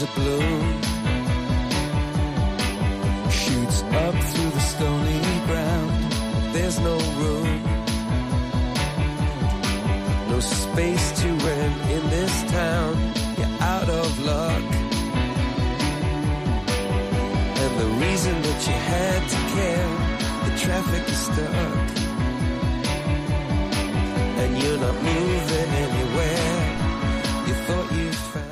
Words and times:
razor 0.00 0.12
blue 0.14 0.80
shoots 3.30 3.82
up 3.82 4.14
through 4.14 4.50
the 4.50 4.60
stony 4.60 5.20
ground. 5.46 6.12
There's 6.52 6.78
no 6.80 6.96
room, 7.18 7.62
no 10.30 10.40
space 10.40 11.20
to 11.20 11.28
rent 11.28 11.90
in 11.90 12.10
this 12.10 12.42
town. 12.50 12.96
You're 13.38 13.56
out 13.60 13.88
of 13.88 14.18
luck. 14.24 14.62
And 17.62 17.80
the 17.80 17.86
reason 18.06 18.42
that 18.42 18.66
you 18.66 18.76
had 18.94 19.28
to 19.28 19.38
care, 19.54 19.90
the 20.44 20.52
traffic 20.58 21.08
is 21.08 21.18
stuck. 21.18 21.88
And 24.40 24.62
you're 24.62 24.78
not 24.78 24.94
moving 24.94 25.49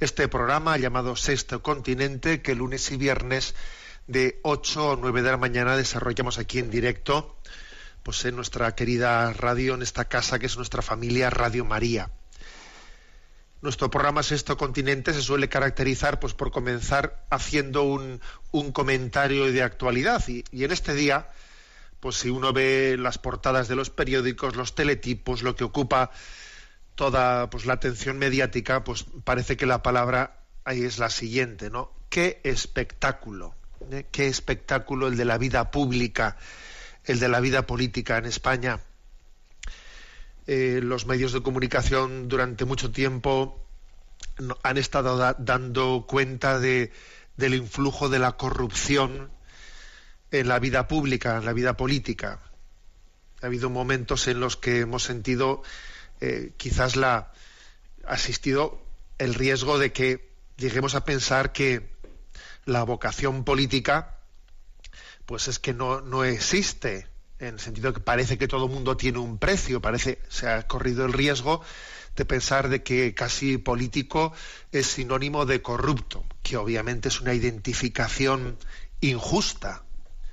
este 0.00 0.28
programa 0.28 0.76
llamado 0.76 1.16
Sexto 1.16 1.62
Continente, 1.62 2.42
que 2.42 2.54
lunes 2.54 2.90
y 2.90 2.96
viernes 2.96 3.54
de 4.06 4.40
8 4.42 4.90
o 4.90 4.96
9 4.96 5.22
de 5.22 5.30
la 5.30 5.36
mañana 5.36 5.76
desarrollamos 5.76 6.38
aquí 6.38 6.58
en 6.58 6.70
directo, 6.70 7.36
pues 8.02 8.24
en 8.24 8.36
nuestra 8.36 8.74
querida 8.74 9.32
radio, 9.32 9.74
en 9.74 9.82
esta 9.82 10.04
casa 10.04 10.38
que 10.38 10.46
es 10.46 10.56
nuestra 10.56 10.82
familia 10.82 11.30
Radio 11.30 11.64
María. 11.64 12.10
Nuestro 13.62 13.90
programa 13.90 14.22
Sexto 14.22 14.56
Continente 14.56 15.14
se 15.14 15.22
suele 15.22 15.48
caracterizar 15.48 16.20
pues, 16.20 16.34
por 16.34 16.50
comenzar 16.50 17.24
haciendo 17.30 17.82
un, 17.84 18.20
un 18.52 18.72
comentario 18.72 19.50
de 19.50 19.62
actualidad 19.62 20.22
y, 20.28 20.44
y 20.52 20.64
en 20.64 20.72
este 20.72 20.94
día 20.94 21.30
pues 22.00 22.16
si 22.16 22.28
uno 22.28 22.52
ve 22.52 22.96
las 22.98 23.18
portadas 23.18 23.66
de 23.66 23.74
los 23.74 23.90
periódicos, 23.90 24.54
los 24.54 24.74
teletipos, 24.74 25.42
lo 25.42 25.56
que 25.56 25.64
ocupa 25.64 26.10
toda 26.96 27.48
pues 27.50 27.64
la 27.66 27.74
atención 27.74 28.18
mediática, 28.18 28.82
pues 28.82 29.06
parece 29.24 29.56
que 29.56 29.66
la 29.66 29.82
palabra 29.82 30.40
ahí 30.64 30.82
es 30.82 30.98
la 30.98 31.10
siguiente, 31.10 31.70
¿no? 31.70 31.92
Qué 32.08 32.40
espectáculo, 32.42 33.54
¿eh? 33.92 34.06
qué 34.10 34.26
espectáculo 34.26 35.06
el 35.06 35.16
de 35.16 35.24
la 35.24 35.38
vida 35.38 35.70
pública, 35.70 36.36
el 37.04 37.20
de 37.20 37.28
la 37.28 37.38
vida 37.40 37.66
política 37.66 38.18
en 38.18 38.24
España. 38.24 38.80
Eh, 40.48 40.80
los 40.82 41.06
medios 41.06 41.32
de 41.32 41.42
comunicación 41.42 42.28
durante 42.28 42.64
mucho 42.64 42.90
tiempo 42.90 43.60
han 44.62 44.76
estado 44.78 45.16
da- 45.16 45.36
dando 45.38 46.06
cuenta 46.08 46.58
de, 46.58 46.92
del 47.36 47.54
influjo 47.54 48.08
de 48.08 48.18
la 48.18 48.32
corrupción 48.32 49.30
en 50.30 50.48
la 50.48 50.58
vida 50.58 50.88
pública, 50.88 51.36
en 51.36 51.44
la 51.44 51.52
vida 51.52 51.76
política. 51.76 52.40
Ha 53.42 53.46
habido 53.46 53.70
momentos 53.70 54.28
en 54.28 54.40
los 54.40 54.56
que 54.56 54.80
hemos 54.80 55.02
sentido 55.02 55.62
eh, 56.20 56.52
quizás 56.56 56.96
la 56.96 57.32
ha 58.06 58.14
existido 58.14 58.80
el 59.18 59.34
riesgo 59.34 59.78
de 59.78 59.92
que 59.92 60.30
lleguemos 60.56 60.94
a 60.94 61.04
pensar 61.04 61.52
que 61.52 61.90
la 62.64 62.82
vocación 62.82 63.44
política 63.44 64.18
pues 65.24 65.48
es 65.48 65.58
que 65.58 65.74
no, 65.74 66.00
no 66.00 66.24
existe 66.24 67.08
en 67.38 67.54
el 67.54 67.60
sentido 67.60 67.92
que 67.92 68.00
parece 68.00 68.38
que 68.38 68.48
todo 68.48 68.66
el 68.66 68.72
mundo 68.72 68.96
tiene 68.96 69.18
un 69.18 69.38
precio 69.38 69.80
parece 69.80 70.18
se 70.28 70.48
ha 70.48 70.66
corrido 70.66 71.04
el 71.04 71.12
riesgo 71.12 71.62
de 72.14 72.24
pensar 72.24 72.68
de 72.68 72.82
que 72.82 73.14
casi 73.14 73.58
político 73.58 74.32
es 74.72 74.86
sinónimo 74.86 75.46
de 75.46 75.62
corrupto 75.62 76.24
que 76.42 76.56
obviamente 76.56 77.08
es 77.08 77.20
una 77.20 77.34
identificación 77.34 78.58
injusta 79.00 79.85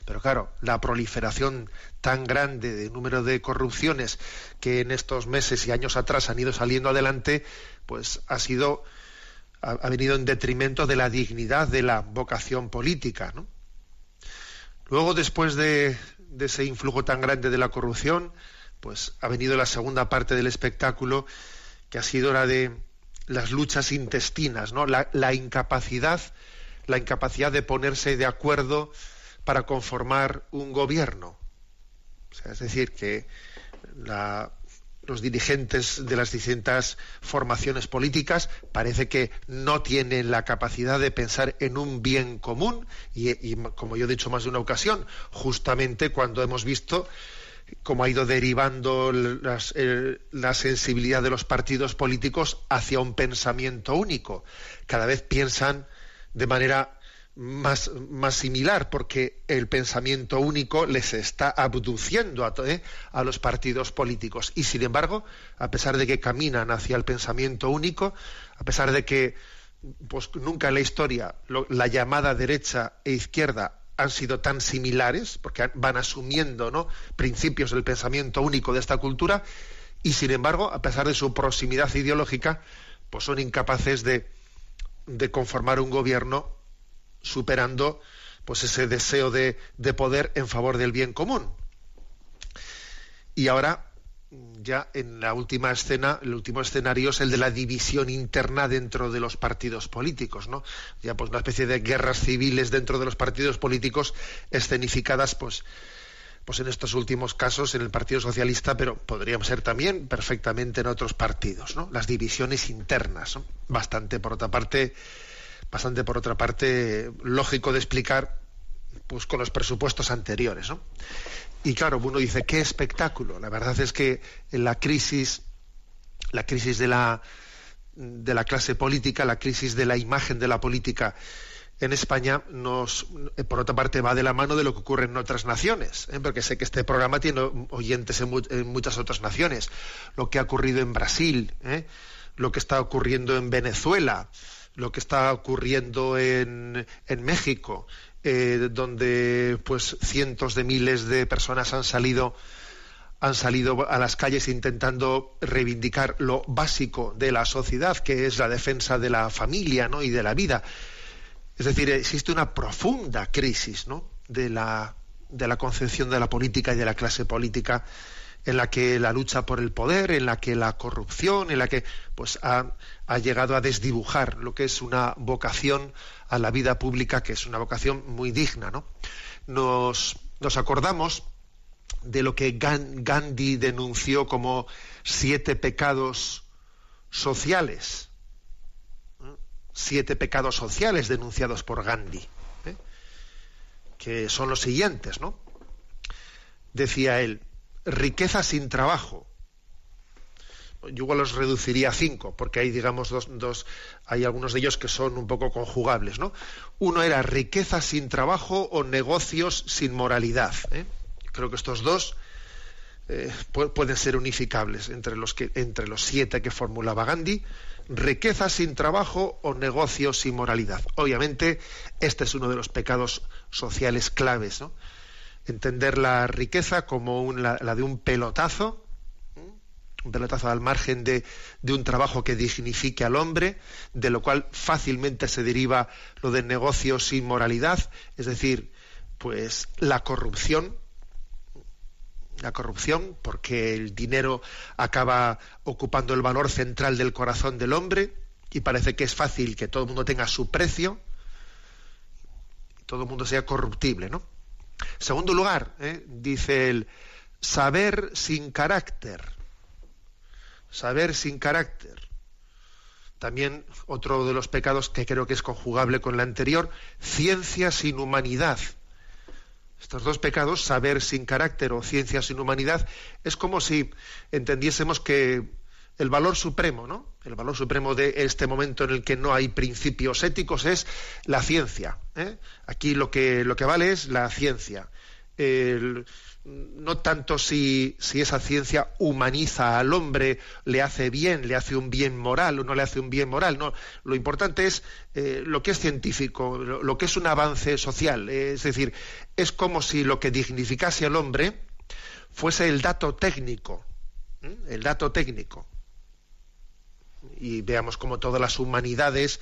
pero 0.06 0.22
claro, 0.22 0.52
la 0.62 0.82
proliferación 0.82 1.70
tan 2.02 2.26
grande 2.26 2.74
de 2.74 2.90
número 2.90 3.24
de 3.24 3.42
corrupciones 3.42 4.20
que 4.60 4.82
en 4.82 4.92
estos 4.92 5.28
meses 5.28 5.66
y 5.68 5.72
años 5.72 5.96
atrás 5.96 6.30
han 6.30 6.40
ido 6.40 6.52
saliendo 6.52 6.90
adelante, 6.90 7.46
pues 7.86 8.22
ha 8.28 8.40
sido 8.40 8.84
ha, 9.62 9.90
venido 9.90 10.16
en 10.16 10.26
detrimento 10.26 10.88
de 10.88 10.98
la 10.98 11.10
dignidad 11.10 11.68
de 11.68 11.84
la 11.84 12.02
vocación 12.02 12.70
política. 12.70 13.34
Luego, 14.90 15.14
después 15.14 15.56
de, 15.56 15.98
de 16.18 16.46
ese 16.46 16.66
influjo 16.66 17.06
tan 17.06 17.22
grande 17.22 17.50
de 17.50 17.58
la 17.58 17.70
corrupción, 17.70 18.34
pues 18.82 19.16
ha 19.22 19.30
venido 19.30 19.56
la 19.56 19.66
segunda 19.66 20.10
parte 20.10 20.36
del 20.36 20.48
espectáculo, 20.48 21.26
que 21.90 21.98
ha 21.98 22.04
sido 22.04 22.34
la 22.34 22.46
de 22.46 22.76
las 23.28 23.52
luchas 23.52 23.94
intestinas, 23.94 24.74
¿no? 24.74 24.86
La, 24.86 25.10
la 25.14 25.34
incapacidad, 25.34 26.20
la 26.88 26.98
incapacidad 26.98 27.52
de 27.52 27.62
ponerse 27.62 28.18
de 28.18 28.26
acuerdo 28.26 28.92
para 29.44 29.64
conformar 29.64 30.46
un 30.52 30.74
gobierno. 30.74 31.38
Es 32.46 32.60
decir, 32.60 32.94
que 32.94 33.28
la- 33.96 34.52
los 35.06 35.22
dirigentes 35.22 36.06
de 36.06 36.16
las 36.16 36.32
distintas 36.32 36.98
formaciones 37.22 37.88
políticas 37.88 38.50
parece 38.72 39.10
que 39.10 39.32
no 39.48 39.82
tienen 39.82 40.32
la 40.32 40.46
capacidad 40.46 40.98
de 40.98 41.12
pensar 41.12 41.56
en 41.60 41.78
un 41.78 42.02
bien 42.02 42.40
común 42.40 42.88
y, 43.14 43.56
como 43.76 43.98
yo 43.98 44.06
he 44.06 44.08
dicho 44.08 44.30
más 44.30 44.44
de 44.44 44.50
una 44.50 44.60
ocasión, 44.60 45.06
justamente 45.32 46.12
cuando 46.12 46.42
hemos 46.42 46.64
visto 46.64 47.08
cómo 47.82 48.04
ha 48.06 48.10
ido 48.10 48.26
derivando 48.26 49.12
las- 49.12 49.74
el- 49.76 50.22
la 50.32 50.54
sensibilidad 50.54 51.22
de 51.22 51.30
los 51.32 51.44
partidos 51.44 51.96
políticos 51.96 52.60
hacia 52.70 53.00
un 53.02 53.14
pensamiento 53.14 53.96
único. 53.96 54.46
Cada 54.88 55.06
vez 55.06 55.22
piensan 55.22 55.86
de 56.34 56.48
manera 56.48 56.98
más, 57.36 57.90
más 58.10 58.36
similar, 58.36 58.90
porque 58.90 59.42
el 59.48 59.68
pensamiento 59.68 60.40
único 60.40 60.86
les 60.86 61.14
está 61.14 61.50
abduciendo 61.50 62.46
a, 62.46 62.54
¿eh? 62.66 62.84
a 63.12 63.24
los 63.24 63.40
partidos 63.40 63.92
políticos. 63.92 64.52
Y 64.56 64.64
sin 64.64 64.84
embargo, 64.84 65.24
a 65.58 65.72
pesar 65.72 65.98
de 65.98 66.06
que 66.06 66.20
caminan 66.20 66.72
hacia 66.72 66.96
el 66.96 67.04
pensamiento 67.04 67.70
único, 67.70 68.14
a 68.58 68.64
pesar 68.64 68.92
de 68.92 69.04
que 69.04 69.36
pues, 70.08 70.30
nunca 70.36 70.68
en 70.68 70.76
la 70.76 70.80
historia 70.80 71.36
la 71.48 71.88
llamada 71.88 72.36
derecha 72.36 72.94
e 73.04 73.12
izquierda 73.12 73.80
han 73.98 74.10
sido 74.10 74.40
tan 74.40 74.62
similares, 74.62 75.38
porque 75.38 75.70
van 75.76 75.98
asumiendo 75.98 76.72
¿no? 76.72 76.88
principios 77.16 77.72
del 77.72 77.84
pensamiento 77.84 78.42
único 78.42 78.74
de 78.74 78.80
esta 78.80 78.98
cultura, 78.98 79.44
y 80.02 80.14
sin 80.14 80.32
embargo, 80.32 80.72
a 80.72 80.82
pesar 80.82 81.08
de 81.08 81.14
su 81.14 81.34
proximidad 81.34 81.94
ideológica, 81.96 82.62
pues 83.10 83.24
son 83.24 83.40
incapaces 83.40 84.04
de, 84.04 84.28
de 85.06 85.32
conformar 85.32 85.80
un 85.80 85.90
gobierno 85.90 86.63
superando 87.24 88.00
pues 88.46 88.64
ese 88.64 88.88
deseo 88.88 89.32
de, 89.32 89.58
de 89.78 89.94
poder 89.94 90.32
en 90.36 90.48
favor 90.48 90.78
del 90.78 90.92
bien 90.92 91.14
común. 91.14 91.52
Y 93.36 93.48
ahora, 93.48 93.86
ya 94.62 94.90
en 94.94 95.20
la 95.20 95.34
última 95.34 95.72
escena, 95.72 96.20
el 96.22 96.34
último 96.34 96.62
escenario 96.62 97.10
es 97.10 97.22
el 97.22 97.32
de 97.32 97.38
la 97.38 97.52
división 97.52 98.10
interna 98.10 98.68
dentro 98.68 99.12
de 99.12 99.20
los 99.20 99.38
partidos 99.38 99.88
políticos, 99.88 100.48
¿no? 100.48 100.64
Ya 101.02 101.16
pues 101.16 101.30
una 101.30 101.40
especie 101.40 101.66
de 101.66 101.80
guerras 101.80 102.20
civiles 102.20 102.70
dentro 102.72 103.00
de 103.00 103.06
los 103.06 103.16
partidos 103.16 103.58
políticos 103.58 104.14
escenificadas, 104.52 105.36
pues, 105.36 105.64
pues 106.46 106.60
en 106.60 106.68
estos 106.68 106.94
últimos 106.94 107.34
casos 107.34 107.74
en 107.76 107.82
el 107.82 107.90
Partido 107.90 108.22
Socialista, 108.22 108.76
pero 108.76 108.98
podrían 108.98 109.44
ser 109.44 109.62
también 109.62 110.08
perfectamente 110.08 110.82
en 110.82 110.88
otros 110.88 111.14
partidos, 111.14 111.76
¿no? 111.76 111.90
Las 111.92 112.08
divisiones 112.08 112.70
internas, 112.70 113.36
¿no? 113.36 113.46
Bastante, 113.68 114.20
por 114.20 114.34
otra 114.34 114.50
parte, 114.50 114.94
bastante 115.74 116.04
por 116.04 116.20
otra 116.20 116.38
parte 116.38 117.12
lógico 117.24 117.74
de 117.74 117.80
explicar 117.80 118.40
pues 119.08 119.26
con 119.26 119.40
los 119.40 119.50
presupuestos 119.50 120.12
anteriores 120.12 120.70
¿no? 120.70 120.80
y 121.64 121.74
claro 121.74 121.98
uno 121.98 122.20
dice 122.20 122.44
qué 122.44 122.62
espectáculo 122.62 123.40
la 123.40 123.50
verdad 123.50 123.78
es 123.80 123.92
que 123.92 124.22
la 124.52 124.76
crisis 124.80 125.42
la 126.32 126.46
crisis 126.46 126.78
de 126.78 126.88
la 126.88 127.24
de 127.96 128.34
la 128.36 128.44
clase 128.44 128.76
política 128.76 129.26
la 129.26 129.40
crisis 129.40 129.76
de 129.76 129.88
la 129.88 129.98
imagen 129.98 130.38
de 130.38 130.48
la 130.48 130.62
política 130.62 131.16
en 131.80 131.92
España 131.92 132.44
nos 132.52 133.08
por 133.48 133.60
otra 133.60 133.76
parte 133.76 134.02
va 134.02 134.14
de 134.14 134.22
la 134.22 134.34
mano 134.34 134.56
de 134.56 134.64
lo 134.64 134.74
que 134.74 134.82
ocurre 134.82 135.06
en 135.06 135.18
otras 135.18 135.46
naciones 135.46 136.08
¿eh? 136.12 136.20
porque 136.20 136.44
sé 136.44 136.56
que 136.56 136.66
este 136.66 136.84
programa 136.84 137.20
tiene 137.20 137.42
oyentes 137.72 138.22
en, 138.22 138.32
en, 138.52 138.68
muchas 138.68 139.00
otras 139.00 139.22
naciones 139.22 139.72
lo 140.16 140.30
que 140.30 140.38
ha 140.38 140.44
ocurrido 140.44 140.82
en 140.82 140.94
Brasil 140.94 141.52
¿eh? 141.64 141.88
lo 142.36 142.52
que 142.52 142.60
está 142.60 142.80
ocurriendo 142.80 143.36
en 143.36 143.50
Venezuela 143.50 144.30
lo 144.76 144.92
que 144.92 145.00
está 145.00 145.32
ocurriendo 145.34 146.18
en, 146.18 146.88
en 147.08 147.24
México, 147.24 147.88
eh, 148.24 148.70
donde 148.72 149.60
pues 149.64 149.98
cientos 150.02 150.56
de 150.56 150.64
miles 150.64 151.06
de 151.06 151.26
personas 151.26 151.74
han 151.74 151.84
salido 151.84 152.36
han 153.20 153.36
salido 153.36 153.90
a 153.90 153.98
las 154.00 154.18
calles 154.18 154.50
intentando 154.50 155.38
reivindicar 155.40 156.18
lo 156.20 156.44
básico 156.46 157.16
de 157.18 157.32
la 157.32 157.46
sociedad, 157.46 157.96
que 157.96 158.26
es 158.26 158.38
la 158.38 158.50
defensa 158.50 159.00
de 159.00 159.10
la 159.10 159.30
familia 159.30 159.88
¿no? 159.88 160.04
y 160.04 160.10
de 160.10 160.24
la 160.24 160.34
vida. 160.34 160.62
Es 161.58 161.66
decir, 161.66 161.90
existe 161.90 162.34
una 162.34 162.54
profunda 162.54 163.32
crisis 163.32 163.88
¿no? 163.88 164.10
de, 164.28 164.50
la, 164.50 164.98
de 165.30 165.48
la 165.48 165.56
concepción 165.56 166.10
de 166.10 166.20
la 166.20 166.30
política 166.30 166.74
y 166.74 166.76
de 166.76 166.84
la 166.84 166.96
clase 166.96 167.24
política 167.24 167.86
en 168.46 168.58
la 168.58 168.70
que 168.70 169.00
la 169.00 169.14
lucha 169.14 169.46
por 169.46 169.60
el 169.60 169.72
poder, 169.72 170.12
en 170.12 170.26
la 170.26 170.40
que 170.40 170.56
la 170.56 170.78
corrupción, 170.78 171.50
en 171.52 171.60
la 171.60 171.68
que 171.68 171.84
pues 172.16 172.40
ha, 172.42 172.76
llegado 173.20 173.56
a 173.56 173.62
desdibujar 173.62 174.38
lo 174.38 174.54
que 174.54 174.66
es 174.66 174.82
una 174.82 175.14
vocación 175.18 175.94
a 176.28 176.40
la 176.40 176.52
vida 176.52 176.78
pública, 176.80 177.24
que 177.24 177.34
es 177.34 177.46
una 177.46 177.58
vocación 177.58 178.04
muy 178.08 178.32
digna. 178.32 178.72
¿no? 178.72 178.86
Nos, 179.48 180.18
acordamos 180.58 181.24
de 182.02 182.22
lo 182.22 182.36
que 182.36 182.52
Gandhi 182.52 183.56
denunció 183.56 184.28
como 184.28 184.68
siete 185.04 185.56
pecados 185.56 186.44
sociales. 187.10 188.10
Siete 189.74 190.16
pecados 190.16 190.56
sociales 190.56 191.08
denunciados 191.08 191.64
por 191.64 191.84
Gandhi, 191.84 192.28
¿eh? 192.66 192.76
que 193.98 194.30
son 194.30 194.50
los 194.50 194.62
siguientes, 194.62 195.20
¿no? 195.20 195.40
Decía 196.74 197.22
él, 197.22 197.42
riqueza 197.86 198.44
sin 198.44 198.70
trabajo. 198.70 199.28
Yo 200.84 201.06
igual 201.06 201.20
los 201.20 201.34
reduciría 201.34 201.90
a 201.90 201.94
cinco, 201.94 202.36
porque 202.36 202.60
hay, 202.60 202.72
digamos, 202.72 203.10
dos, 203.10 203.28
dos, 203.32 203.66
hay 204.06 204.26
algunos 204.26 204.52
de 204.52 204.60
ellos 204.60 204.78
que 204.78 204.90
son 204.90 205.18
un 205.18 205.28
poco 205.28 205.50
conjugables, 205.50 206.20
¿no? 206.20 206.34
Uno 206.80 207.02
era 207.04 207.22
riqueza 207.22 207.80
sin 207.80 208.10
trabajo 208.10 208.68
o 208.72 208.84
negocios 208.84 209.64
sin 209.68 209.94
moralidad. 209.94 210.54
¿eh? 210.72 210.86
Creo 211.32 211.50
que 211.50 211.56
estos 211.56 211.84
dos 211.84 212.18
eh, 213.08 213.32
pueden 213.52 213.96
ser 213.96 214.18
unificables 214.18 214.90
entre 214.90 215.16
los, 215.16 215.34
que, 215.34 215.52
entre 215.56 215.88
los 215.88 216.04
siete 216.04 216.42
que 216.42 216.52
formulaba 216.52 217.06
Gandhi, 217.06 217.44
riqueza 217.88 218.50
sin 218.50 218.76
trabajo 218.76 219.40
o 219.42 219.54
negocios 219.54 220.20
sin 220.20 220.36
moralidad. 220.36 220.82
Obviamente, 220.96 221.60
este 222.02 222.26
es 222.26 222.36
uno 222.36 222.50
de 222.50 222.56
los 222.56 222.68
pecados 222.68 223.24
sociales 223.52 224.10
claves, 224.10 224.60
¿no? 224.60 224.74
Entender 225.46 225.98
la 225.98 226.28
riqueza 226.28 226.86
como 226.86 227.34
la, 227.34 227.58
la, 227.62 227.76
de 227.76 227.84
un 227.84 227.98
pelotazo, 227.98 228.86
un 230.06 230.12
pelotazo 230.12 230.50
al 230.50 230.62
margen 230.62 231.04
de, 231.04 231.24
de, 231.62 231.74
un 231.74 231.84
trabajo 231.84 232.24
que 232.24 232.36
dignifique 232.36 233.04
al 233.04 233.16
hombre, 233.16 233.58
de 233.94 234.10
lo 234.10 234.22
cual 234.22 234.48
fácilmente 234.52 235.28
se 235.28 235.44
deriva 235.44 235.90
lo 236.22 236.32
de 236.32 236.44
negocios 236.44 237.08
sin 237.08 237.26
moralidad, 237.26 237.90
es 238.18 238.26
decir, 238.26 238.72
pues 239.18 239.70
la 239.78 240.04
corrupción, 240.04 240.76
la 242.42 242.52
corrupción, 242.52 243.16
porque 243.22 243.74
el 243.74 243.96
dinero 243.96 244.42
acaba 244.76 245.40
ocupando 245.64 246.14
el 246.14 246.22
valor 246.22 246.50
central 246.50 246.98
del 246.98 247.14
corazón 247.14 247.58
del 247.58 247.74
hombre 247.74 248.14
y 248.52 248.60
parece 248.60 248.96
que 248.96 249.04
es 249.04 249.16
fácil 249.16 249.56
que 249.56 249.68
todo 249.68 249.84
el 249.84 249.88
mundo 249.88 250.06
tenga 250.06 250.28
su 250.28 250.52
precio, 250.52 251.00
todo 252.86 253.04
el 253.04 253.10
mundo 253.10 253.26
sea 253.26 253.46
corruptible, 253.46 254.10
¿no? 254.10 254.22
Segundo 255.00 255.34
lugar, 255.34 255.74
¿eh? 255.80 256.04
dice 256.08 256.70
el 256.70 256.88
saber 257.40 258.12
sin 258.14 258.52
carácter. 258.52 259.22
Saber 260.70 261.14
sin 261.14 261.40
carácter. 261.40 262.10
También 263.20 263.66
otro 263.88 264.26
de 264.26 264.34
los 264.34 264.48
pecados 264.48 264.90
que 264.90 265.06
creo 265.06 265.28
que 265.28 265.34
es 265.34 265.42
conjugable 265.42 266.02
con 266.02 266.16
el 266.16 266.20
anterior, 266.20 266.70
ciencia 267.00 267.72
sin 267.72 268.00
humanidad. 268.00 268.60
Estos 269.82 270.04
dos 270.04 270.18
pecados, 270.18 270.62
saber 270.62 271.02
sin 271.02 271.26
carácter 271.26 271.74
o 271.74 271.84
ciencia 271.84 272.22
sin 272.22 272.40
humanidad, 272.40 272.88
es 273.24 273.36
como 273.36 273.62
si 273.62 273.92
entendiésemos 274.32 275.00
que 275.00 275.44
el 275.98 276.10
valor 276.10 276.36
supremo, 276.36 276.88
¿no? 276.88 277.14
El 277.24 277.36
valor 277.36 277.56
supremo 277.56 277.96
de 277.96 278.14
este 278.18 278.48
momento 278.48 278.84
en 278.84 278.90
el 278.90 279.04
que 279.04 279.16
no 279.16 279.34
hay 279.34 279.48
principios 279.48 280.24
éticos 280.24 280.66
es 280.66 280.88
la 281.26 281.42
ciencia. 281.42 281.98
¿eh? 282.16 282.38
Aquí 282.66 282.96
lo 282.96 283.12
que, 283.12 283.46
lo 283.46 283.56
que 283.56 283.66
vale 283.66 283.92
es 283.92 284.08
la 284.08 284.30
ciencia. 284.30 284.90
No 286.46 286.98
tanto 286.98 287.38
si, 287.38 287.96
si, 288.00 288.20
esa 288.20 288.40
ciencia 288.40 288.90
humaniza 289.00 289.80
al 289.80 289.94
hombre, 289.94 290.40
le 290.66 290.82
hace 290.82 291.10
bien, 291.10 291.48
le 291.48 291.56
hace 291.56 291.78
un 291.78 291.90
bien 291.90 292.18
moral 292.18 292.60
o 292.60 292.64
no 292.66 292.76
le 292.76 292.82
hace 292.82 293.00
un 293.00 293.10
bien 293.10 293.30
moral. 293.30 293.58
No, 293.58 293.74
lo 294.04 294.16
importante 294.16 294.66
es 294.66 294.84
eh, 295.16 295.42
lo 295.46 295.64
que 295.64 295.72
es 295.72 295.80
científico, 295.80 296.58
lo, 296.58 296.98
que 296.98 297.06
es 297.06 297.16
un 297.16 297.28
avance 297.28 297.78
social. 297.78 298.28
Eh, 298.30 298.54
es 298.54 298.64
decir, 298.64 298.94
es 299.38 299.54
como 299.54 299.82
si 299.82 300.04
lo 300.04 300.20
que 300.20 300.32
dignificase 300.32 301.06
al 301.06 301.16
hombre 301.16 301.62
fuese 302.32 302.68
el 302.68 302.82
dato 302.82 303.16
técnico. 303.16 303.86
El 304.68 304.84
dato 304.84 305.14
técnico. 305.14 305.66
Y 307.38 307.62
veamos 307.62 307.98
cómo 307.98 308.20
todas 308.20 308.42
las 308.42 308.60
humanidades 308.60 309.40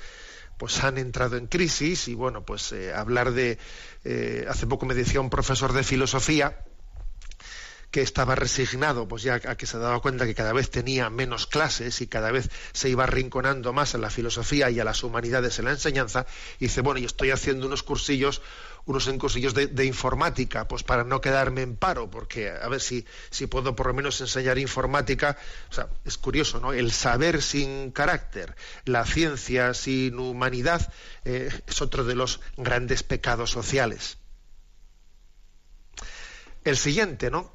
pues 0.56 0.82
han 0.84 0.98
entrado 0.98 1.36
en 1.36 1.46
crisis 1.46 2.08
y 2.08 2.14
bueno, 2.14 2.44
pues 2.44 2.72
eh, 2.72 2.92
hablar 2.92 3.32
de 3.32 3.58
hace 4.48 4.66
poco 4.66 4.86
me 4.86 4.94
decía 4.94 5.20
un 5.20 5.30
profesor 5.30 5.72
de 5.72 5.82
filosofía 5.82 6.62
que 7.92 8.00
estaba 8.00 8.34
resignado, 8.34 9.06
pues 9.06 9.22
ya 9.22 9.34
a 9.34 9.54
que 9.54 9.66
se 9.66 9.76
daba 9.76 10.00
cuenta 10.00 10.24
que 10.24 10.34
cada 10.34 10.54
vez 10.54 10.70
tenía 10.70 11.10
menos 11.10 11.46
clases 11.46 12.00
y 12.00 12.06
cada 12.06 12.32
vez 12.32 12.48
se 12.72 12.88
iba 12.88 13.04
arrinconando 13.04 13.74
más 13.74 13.94
a 13.94 13.98
la 13.98 14.08
filosofía 14.08 14.70
y 14.70 14.80
a 14.80 14.84
las 14.84 15.04
humanidades 15.04 15.58
en 15.58 15.66
la 15.66 15.72
enseñanza, 15.72 16.24
dice, 16.58 16.80
bueno, 16.80 17.00
y 17.00 17.04
estoy 17.04 17.32
haciendo 17.32 17.66
unos 17.66 17.82
cursillos, 17.82 18.40
unos 18.86 19.06
cursillos 19.18 19.52
de, 19.52 19.66
de, 19.66 19.84
informática, 19.84 20.66
pues 20.66 20.82
para 20.84 21.04
no 21.04 21.20
quedarme 21.20 21.60
en 21.60 21.76
paro, 21.76 22.10
porque 22.10 22.50
a 22.50 22.66
ver 22.66 22.80
si, 22.80 23.04
si 23.30 23.46
puedo 23.46 23.76
por 23.76 23.88
lo 23.88 23.94
menos 23.94 24.18
enseñar 24.22 24.58
informática. 24.58 25.36
O 25.70 25.74
sea, 25.74 25.88
es 26.06 26.16
curioso, 26.16 26.60
¿no? 26.60 26.72
El 26.72 26.92
saber 26.92 27.42
sin 27.42 27.92
carácter, 27.92 28.56
la 28.86 29.04
ciencia 29.04 29.74
sin 29.74 30.18
humanidad, 30.18 30.90
eh, 31.26 31.50
es 31.66 31.82
otro 31.82 32.04
de 32.04 32.14
los 32.14 32.40
grandes 32.56 33.02
pecados 33.02 33.50
sociales. 33.50 34.16
El 36.64 36.78
siguiente, 36.78 37.30
¿no? 37.30 37.52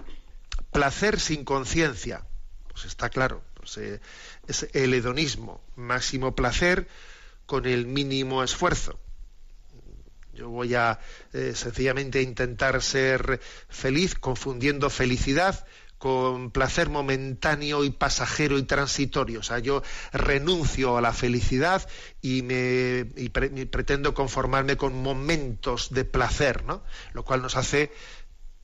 Placer 0.77 1.19
sin 1.19 1.43
conciencia. 1.43 2.23
Pues 2.67 2.85
está 2.85 3.09
claro, 3.09 3.41
pues, 3.55 3.77
eh, 3.77 3.99
es 4.47 4.67
el 4.73 4.93
hedonismo, 4.93 5.59
máximo 5.75 6.35
placer 6.35 6.87
con 7.47 7.65
el 7.65 7.87
mínimo 7.87 8.43
esfuerzo. 8.43 8.99
Yo 10.33 10.49
voy 10.49 10.75
a 10.75 10.99
eh, 11.33 11.53
sencillamente 11.55 12.21
intentar 12.21 12.79
ser 12.83 13.41
feliz 13.69 14.13
confundiendo 14.13 14.91
felicidad 14.91 15.65
con 15.97 16.51
placer 16.51 16.89
momentáneo 16.89 17.83
y 17.83 17.89
pasajero 17.89 18.59
y 18.59 18.63
transitorio. 18.63 19.39
O 19.39 19.43
sea, 19.43 19.57
yo 19.57 19.81
renuncio 20.13 20.95
a 20.95 21.01
la 21.01 21.11
felicidad 21.11 21.89
y, 22.21 22.43
me, 22.43 23.07
y 23.15 23.29
pre, 23.29 23.51
y 23.55 23.65
pretendo 23.65 24.13
conformarme 24.13 24.77
con 24.77 25.01
momentos 25.01 25.89
de 25.91 26.05
placer, 26.05 26.65
¿no? 26.65 26.83
Lo 27.13 27.25
cual 27.25 27.41
nos 27.41 27.55
hace 27.55 27.91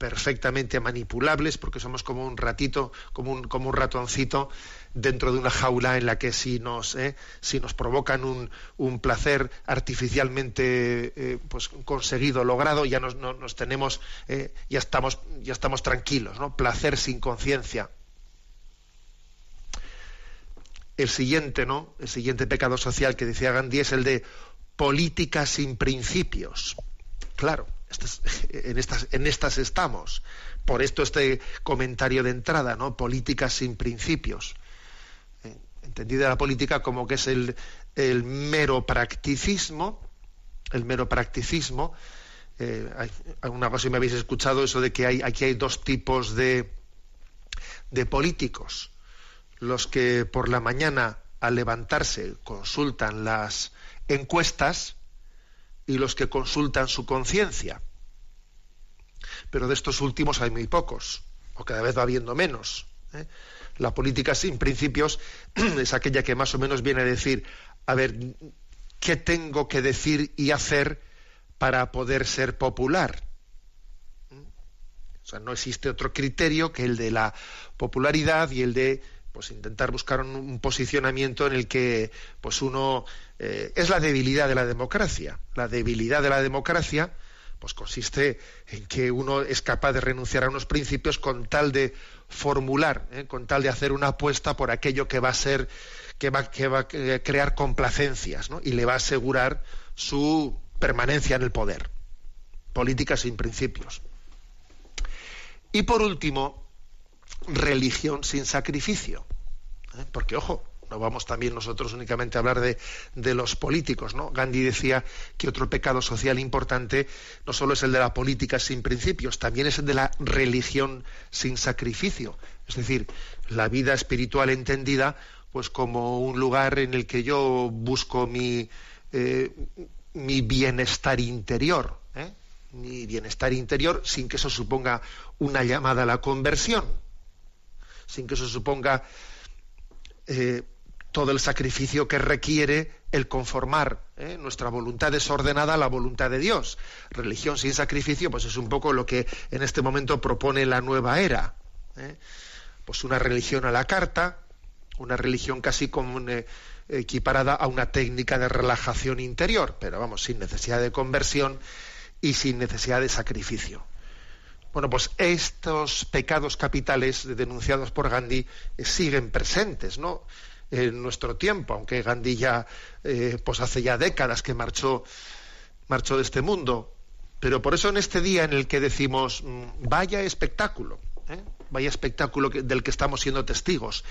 perfectamente 0.04 0.82
manipulables 0.82 1.58
porque 1.58 1.80
somos 1.80 2.04
como 2.04 2.28
un 2.28 2.36
ratito, 2.36 2.92
como 3.14 3.32
un, 3.32 3.46
como 3.46 3.70
un 3.70 3.74
ratoncito 3.74 4.50
dentro 4.94 5.32
de 5.32 5.40
una 5.40 5.50
jaula 5.50 5.96
en 5.96 6.06
la 6.06 6.20
que 6.20 6.34
si 6.34 6.60
nos, 6.60 6.96
eh, 6.96 7.16
si 7.40 7.62
nos 7.62 7.74
provocan 7.74 8.26
un, 8.26 9.00
placer 9.00 9.50
artificialmente 9.66 11.14
eh, 11.16 11.40
pues 11.48 11.70
conseguido, 11.70 12.44
logrado, 12.44 12.84
ya 12.84 13.00
nos, 13.00 13.16
no, 13.16 13.32
nos 13.32 13.56
tenemos, 13.56 14.02
eh, 14.28 14.54
ya 14.70 14.80
estamos, 14.80 15.20
ya 15.42 15.54
estamos 15.54 15.84
tranquilos, 15.84 16.38
¿no? 16.38 16.58
Placer 16.58 16.98
sin 16.98 17.22
conciencia. 17.22 17.90
El 20.98 21.08
siguiente, 21.08 21.66
¿no? 21.66 21.94
El 22.00 22.10
siguiente 22.10 22.46
pecado 22.46 22.76
social 22.76 23.16
que 23.16 23.26
decía 23.26 23.54
Gandhi 23.54 23.80
es 23.80 23.94
el 23.94 24.04
de 24.04 24.22
política 24.76 25.46
sin 25.46 25.78
principios. 25.78 26.76
Claro, 27.38 27.68
en 28.50 29.28
estas, 29.28 29.58
estamos. 29.58 30.24
Por 30.66 30.82
esto 30.82 31.04
este 31.04 31.42
comentario 31.64 32.24
de 32.24 32.32
entrada, 32.32 32.76
¿no? 32.76 32.98
Política 32.98 33.50
sin 33.50 33.76
principios. 33.76 34.56
Eh, 35.44 35.58
entendida 35.84 36.30
la 36.30 36.38
política 36.38 36.82
como 36.82 37.08
que 37.08 37.16
es 37.16 37.28
el, 37.28 37.56
el 37.96 38.24
mero 38.24 38.86
practicismo, 38.86 40.00
el 40.72 40.86
mero 40.86 41.10
practicismo. 41.10 41.94
Eh, 42.60 42.90
alguna 43.42 43.70
cosa 43.70 43.90
me 43.90 43.98
habéis 43.98 44.14
escuchado 44.14 44.64
eso 44.64 44.80
de 44.80 44.94
que 44.94 45.06
hay, 45.06 45.22
aquí 45.22 45.46
hay 45.46 45.56
dos 45.56 45.84
tipos 45.84 46.36
de, 46.36 46.72
de 47.92 48.06
políticos. 48.06 48.92
Los 49.60 49.88
que 49.88 50.26
por 50.26 50.50
la 50.50 50.60
mañana 50.60 51.20
al 51.40 51.56
levantarse 51.56 52.36
consultan 52.44 53.26
las 53.26 53.74
encuestas, 54.08 54.96
y 55.86 55.98
los 55.98 56.16
que 56.16 56.30
consultan 56.30 56.88
su 56.88 57.06
conciencia. 57.06 57.82
Pero 59.50 59.68
de 59.68 59.74
estos 59.74 60.02
últimos 60.02 60.42
hay 60.42 60.50
muy 60.50 60.68
pocos, 60.68 61.24
o 61.56 61.66
cada 61.66 61.82
vez 61.82 61.98
va 61.98 62.04
habiendo 62.04 62.36
menos. 62.36 62.88
¿eh? 63.14 63.28
La 63.78 63.94
política 63.94 64.36
sin 64.36 64.58
principios 64.58 65.20
es 65.56 65.94
aquella 65.94 66.24
que 66.24 66.36
más 66.36 66.54
o 66.56 66.60
menos 66.60 66.82
viene 66.82 67.02
a 67.02 67.06
decir, 67.06 67.44
a 67.86 67.96
ver, 67.96 68.16
¿qué 69.00 69.16
tengo 69.16 69.68
que 69.68 69.82
decir 69.82 70.34
y 70.38 70.52
hacer 70.52 71.02
para 71.58 71.92
poder 71.92 72.26
ser 72.26 72.58
popular? 72.58 73.24
¿Mm? 74.30 74.40
O 74.40 75.26
sea, 75.26 75.40
no 75.40 75.52
existe 75.52 75.90
otro 75.90 76.14
criterio 76.14 76.72
que 76.72 76.86
el 76.86 76.98
de 76.98 77.12
la 77.12 77.34
popularidad 77.78 78.52
y 78.52 78.62
el 78.62 78.74
de 78.74 79.02
pues 79.34 79.50
intentar 79.50 79.92
buscar 79.92 80.22
un, 80.22 80.60
posicionamiento 80.60 81.48
en 81.48 81.54
el 81.54 81.68
que 81.68 82.12
pues 82.40 82.62
uno 82.62 83.04
eh, 83.40 83.72
es 83.76 83.90
la 83.90 84.00
debilidad 84.00 84.48
de 84.48 84.56
la 84.56 84.66
democracia. 84.66 85.40
La 85.56 85.68
debilidad 85.68 86.22
de 86.22 86.30
la 86.30 86.42
democracia 86.42 87.12
pues 87.64 87.74
consiste 87.74 88.40
en 88.68 88.86
que 88.88 89.10
uno 89.10 89.42
es 89.42 89.62
capaz 89.62 89.94
de 89.94 90.02
renunciar 90.02 90.44
a 90.44 90.50
unos 90.50 90.66
principios 90.66 91.18
con 91.18 91.46
tal 91.46 91.72
de 91.72 91.94
formular, 92.28 93.08
¿eh? 93.14 93.26
con 93.26 93.48
tal 93.48 93.64
de 93.64 93.70
hacer 93.70 93.94
una 93.94 94.08
apuesta 94.08 94.58
por 94.58 94.70
aquello 94.70 95.08
que 95.08 95.22
va 95.22 95.30
a 95.30 95.34
ser, 95.34 95.70
que 96.18 96.30
va, 96.30 96.52
que 96.52 96.68
va 96.68 96.80
a 96.80 96.88
crear 96.88 97.56
complacencias, 97.56 98.50
y 98.64 98.74
le 98.74 98.84
va 98.84 98.94
a 98.94 98.98
asegurar 98.98 99.64
su 99.96 100.60
permanencia 100.78 101.38
en 101.38 101.44
el 101.44 101.52
poder. 101.52 101.90
Política 102.74 103.16
sin 103.16 103.38
principios. 103.38 104.02
Y 105.72 105.84
por 105.84 106.02
último, 106.02 106.68
religión 107.48 108.26
sin 108.26 108.46
sacrificio. 108.46 109.26
¿eh? 109.98 110.06
Porque, 110.12 110.36
ojo, 110.36 110.66
no 110.94 111.00
vamos 111.00 111.26
también 111.26 111.56
nosotros 111.56 111.94
únicamente 111.94 112.38
a 112.38 112.40
hablar 112.40 112.60
de, 112.60 112.78
de, 113.16 113.34
los 113.34 113.56
políticos, 113.56 114.14
¿no? 114.14 114.30
Gandhi 114.30 114.62
decía 114.62 115.04
que 115.38 115.50
otro 115.50 115.68
pecado 115.68 116.04
social 116.04 116.38
importante 116.38 117.08
no 117.48 117.54
solo 117.54 117.74
es 117.74 117.82
el 117.82 117.92
de 117.92 117.98
la 117.98 118.14
política 118.14 118.60
sin 118.60 118.84
principios, 118.84 119.40
también 119.40 119.66
es 119.66 119.80
el 119.80 119.88
de 119.88 119.96
la 119.96 120.12
religión 120.20 121.04
sin 121.32 121.58
sacrificio. 121.58 122.38
Es 122.68 122.76
decir, 122.76 123.08
la 123.50 123.70
vida 123.70 123.96
espiritual 123.96 124.52
entendida 124.52 125.18
pues 125.52 125.72
como 125.72 126.20
un 126.20 126.40
lugar 126.40 126.78
en 126.78 126.94
el 126.94 127.08
que 127.08 127.24
yo 127.24 127.72
busco 127.72 128.28
mi, 128.28 128.70
eh, 129.12 129.52
mi 130.14 130.42
bienestar 130.42 131.20
interior, 131.20 131.98
¿eh? 132.14 132.32
mi 132.74 133.08
bienestar 133.08 133.52
interior 133.52 134.04
sin 134.06 134.28
que 134.28 134.36
eso 134.36 134.52
suponga 134.52 135.02
una 135.40 135.64
llamada 135.64 136.04
a 136.04 136.06
la 136.06 136.22
conversión, 136.22 136.86
sin 138.06 138.28
que 138.28 138.36
eso 138.36 138.48
suponga 138.48 139.04
eh, 140.28 140.64
todo 141.14 141.32
el 141.32 141.40
sacrificio 141.40 142.08
que 142.10 142.18
requiere 142.18 142.92
el 143.14 143.28
conformar 143.28 144.02
¿eh? 144.18 144.36
nuestra 144.40 144.70
voluntad 144.70 145.12
desordenada 145.12 145.76
a 145.76 145.78
la 145.78 145.88
voluntad 145.88 146.30
de 146.32 146.40
Dios. 146.40 146.80
Religión 147.12 147.58
sin 147.58 147.74
sacrificio, 147.74 148.30
pues 148.32 148.44
es 148.46 148.58
un 148.58 148.68
poco 148.68 148.92
lo 148.92 149.06
que 149.06 149.28
en 149.52 149.62
este 149.62 149.82
momento 149.82 150.20
propone 150.20 150.66
la 150.66 150.82
nueva 150.82 151.22
era. 151.22 151.54
¿eh? 151.96 152.18
Pues 152.84 153.04
una 153.04 153.20
religión 153.20 153.64
a 153.66 153.72
la 153.72 153.86
carta, 153.86 154.40
una 154.98 155.16
religión 155.16 155.62
casi 155.62 155.88
como 155.88 156.20
equiparada 156.90 157.54
a 157.54 157.68
una 157.68 157.92
técnica 157.92 158.40
de 158.40 158.50
relajación 158.50 159.20
interior, 159.20 159.78
pero 159.80 160.00
vamos, 160.00 160.24
sin 160.24 160.40
necesidad 160.40 160.82
de 160.82 160.92
conversión 160.92 161.60
y 162.22 162.34
sin 162.34 162.58
necesidad 162.58 163.02
de 163.02 163.10
sacrificio. 163.10 163.86
Bueno, 164.74 164.90
pues 164.90 165.12
estos 165.20 166.06
pecados 166.06 166.58
capitales 166.58 167.28
denunciados 167.38 167.92
por 167.92 168.10
Gandhi 168.10 168.48
siguen 168.80 169.30
presentes, 169.30 170.00
¿no? 170.00 170.24
En 170.74 171.04
nuestro 171.04 171.36
tiempo, 171.36 171.76
aunque 171.76 172.02
Gandhi 172.02 172.36
ya, 172.36 172.66
eh, 173.04 173.38
pues 173.44 173.60
hace 173.60 173.84
ya 173.84 173.98
décadas 173.98 174.42
que 174.42 174.56
marchó, 174.56 175.04
marchó 175.88 176.16
de 176.18 176.24
este 176.24 176.42
mundo. 176.42 176.96
Pero 177.40 177.62
por 177.62 177.76
eso 177.76 177.90
en 177.90 177.98
este 177.98 178.22
día 178.22 178.44
en 178.44 178.54
el 178.54 178.68
que 178.68 178.80
decimos, 178.80 179.44
mm, 179.44 179.88
vaya 179.88 180.22
espectáculo, 180.22 181.00
¿eh? 181.30 181.44
vaya 181.70 181.90
espectáculo 181.90 182.50
del 182.50 182.82
que 182.82 182.90
estamos 182.90 183.22
siendo 183.22 183.46
testigos 183.46 184.04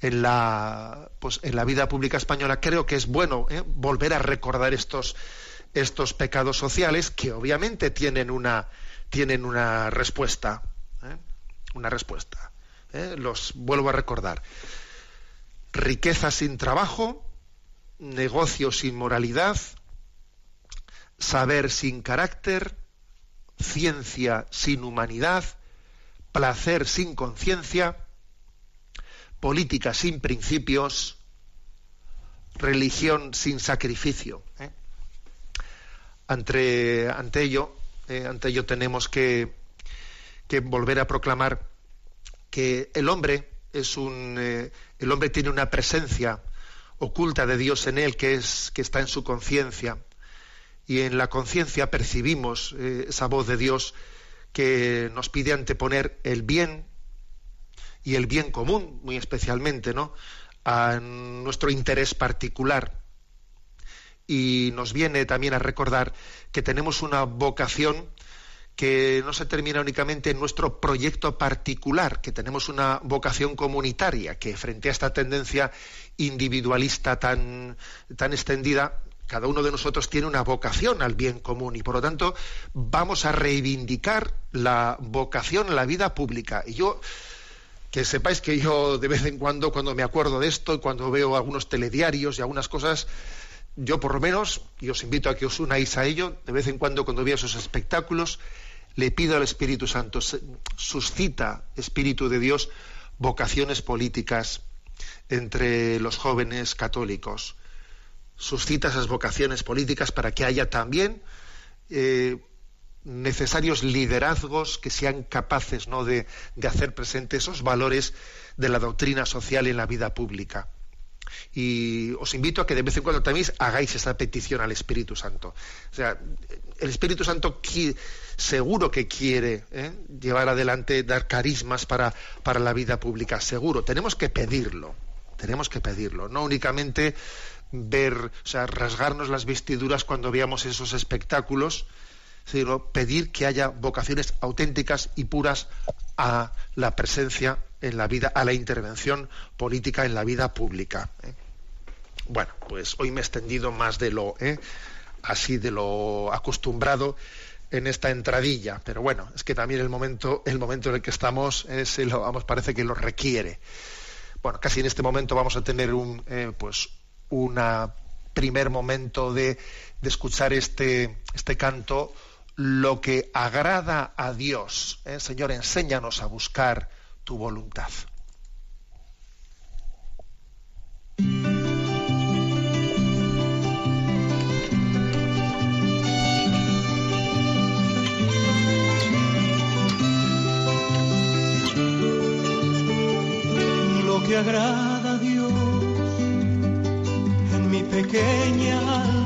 en 0.00 0.22
la, 0.22 1.10
pues, 1.18 1.40
en 1.42 1.56
la 1.56 1.64
vida 1.64 1.88
pública 1.88 2.18
española, 2.18 2.60
creo 2.60 2.86
que 2.86 2.94
es 2.94 3.06
bueno 3.06 3.46
¿eh? 3.50 3.64
volver 3.66 4.12
a 4.14 4.20
recordar 4.20 4.74
estos, 4.74 5.16
estos 5.74 6.14
pecados 6.14 6.56
sociales 6.56 7.10
que 7.10 7.32
obviamente 7.32 7.90
tienen 7.90 8.30
una, 8.30 8.68
tienen 9.10 9.44
una 9.44 9.90
respuesta. 9.90 10.62
Una 11.74 11.90
respuesta. 11.90 12.52
Los 13.18 13.52
vuelvo 13.54 13.90
a 13.90 13.92
recordar 13.92 14.42
riqueza 15.76 16.30
sin 16.30 16.56
trabajo, 16.56 17.24
negocio 17.98 18.72
sin 18.72 18.96
moralidad, 18.96 19.56
saber 21.18 21.70
sin 21.70 22.02
carácter, 22.02 22.76
ciencia 23.58 24.46
sin 24.50 24.84
humanidad, 24.84 25.44
placer 26.32 26.86
sin 26.86 27.14
conciencia, 27.14 27.96
política 29.40 29.94
sin 29.94 30.20
principios, 30.20 31.18
religión 32.54 33.34
sin 33.34 33.60
sacrificio. 33.60 34.42
¿eh? 34.58 34.70
Ante, 36.26 37.42
ello, 37.42 37.74
eh, 38.08 38.26
ante 38.28 38.48
ello 38.48 38.66
tenemos 38.66 39.08
que 39.08 39.54
volver 40.64 41.00
a 41.00 41.06
proclamar 41.06 41.68
que 42.50 42.90
el 42.94 43.08
hombre 43.08 43.55
es 43.78 43.96
un, 43.96 44.36
eh, 44.38 44.72
el 44.98 45.12
hombre 45.12 45.30
tiene 45.30 45.50
una 45.50 45.70
presencia 45.70 46.42
oculta 46.98 47.46
de 47.46 47.56
Dios 47.56 47.86
en 47.86 47.98
él 47.98 48.16
que, 48.16 48.34
es, 48.34 48.70
que 48.74 48.82
está 48.82 49.00
en 49.00 49.06
su 49.06 49.24
conciencia. 49.24 49.98
Y 50.86 51.00
en 51.00 51.18
la 51.18 51.28
conciencia 51.28 51.90
percibimos 51.90 52.74
eh, 52.78 53.06
esa 53.08 53.26
voz 53.26 53.46
de 53.46 53.56
Dios 53.56 53.94
que 54.52 55.10
nos 55.14 55.28
pide 55.28 55.52
anteponer 55.52 56.18
el 56.24 56.42
bien 56.42 56.86
y 58.02 58.14
el 58.14 58.26
bien 58.26 58.50
común, 58.50 59.00
muy 59.02 59.16
especialmente, 59.16 59.92
¿no? 59.92 60.14
a 60.64 60.98
nuestro 61.00 61.70
interés 61.70 62.14
particular. 62.14 63.00
Y 64.26 64.72
nos 64.74 64.92
viene 64.92 65.24
también 65.26 65.54
a 65.54 65.58
recordar 65.58 66.12
que 66.50 66.62
tenemos 66.62 67.02
una 67.02 67.22
vocación 67.24 68.08
que 68.76 69.22
no 69.24 69.32
se 69.32 69.46
termina 69.46 69.80
únicamente 69.80 70.30
en 70.30 70.38
nuestro 70.38 70.80
proyecto 70.80 71.38
particular, 71.38 72.20
que 72.20 72.30
tenemos 72.30 72.68
una 72.68 73.00
vocación 73.02 73.56
comunitaria, 73.56 74.38
que 74.38 74.54
frente 74.54 74.90
a 74.90 74.92
esta 74.92 75.14
tendencia 75.14 75.72
individualista 76.18 77.18
tan, 77.18 77.78
tan 78.16 78.34
extendida, 78.34 79.00
cada 79.26 79.48
uno 79.48 79.62
de 79.62 79.72
nosotros 79.72 80.10
tiene 80.10 80.26
una 80.26 80.42
vocación 80.42 81.02
al 81.02 81.14
bien 81.14 81.40
común 81.40 81.74
y 81.74 81.82
por 81.82 81.96
lo 81.96 82.02
tanto 82.02 82.34
vamos 82.74 83.24
a 83.24 83.32
reivindicar 83.32 84.34
la 84.52 84.98
vocación 85.00 85.74
la 85.74 85.86
vida 85.86 86.14
pública. 86.14 86.62
Y 86.66 86.74
yo, 86.74 87.00
que 87.90 88.04
sepáis 88.04 88.42
que 88.42 88.58
yo 88.58 88.98
de 88.98 89.08
vez 89.08 89.24
en 89.24 89.38
cuando, 89.38 89.72
cuando 89.72 89.94
me 89.94 90.02
acuerdo 90.02 90.38
de 90.38 90.48
esto 90.48 90.74
y 90.74 90.78
cuando 90.78 91.10
veo 91.10 91.34
algunos 91.34 91.68
telediarios 91.68 92.38
y 92.38 92.42
algunas 92.42 92.68
cosas, 92.68 93.08
yo 93.74 94.00
por 94.00 94.14
lo 94.14 94.20
menos, 94.20 94.62
y 94.80 94.90
os 94.90 95.02
invito 95.02 95.28
a 95.28 95.36
que 95.36 95.46
os 95.46 95.60
unáis 95.60 95.96
a 95.96 96.04
ello, 96.04 96.36
de 96.46 96.52
vez 96.52 96.66
en 96.66 96.78
cuando 96.78 97.04
cuando 97.04 97.24
veo 97.24 97.34
esos 97.34 97.56
espectáculos, 97.56 98.38
le 98.96 99.10
pido 99.10 99.36
al 99.36 99.42
Espíritu 99.42 99.86
Santo, 99.86 100.20
suscita, 100.20 101.64
Espíritu 101.76 102.28
de 102.28 102.38
Dios, 102.38 102.70
vocaciones 103.18 103.82
políticas 103.82 104.62
entre 105.28 106.00
los 106.00 106.16
jóvenes 106.16 106.74
católicos. 106.74 107.56
Suscita 108.36 108.88
esas 108.88 109.06
vocaciones 109.06 109.62
políticas 109.62 110.12
para 110.12 110.32
que 110.32 110.44
haya 110.44 110.70
también 110.70 111.22
eh, 111.90 112.38
necesarios 113.04 113.82
liderazgos 113.84 114.78
que 114.78 114.90
sean 114.90 115.22
capaces 115.22 115.88
¿no? 115.88 116.04
de, 116.04 116.26
de 116.56 116.68
hacer 116.68 116.94
presente 116.94 117.36
esos 117.36 117.62
valores 117.62 118.14
de 118.56 118.68
la 118.70 118.78
doctrina 118.78 119.26
social 119.26 119.66
en 119.66 119.76
la 119.76 119.86
vida 119.86 120.14
pública. 120.14 120.70
Y 121.54 122.12
os 122.20 122.34
invito 122.34 122.60
a 122.60 122.66
que 122.66 122.74
de 122.74 122.82
vez 122.82 122.96
en 122.96 123.02
cuando 123.02 123.22
también 123.22 123.46
hagáis 123.58 123.94
esa 123.94 124.16
petición 124.16 124.60
al 124.60 124.72
Espíritu 124.72 125.16
Santo. 125.16 125.54
O 125.92 125.94
sea, 125.94 126.18
el 126.78 126.90
Espíritu 126.90 127.24
Santo 127.24 127.60
seguro 128.36 128.90
que 128.90 129.08
quiere 129.08 129.64
¿eh? 129.72 129.92
llevar 130.20 130.48
adelante, 130.48 131.02
dar 131.02 131.26
carismas 131.26 131.86
para, 131.86 132.14
para 132.42 132.60
la 132.60 132.72
vida 132.72 133.00
pública, 133.00 133.40
seguro. 133.40 133.82
Tenemos 133.84 134.14
que 134.14 134.28
pedirlo, 134.28 134.94
tenemos 135.36 135.68
que 135.68 135.80
pedirlo, 135.80 136.28
no 136.28 136.42
únicamente 136.44 137.14
ver, 137.72 138.14
o 138.14 138.46
sea, 138.46 138.66
rasgarnos 138.66 139.28
las 139.28 139.44
vestiduras 139.44 140.04
cuando 140.04 140.30
veamos 140.30 140.66
esos 140.66 140.92
espectáculos, 140.92 141.86
sino 142.46 142.84
pedir 142.86 143.32
que 143.32 143.44
haya 143.44 143.68
vocaciones 143.68 144.34
auténticas 144.40 145.10
y 145.16 145.24
puras 145.24 145.68
a 146.16 146.52
la 146.74 146.96
presencia 146.96 147.58
en 147.80 147.96
la 147.96 148.06
vida, 148.06 148.28
a 148.34 148.44
la 148.44 148.52
intervención 148.52 149.28
política 149.56 150.06
en 150.06 150.14
la 150.14 150.24
vida 150.24 150.54
pública. 150.54 151.10
¿eh? 151.22 151.34
Bueno, 152.28 152.52
pues 152.68 152.94
hoy 152.98 153.10
me 153.10 153.20
he 153.20 153.22
extendido 153.22 153.72
más 153.72 153.98
de 153.98 154.10
lo, 154.10 154.36
¿eh? 154.40 154.58
así 155.22 155.58
de 155.58 155.72
lo 155.72 156.32
acostumbrado 156.32 157.16
en 157.72 157.88
esta 157.88 158.10
entradilla, 158.10 158.80
pero 158.84 159.02
bueno, 159.02 159.28
es 159.34 159.42
que 159.42 159.54
también 159.54 159.80
el 159.80 159.88
momento, 159.88 160.42
el 160.46 160.58
momento 160.58 160.90
en 160.90 160.96
el 160.96 161.02
que 161.02 161.10
estamos, 161.10 161.66
es, 161.68 161.98
lo, 161.98 162.20
vamos, 162.20 162.44
parece 162.44 162.74
que 162.74 162.84
lo 162.84 162.94
requiere. 162.94 163.58
Bueno, 164.40 164.60
casi 164.60 164.80
en 164.80 164.86
este 164.86 165.02
momento 165.02 165.34
vamos 165.34 165.56
a 165.56 165.64
tener 165.64 165.92
un, 165.92 166.22
eh, 166.28 166.52
pues, 166.56 166.88
una 167.28 167.92
primer 168.34 168.70
momento 168.70 169.32
de, 169.32 169.58
de, 170.00 170.08
escuchar 170.08 170.52
este, 170.52 171.16
este 171.34 171.56
canto, 171.56 172.12
lo 172.56 173.00
que 173.00 173.30
agrada 173.34 174.12
a 174.16 174.32
Dios. 174.32 175.00
¿eh? 175.04 175.20
Señor, 175.20 175.52
enséñanos 175.52 176.22
a 176.22 176.26
buscar 176.26 176.88
tu 177.24 177.36
voluntad. 177.38 177.90
que 194.26 194.32
que 194.32 194.36
agrada 194.38 195.12
a 195.12 195.18
Dios 195.18 195.52
en 197.54 197.70
mi 197.70 197.82
pequeña 197.84 199.02
alma 199.02 199.25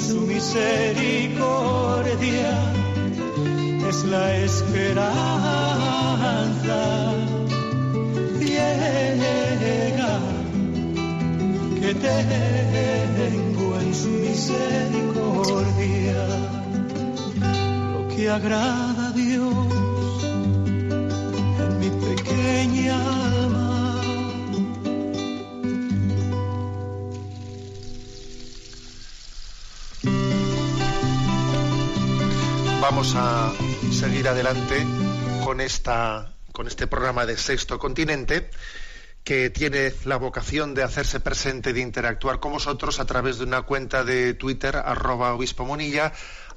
su 0.00 0.22
misericordia. 0.22 2.72
Es 3.88 4.04
la 4.04 4.36
esperanza 4.36 5.20
ciega 8.38 10.18
que 11.80 11.94
tengo 11.94 13.80
en 13.80 13.94
su 13.94 14.08
misericordia 14.08 16.26
lo 17.92 18.08
que 18.08 18.30
agrada 18.30 18.99
Vamos 33.00 33.16
a 33.16 33.50
seguir 33.92 34.28
adelante 34.28 34.86
con 35.42 35.62
esta 35.62 36.34
con 36.52 36.66
este 36.66 36.86
programa 36.86 37.24
de 37.24 37.38
Sexto 37.38 37.78
Continente 37.78 38.50
que 39.24 39.48
tiene 39.48 39.94
la 40.04 40.18
vocación 40.18 40.74
de 40.74 40.82
hacerse 40.82 41.18
presente, 41.18 41.72
de 41.72 41.80
interactuar 41.80 42.40
con 42.40 42.52
vosotros 42.52 43.00
a 43.00 43.06
través 43.06 43.38
de 43.38 43.44
una 43.44 43.62
cuenta 43.62 44.04
de 44.04 44.34
Twitter, 44.34 44.76
arroba 44.76 45.32
obispo 45.32 45.66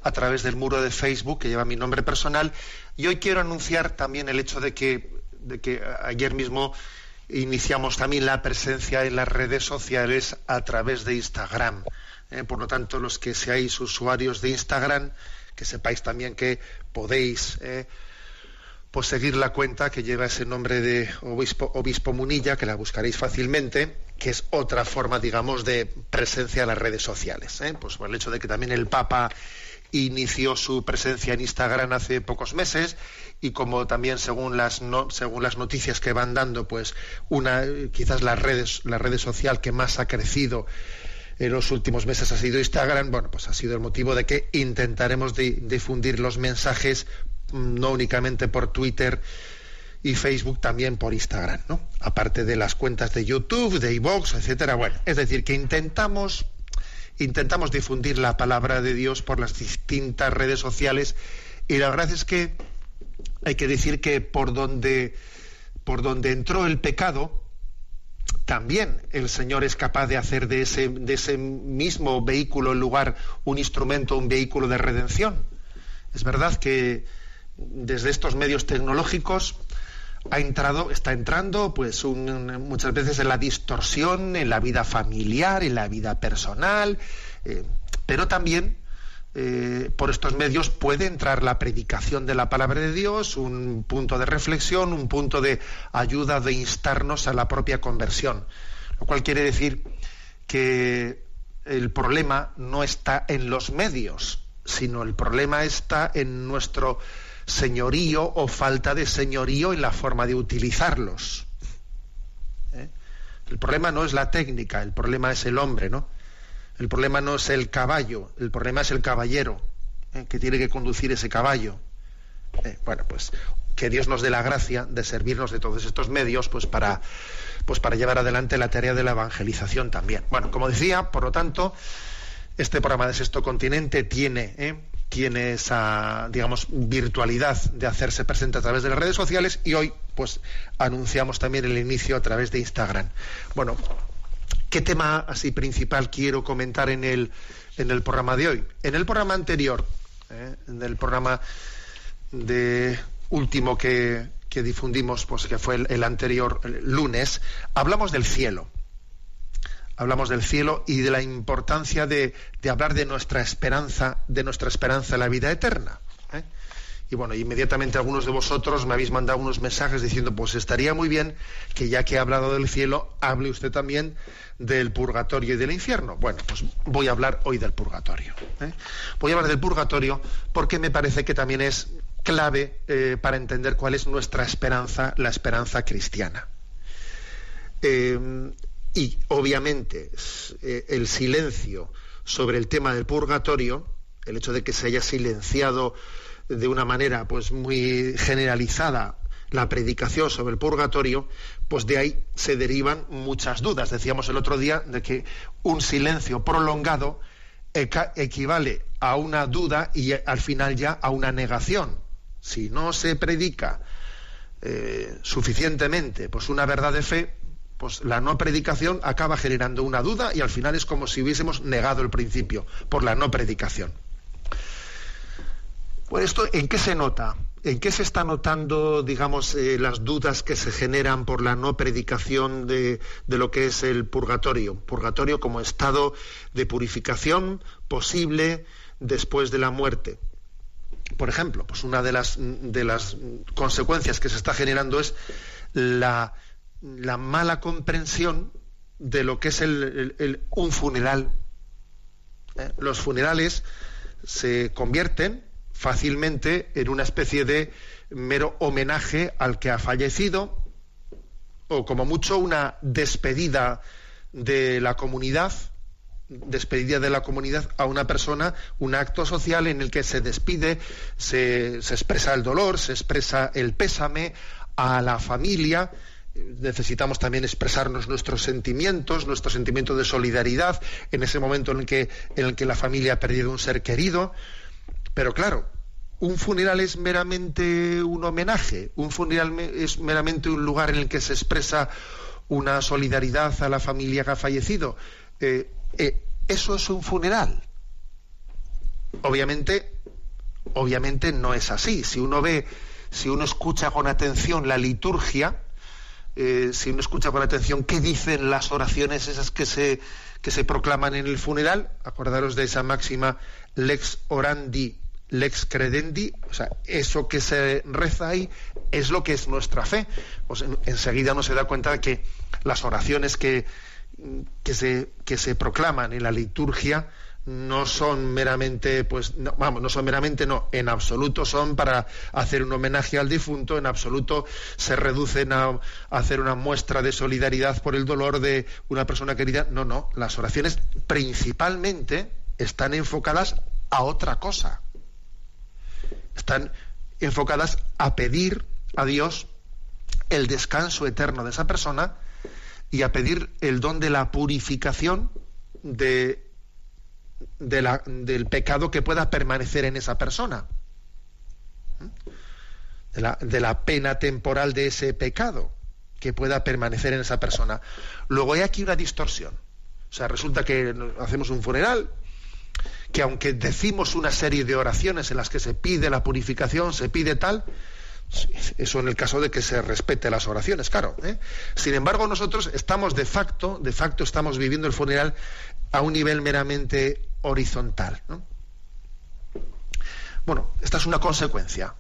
a 0.02 0.12
través 0.12 0.44
del 0.44 0.58
muro 0.58 0.82
de 0.82 0.92
Facebook 0.92 1.40
que 1.40 1.48
lleva 1.48 1.64
mi 1.64 1.78
nombre 1.78 2.04
personal. 2.04 2.52
Y 2.98 3.08
hoy 3.08 3.20
quiero 3.20 3.40
anunciar 3.40 3.92
también 3.92 4.28
el 4.28 4.38
hecho 4.38 4.60
de 4.60 4.74
que, 4.74 5.22
de 5.40 5.62
que 5.62 5.82
ayer 6.02 6.34
mismo 6.34 6.74
iniciamos 7.30 7.96
también 7.96 8.26
la 8.26 8.42
presencia 8.42 9.06
en 9.06 9.16
las 9.16 9.30
redes 9.30 9.64
sociales 9.64 10.36
a 10.48 10.60
través 10.66 11.06
de 11.06 11.16
Instagram. 11.16 11.86
Eh, 12.32 12.44
por 12.44 12.60
lo 12.60 12.68
tanto, 12.68 13.00
los 13.00 13.18
que 13.18 13.34
seáis 13.34 13.80
usuarios 13.80 14.42
de 14.42 14.50
Instagram, 14.50 15.12
que 15.56 15.66
sepáis 15.66 16.02
también 16.02 16.36
que 16.36 16.60
podéis 16.92 17.58
eh, 17.62 17.86
seguir 19.02 19.36
la 19.36 19.50
cuenta 19.50 19.90
que 19.90 20.04
lleva 20.04 20.26
ese 20.26 20.46
nombre 20.46 20.80
de 20.82 21.10
obispo, 21.22 21.72
obispo 21.74 22.14
Munilla, 22.14 22.58
que 22.58 22.68
la 22.68 22.76
buscaréis 22.76 23.18
fácilmente, 23.18 23.96
que 24.20 24.30
es 24.30 24.46
otra 24.52 24.86
forma, 24.86 25.20
digamos, 25.20 25.66
de 25.66 25.86
presencia 25.86 26.62
en 26.64 26.68
las 26.68 26.78
redes 26.78 27.02
sociales. 27.02 27.60
¿eh? 27.62 27.74
Pues 27.80 27.98
por 27.98 28.10
el 28.10 28.16
hecho 28.16 28.30
de 28.30 28.40
que 28.40 28.48
también 28.48 28.72
el 28.72 28.88
Papa 28.88 29.30
inició 29.92 30.56
su 30.56 30.86
presencia 30.86 31.34
en 31.34 31.42
Instagram 31.42 31.94
hace 31.94 32.22
pocos 32.22 32.54
meses 32.54 32.98
y 33.42 33.52
como 33.52 33.86
también 33.86 34.18
según 34.18 34.58
las 34.58 34.82
no, 34.82 35.10
según 35.12 35.44
las 35.44 35.58
noticias 35.58 36.00
que 36.00 36.14
van 36.14 36.34
dando, 36.34 36.68
pues 36.68 36.96
una 37.30 37.64
quizás 37.92 38.24
las 38.24 38.42
redes 38.42 38.82
la 38.86 38.98
red 38.98 39.18
social 39.20 39.62
que 39.62 39.72
más 39.72 40.00
ha 40.00 40.08
crecido 40.08 40.66
en 41.40 41.52
los 41.52 41.72
últimos 41.72 42.06
meses 42.06 42.32
ha 42.32 42.38
sido 42.38 42.60
Instagram, 42.60 43.12
bueno, 43.12 43.32
pues 43.32 43.48
ha 43.48 43.54
sido 43.54 43.74
el 43.74 43.80
motivo 43.80 44.16
de 44.16 44.26
que 44.26 44.50
intentaremos 44.52 45.36
di- 45.36 45.58
difundir 45.62 46.20
los 46.20 46.38
mensajes 46.38 47.08
mm, 47.52 47.76
no 47.80 47.92
únicamente 47.92 48.48
por 48.48 48.72
Twitter 48.72 49.20
y 50.04 50.16
Facebook, 50.16 50.60
también 50.60 50.98
por 50.98 51.14
Instagram, 51.14 51.62
¿no? 51.70 51.80
Aparte 52.02 52.44
de 52.44 52.56
las 52.58 52.76
cuentas 52.76 53.14
de 53.14 53.24
YouTube, 53.26 53.80
de 53.80 53.94
iVoox, 53.94 54.34
etcétera. 54.36 54.76
Bueno, 54.76 54.96
es 55.06 55.16
decir, 55.16 55.44
que 55.44 55.54
intentamos 55.54 56.46
intentamos 57.20 57.70
difundir 57.72 58.18
la 58.18 58.38
palabra 58.38 58.82
de 58.82 58.96
Dios 58.96 59.22
por 59.22 59.40
las 59.40 59.58
distintas 59.60 60.34
redes 60.34 60.60
sociales 60.60 61.16
y 61.68 61.78
la 61.78 61.90
verdad 61.92 62.12
es 62.12 62.26
que 62.26 62.56
hay 63.46 63.54
que 63.56 63.68
decir 63.68 64.02
que 64.02 64.20
por 64.20 64.54
donde 64.54 65.14
por 65.84 66.02
donde 66.02 66.32
entró 66.32 66.66
el 66.66 66.80
pecado 66.80 67.43
también 68.46 69.02
el 69.12 69.30
Señor 69.30 69.64
es 69.64 69.76
capaz 69.76 70.08
de 70.08 70.18
hacer 70.18 70.48
de 70.48 70.62
ese, 70.62 70.90
de 70.90 71.14
ese 71.14 71.38
mismo 71.38 72.24
vehículo 72.24 72.74
en 72.74 72.80
lugar 72.80 73.16
un 73.46 73.58
instrumento, 73.58 74.18
un 74.18 74.28
vehículo 74.28 74.68
de 74.68 74.78
redención. 74.78 75.46
Es 76.14 76.24
verdad 76.24 76.56
que 76.58 77.06
desde 77.58 78.10
estos 78.10 78.36
medios 78.36 78.66
tecnológicos 78.66 79.56
ha 80.30 80.40
entrado, 80.40 80.92
está 80.92 81.12
entrando, 81.12 81.74
pues 81.74 82.04
un- 82.04 82.68
muchas 82.68 82.94
veces 82.94 83.20
en 83.20 83.28
la 83.30 83.38
distorsión, 83.38 84.36
en 84.36 84.50
la 84.50 84.60
vida 84.60 84.84
familiar, 84.84 85.64
en 85.64 85.76
la 85.76 85.88
vida 85.88 86.20
personal, 86.20 86.98
eh, 87.46 87.64
pero 88.06 88.28
también 88.28 88.78
eh, 89.36 89.90
por 89.96 90.12
estos 90.12 90.36
medios 90.36 90.70
puede 90.70 91.08
entrar 91.08 91.42
la 91.42 91.58
predicación 91.58 92.28
de 92.28 92.36
la 92.36 92.50
palabra 92.50 92.82
de 92.82 92.94
Dios, 92.94 93.36
un 93.36 93.84
punto 93.84 94.20
de 94.20 94.26
reflexión, 94.26 94.94
un 94.94 95.08
punto 95.08 95.42
de 95.42 95.60
ayuda 95.92 96.40
de 96.40 96.54
instarnos 96.54 97.28
a 97.28 97.34
la 97.34 97.48
propia 97.48 97.82
conversión. 97.82 98.46
Lo 99.00 99.08
cual 99.08 99.24
quiere 99.24 99.42
decir 99.42 99.84
que 100.46 101.24
el 101.66 101.92
problema 101.92 102.54
no 102.58 102.84
está 102.84 103.26
en 103.28 103.50
los 103.50 103.72
medios, 103.72 104.44
sino 104.66 105.02
el 105.02 105.16
problema 105.16 105.64
está 105.64 106.12
en 106.14 106.48
nuestro 106.48 107.00
señorío 107.46 108.24
o 108.36 108.48
falta 108.48 108.94
de 108.94 109.06
señorío 109.06 109.74
en 109.74 109.82
la 109.82 109.92
forma 109.92 110.28
de 110.28 110.36
utilizarlos. 110.36 111.46
¿Eh? 112.74 112.90
El 113.50 113.58
problema 113.58 113.92
no 113.92 114.06
es 114.06 114.14
la 114.14 114.30
técnica, 114.30 114.84
el 114.84 114.94
problema 114.94 115.32
es 115.32 115.46
el 115.46 115.58
hombre, 115.58 115.90
¿no? 115.90 116.08
El 116.80 116.90
problema 116.90 117.22
no 117.22 117.36
es 117.36 117.50
el 117.50 117.70
caballo, 117.70 118.32
el 118.40 118.52
problema 118.52 118.82
es 118.82 118.92
el 118.92 119.02
caballero 119.02 119.62
¿eh? 120.14 120.26
que 120.28 120.40
tiene 120.40 120.58
que 120.58 120.70
conducir 120.70 121.12
ese 121.12 121.30
caballo. 121.30 121.78
Eh, 122.64 122.78
bueno, 122.86 123.04
pues 123.08 123.32
que 123.76 123.90
Dios 123.90 124.08
nos 124.08 124.22
dé 124.22 124.30
la 124.30 124.42
gracia 124.42 124.86
de 124.86 125.04
servirnos 125.04 125.52
de 125.52 125.60
todos 125.60 125.86
estos 125.86 126.10
medios 126.10 126.50
pues 126.50 126.66
para, 126.66 127.02
pues 127.66 127.80
para 127.80 127.96
llevar 127.96 128.18
adelante 128.20 128.58
la 128.58 128.70
tarea 128.70 128.94
de 128.94 129.04
la 129.04 129.12
evangelización 129.12 129.92
también. 129.92 130.24
Bueno, 130.30 130.52
como 130.52 130.70
decía, 130.70 131.12
por 131.12 131.24
lo 131.24 131.32
tanto, 131.32 131.74
este 132.58 132.82
programa 132.82 133.08
de 133.08 133.14
Sexto 133.14 133.42
Continente 133.42 134.04
tiene, 134.04 134.54
¿eh? 134.58 134.76
tiene 135.10 135.54
esa, 135.54 136.28
digamos, 136.32 136.68
virtualidad 136.70 137.60
de 137.72 137.88
hacerse 137.88 138.26
presente 138.26 138.60
a 138.60 138.62
través 138.62 138.84
de 138.84 138.90
las 138.90 139.00
redes 139.00 139.16
sociales 139.16 139.60
y 139.64 139.74
hoy, 139.74 139.94
pues, 140.16 140.40
anunciamos 140.78 141.40
también 141.40 141.66
el 141.66 141.78
inicio 141.78 142.16
a 142.16 142.22
través 142.22 142.52
de 142.52 142.60
Instagram. 142.60 143.10
Bueno, 143.56 143.76
¿qué 144.74 144.82
tema 144.82 145.20
así 145.28 145.52
principal 145.52 146.10
quiero 146.10 146.44
comentar 146.44 146.90
en 146.90 147.04
el, 147.04 147.32
en 147.78 147.92
el 147.92 148.02
programa 148.02 148.36
de 148.36 148.48
hoy? 148.48 148.64
En 148.82 148.96
el 148.96 149.06
programa 149.06 149.36
anterior, 149.36 149.86
¿eh? 150.32 150.56
en 150.68 150.82
el 150.82 150.98
programa 150.98 151.40
de 152.32 153.00
último 153.30 153.78
que, 153.78 154.30
difundimos, 154.50 155.28
pues 155.28 155.46
que 155.46 155.60
fue 155.60 155.76
el, 155.76 156.04
anterior 156.04 156.60
lunes, 156.82 157.42
hablamos 157.76 158.12
del 158.12 158.26
cielo. 158.26 158.68
Hablamos 159.96 160.30
del 160.30 160.42
cielo 160.42 160.84
y 160.88 161.02
de 161.02 161.12
la 161.12 161.22
importancia 161.22 162.08
de, 162.08 162.34
hablar 162.68 162.96
de 162.96 163.06
nuestra 163.06 163.42
esperanza, 163.42 164.24
de 164.28 164.44
nuestra 164.44 164.70
esperanza 164.70 165.14
en 165.14 165.20
la 165.20 165.30
vida 165.30 165.52
eterna. 165.52 166.00
Y 167.14 167.16
bueno, 167.16 167.36
inmediatamente 167.36 168.00
algunos 168.00 168.26
de 168.26 168.32
vosotros 168.32 168.88
me 168.88 168.96
habéis 168.96 169.12
mandado 169.12 169.38
unos 169.38 169.62
mensajes 169.62 170.02
diciendo, 170.02 170.36
pues 170.36 170.56
estaría 170.56 170.96
muy 170.96 171.10
bien 171.10 171.36
que 171.76 171.88
ya 171.88 172.04
que 172.04 172.16
he 172.16 172.18
hablado 172.18 172.54
del 172.54 172.68
cielo, 172.68 173.14
hable 173.22 173.52
usted 173.52 173.70
también 173.70 174.16
del 174.58 174.92
purgatorio 174.92 175.54
y 175.54 175.58
del 175.58 175.72
infierno. 175.72 176.18
Bueno, 176.18 176.40
pues 176.48 176.64
voy 176.86 177.10
a 177.10 177.12
hablar 177.12 177.40
hoy 177.44 177.60
del 177.60 177.72
purgatorio. 177.72 178.34
¿eh? 178.62 178.74
Voy 179.20 179.32
a 179.32 179.36
hablar 179.36 179.48
del 179.48 179.60
purgatorio 179.60 180.22
porque 180.54 180.80
me 180.80 180.90
parece 180.90 181.24
que 181.24 181.36
también 181.36 181.62
es 181.62 181.90
clave 182.24 182.80
eh, 182.88 183.16
para 183.22 183.38
entender 183.38 183.76
cuál 183.76 183.94
es 183.94 184.08
nuestra 184.08 184.44
esperanza, 184.44 185.14
la 185.18 185.30
esperanza 185.30 185.86
cristiana. 185.86 186.48
Eh, 187.84 188.18
y 188.96 189.20
obviamente 189.28 190.10
el 190.64 191.08
silencio 191.08 191.94
sobre 192.24 192.58
el 192.58 192.68
tema 192.68 192.96
del 192.96 193.06
purgatorio, 193.06 193.86
el 194.26 194.38
hecho 194.38 194.52
de 194.52 194.64
que 194.64 194.74
se 194.74 194.88
haya 194.88 195.02
silenciado 195.02 195.94
de 196.50 196.68
una 196.68 196.86
manera 196.86 197.28
pues 197.28 197.52
muy 197.52 198.16
generalizada 198.18 199.18
la 199.50 199.70
predicación 199.70 200.30
sobre 200.30 200.54
el 200.54 200.58
purgatorio, 200.58 201.28
pues 201.68 201.86
de 201.86 201.98
ahí 201.98 202.26
se 202.36 202.56
derivan 202.56 203.06
muchas 203.10 203.62
dudas. 203.62 203.90
Decíamos 203.92 204.30
el 204.30 204.38
otro 204.38 204.58
día 204.58 204.80
de 204.80 205.02
que 205.02 205.26
un 205.62 205.82
silencio 205.82 206.44
prolongado 206.44 207.20
equivale 207.74 208.86
a 209.00 209.16
una 209.16 209.48
duda 209.48 209.92
y 209.94 210.14
al 210.14 210.40
final 210.40 210.76
ya 210.76 210.92
a 210.92 211.10
una 211.10 211.32
negación 211.32 212.04
si 212.44 212.70
no 212.70 212.92
se 212.92 213.16
predica 213.16 213.80
eh, 214.62 215.18
suficientemente 215.22 216.28
pues 216.28 216.50
una 216.50 216.66
verdad 216.66 216.92
de 216.92 217.02
fe, 217.02 217.34
pues 217.78 218.04
la 218.04 218.20
no 218.20 218.38
predicación 218.38 219.00
acaba 219.04 219.38
generando 219.38 219.82
una 219.84 220.02
duda 220.02 220.32
y 220.36 220.42
al 220.42 220.50
final 220.50 220.76
es 220.76 220.86
como 220.86 221.08
si 221.08 221.22
hubiésemos 221.22 221.62
negado 221.62 222.02
el 222.02 222.10
principio 222.10 222.66
por 222.90 223.04
la 223.04 223.16
no 223.16 223.32
predicación. 223.32 223.94
Esto, 226.20 226.48
¿en 226.54 226.68
qué 226.68 226.78
se 226.78 226.96
nota? 226.96 227.36
¿En 227.64 227.80
qué 227.80 227.92
se 227.92 228.04
está 228.04 228.24
notando, 228.24 229.04
digamos, 229.04 229.56
eh, 229.56 229.80
las 229.80 230.04
dudas 230.04 230.44
que 230.44 230.56
se 230.56 230.72
generan 230.72 231.26
por 231.26 231.42
la 231.42 231.56
no 231.56 231.78
predicación 231.78 232.68
de, 232.68 233.00
lo 233.28 233.52
que 233.52 233.68
es 233.68 233.84
el 233.84 234.06
purgatorio? 234.06 234.76
Purgatorio 234.76 235.40
como 235.40 235.62
estado 235.62 236.14
de 236.54 236.66
purificación 236.66 237.64
posible 237.88 238.66
después 239.00 239.50
de 239.52 239.60
la 239.60 239.72
muerte 239.72 240.20
por 241.18 241.30
ejemplo, 241.30 241.68
pues 241.68 241.84
una 241.84 242.02
de 242.02 242.12
las, 242.12 242.38
de 242.40 242.84
las 242.84 243.18
consecuencias 243.54 244.20
que 244.20 244.30
se 244.30 244.38
está 244.38 244.54
generando 244.54 245.00
es 245.00 245.14
la, 245.74 246.34
mala 246.82 247.60
comprensión 247.60 248.52
de 248.98 249.24
lo 249.24 249.40
que 249.40 249.50
es 249.50 249.62
un 249.62 250.72
funeral. 250.72 251.32
¿Eh? 252.56 252.72
Los 252.80 253.00
funerales 253.00 253.64
se 254.24 254.74
convierten 254.74 255.44
fácilmente 255.74 256.72
en 256.76 256.90
una 256.90 257.04
especie 257.04 257.46
de 257.46 257.74
mero 258.10 258.56
homenaje 258.60 259.34
al 259.38 259.60
que 259.60 259.72
ha 259.72 259.80
fallecido 259.80 260.64
o 261.68 261.86
como 261.86 262.06
mucho 262.06 262.38
una 262.38 262.78
despedida 262.82 263.82
de 264.32 264.80
la 264.80 264.96
comunidad 264.96 265.52
despedida 266.30 267.00
de 267.00 267.10
la 267.10 267.22
comunidad 267.22 267.70
a 267.78 267.86
una 267.86 268.08
persona, 268.08 268.54
un 268.80 268.96
acto 268.96 269.26
social 269.26 269.68
en 269.68 269.82
el 269.82 269.92
que 269.92 270.04
se 270.04 270.22
despide, 270.22 270.80
se, 271.18 271.76
expresa 271.76 272.34
el 272.34 272.44
dolor, 272.44 272.80
se 272.80 272.94
expresa 272.94 273.52
el 273.54 273.74
pésame 273.74 274.34
a 274.76 275.02
la 275.02 275.20
familia, 275.20 275.92
necesitamos 276.34 277.20
también 277.20 277.44
expresarnos 277.44 278.08
nuestros 278.08 278.42
sentimientos, 278.42 279.28
nuestro 279.28 279.52
sentimiento 279.52 279.96
de 279.96 280.06
solidaridad 280.06 280.82
en 281.12 281.24
ese 281.24 281.40
momento 281.40 281.72
en 281.72 281.82
el 281.82 281.86
que, 281.86 282.10
en 282.36 282.46
el 282.46 282.56
que 282.56 282.66
la 282.66 282.76
familia 282.76 283.14
ha 283.14 283.20
perdido 283.20 283.52
un 283.52 283.60
ser 283.60 283.84
querido. 283.84 284.34
Pero 285.14 285.34
claro, 285.34 285.66
un 286.20 286.38
funeral 286.38 286.80
es 286.80 286.98
meramente 286.98 288.02
un 288.02 288.24
homenaje, 288.24 288.92
un 288.96 289.12
funeral 289.12 289.60
es 289.60 290.00
meramente 290.00 290.50
un 290.50 290.64
lugar 290.66 290.90
en 290.90 290.96
el 290.96 291.10
que 291.10 291.22
se 291.22 291.34
expresa 291.34 291.90
una 292.48 292.82
solidaridad 292.82 293.62
a 293.62 293.70
la 293.70 293.80
familia 293.80 294.24
que 294.24 294.32
ha 294.32 294.36
fallecido. 294.36 294.96
Eh, 295.40 295.70
eh, 295.98 296.22
eso 296.48 296.76
es 296.76 296.90
un 296.90 297.04
funeral. 297.04 297.62
Obviamente, 299.22 299.92
obviamente 300.74 301.32
no 301.32 301.54
es 301.54 301.72
así. 301.72 302.04
Si 302.04 302.20
uno 302.20 302.42
ve, 302.42 302.66
si 303.12 303.30
uno 303.30 303.44
escucha 303.44 303.92
con 303.92 304.08
atención 304.08 304.68
la 304.68 304.78
liturgia, 304.78 305.62
eh, 306.36 306.72
si 306.74 306.90
uno 306.90 307.02
escucha 307.02 307.32
con 307.32 307.42
atención 307.42 307.84
qué 307.84 308.00
dicen 308.00 308.50
las 308.50 308.72
oraciones 308.72 309.28
esas 309.28 309.52
que 309.52 309.66
se, 309.66 310.00
que 310.42 310.52
se 310.52 310.64
proclaman 310.64 311.16
en 311.16 311.28
el 311.28 311.38
funeral, 311.38 311.92
acordaros 312.04 312.56
de 312.56 312.64
esa 312.64 312.82
máxima 312.82 313.38
lex 313.76 314.20
orandi, 314.30 315.03
lex 315.34 315.66
credendi, 315.66 316.32
o 316.48 316.54
sea, 316.54 316.70
eso 316.86 317.28
que 317.28 317.42
se 317.42 317.82
reza 317.86 318.30
ahí 318.30 318.50
es 318.92 319.10
lo 319.10 319.24
que 319.24 319.34
es 319.34 319.48
nuestra 319.48 319.84
fe. 319.84 320.06
Pues 320.48 320.64
enseguida 320.86 321.34
uno 321.34 321.42
se 321.42 321.56
da 321.56 321.66
cuenta 321.66 321.92
de 321.92 322.00
que 322.00 322.24
las 322.64 322.86
oraciones 322.86 323.36
que, 323.36 323.66
que 324.62 324.74
se, 324.76 325.12
que 325.26 325.38
se 325.38 325.56
proclaman 325.56 326.14
en 326.14 326.22
la 326.22 326.32
liturgia 326.32 327.10
no 327.46 327.88
son 327.88 328.32
meramente, 328.32 329.04
pues, 329.04 329.34
vamos, 329.58 329.82
no 329.82 329.90
son 329.90 330.06
meramente, 330.06 330.46
no, 330.46 330.70
en 330.72 330.88
absoluto 330.88 331.46
son 331.46 331.76
para 331.76 332.08
hacer 332.32 332.64
un 332.64 332.72
homenaje 332.72 333.18
al 333.18 333.28
difunto, 333.28 333.78
en 333.78 333.88
absoluto 333.88 334.46
se 334.78 334.96
reducen 334.96 335.52
a, 335.52 335.80
hacer 336.12 336.40
una 336.40 336.56
muestra 336.56 337.02
de 337.02 337.12
solidaridad 337.12 337.82
por 337.82 337.96
el 337.96 338.06
dolor 338.06 338.40
de 338.40 338.68
una 338.88 339.06
persona 339.08 339.36
querida. 339.36 339.68
No, 339.70 339.84
no, 339.84 340.10
las 340.14 340.38
oraciones 340.38 340.78
principalmente 341.08 342.32
están 342.60 342.94
enfocadas 342.94 343.56
a 343.90 344.04
otra 344.04 344.36
cosa. 344.40 344.82
Están 346.36 346.72
enfocadas 347.20 347.78
a 347.98 348.16
pedir 348.16 348.66
a 348.96 349.06
Dios 349.06 349.48
el 350.30 350.48
descanso 350.48 351.08
eterno 351.08 351.44
de 351.44 351.52
esa 351.52 351.68
persona 351.68 352.16
y 352.92 353.02
a 353.02 353.12
pedir 353.12 353.50
el 353.62 353.80
don 353.80 354.00
de 354.00 354.10
la 354.10 354.32
purificación 354.32 355.32
de, 355.82 356.52
del 357.60 358.46
pecado 358.48 358.92
que 358.92 359.02
pueda 359.02 359.30
permanecer 359.30 359.86
en 359.86 359.98
esa 359.98 360.18
persona. 360.18 360.68
De 363.14 363.22
la, 363.22 363.38
de 363.42 363.60
la, 363.60 363.86
pena 363.86 364.18
temporal 364.18 364.74
de 364.74 364.88
ese 364.88 365.14
pecado 365.14 365.72
que 366.20 366.34
pueda 366.34 366.64
permanecer 366.64 367.14
en 367.14 367.22
esa 367.22 367.40
persona. 367.40 367.82
Luego 368.28 368.54
hay 368.54 368.62
aquí 368.62 368.84
una 368.84 368.96
distorsión. 368.96 369.54
O 370.10 370.14
sea, 370.14 370.28
resulta 370.28 370.64
que 370.64 370.94
hacemos 371.20 371.50
un 371.50 371.62
funeral, 371.62 372.10
que 373.14 373.22
aunque 373.22 373.54
decimos 373.54 374.16
una 374.16 374.32
serie 374.32 374.66
de 374.66 374.76
oraciones 374.76 375.30
en 375.30 375.38
las 375.38 375.50
que 375.50 375.60
se 375.60 375.76
pide 375.76 376.10
la 376.10 376.24
purificación, 376.24 376.94
se 376.94 377.10
pide 377.10 377.36
tal, 377.36 377.64
eso 378.80 379.00
en 379.00 379.08
el 379.08 379.16
caso 379.16 379.40
de 379.40 379.52
que 379.52 379.62
se 379.62 379.84
respete 379.84 380.32
las 380.32 380.48
oraciones, 380.48 380.90
claro. 380.90 381.16
¿eh? 381.24 381.38
Sin 381.76 381.94
embargo, 381.94 382.28
nosotros 382.28 382.72
estamos 382.74 383.14
de 383.16 383.26
facto, 383.26 383.80
de 383.82 383.92
facto 383.92 384.24
estamos 384.24 384.58
viviendo 384.58 384.88
el 384.88 384.94
funeral 384.94 385.36
a 385.92 386.02
un 386.02 386.14
nivel 386.14 386.42
meramente 386.42 387.22
horizontal. 387.44 388.24
Bueno, 390.48 390.74
esta 390.82 390.98
es 390.98 391.06
una 391.06 391.20
consecuencia 391.20 391.94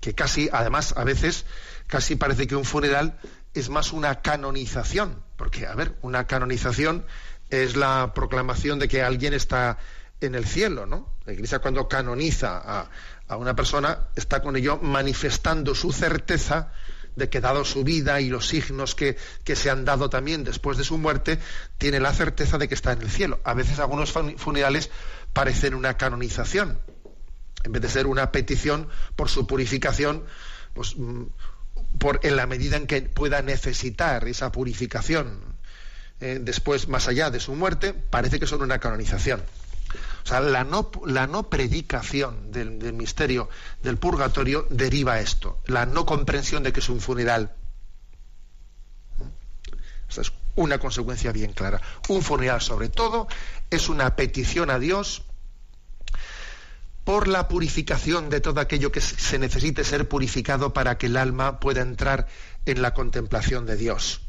que 0.00 0.14
casi, 0.14 0.48
además, 0.52 0.94
a 0.96 1.02
veces 1.02 1.44
casi 1.88 2.14
parece 2.14 2.46
que 2.46 2.54
un 2.54 2.64
funeral 2.64 3.18
es 3.52 3.68
más 3.68 3.92
una 3.92 4.22
canonización, 4.22 5.24
porque, 5.36 5.66
a 5.66 5.74
ver, 5.74 5.96
una 6.02 6.28
canonización 6.28 7.04
es 7.50 7.74
la 7.74 8.12
proclamación 8.14 8.78
de 8.78 8.86
que 8.86 9.02
alguien 9.02 9.34
está 9.34 9.78
en 10.20 10.34
el 10.34 10.46
cielo, 10.46 10.86
¿no? 10.86 11.14
La 11.24 11.32
Iglesia 11.32 11.58
cuando 11.58 11.88
canoniza 11.88 12.88
a, 13.28 13.36
una 13.36 13.56
persona 13.56 14.08
está 14.14 14.40
con 14.40 14.56
ello 14.56 14.78
manifestando 14.78 15.74
su 15.74 15.92
certeza 15.92 16.72
de 17.16 17.28
que 17.28 17.40
dado 17.40 17.64
su 17.64 17.82
vida 17.82 18.20
y 18.20 18.28
los 18.28 18.46
signos 18.46 18.94
que, 18.94 19.16
se 19.44 19.70
han 19.70 19.84
dado 19.84 20.10
también 20.10 20.44
después 20.44 20.78
de 20.78 20.84
su 20.84 20.98
muerte, 20.98 21.38
tiene 21.78 21.98
la 21.98 22.12
certeza 22.12 22.58
de 22.58 22.68
que 22.68 22.74
está 22.74 22.92
en 22.92 23.02
el 23.02 23.10
cielo. 23.10 23.40
A 23.42 23.54
veces 23.54 23.78
algunos 23.78 24.12
funerales 24.36 24.90
parecen 25.32 25.74
una 25.74 25.96
canonización. 25.96 26.78
en 27.64 27.72
vez 27.72 27.82
de 27.82 27.88
ser 27.88 28.06
una 28.06 28.30
petición 28.30 28.88
por 29.16 29.28
su 29.28 29.46
purificación, 29.46 30.24
pues 30.72 30.96
mm, 30.96 31.24
por, 31.98 32.20
en 32.22 32.36
la 32.36 32.46
medida 32.46 32.76
en 32.76 32.86
que 32.86 33.02
pueda 33.02 33.42
necesitar 33.42 34.28
esa 34.28 34.52
purificación 34.52 35.56
eh, 36.20 36.38
después, 36.40 36.86
más 36.88 37.08
allá 37.08 37.30
de 37.30 37.40
su 37.40 37.54
muerte, 37.54 37.92
parece 37.92 38.38
que 38.38 38.46
son 38.46 38.62
una 38.62 38.78
canonización. 38.78 39.42
O 40.24 40.28
sea, 40.28 40.40
la 40.40 40.64
no, 40.64 40.90
la 41.04 41.26
no 41.26 41.48
predicación 41.48 42.50
del, 42.50 42.78
del, 42.78 42.92
misterio 42.92 43.48
del 43.82 43.96
purgatorio 43.96 44.66
deriva 44.70 45.20
esto, 45.20 45.60
la 45.66 45.86
no 45.86 46.04
comprensión 46.04 46.62
de 46.62 46.72
que 46.72 46.80
es 46.80 46.88
un 46.88 47.00
funeral. 47.00 47.54
Esta 50.08 50.22
es 50.22 50.32
una 50.56 50.78
consecuencia 50.78 51.32
bien 51.32 51.52
clara. 51.52 51.80
Un 52.08 52.22
funeral, 52.22 52.60
sobre 52.60 52.88
todo, 52.88 53.28
es 53.70 53.88
una 53.88 54.16
petición 54.16 54.70
a 54.70 54.78
Dios 54.78 55.22
por 57.04 57.28
la 57.28 57.46
purificación 57.46 58.30
de 58.30 58.40
todo 58.40 58.60
aquello 58.60 58.90
que 58.90 59.00
se 59.00 59.38
necesite 59.38 59.84
ser 59.84 60.08
purificado 60.08 60.72
para 60.72 60.98
que 60.98 61.06
el 61.06 61.16
alma 61.16 61.60
pueda 61.60 61.80
entrar 61.80 62.26
en 62.64 62.82
la 62.82 62.94
contemplación 62.94 63.64
de 63.64 63.76
Dios. 63.76 64.22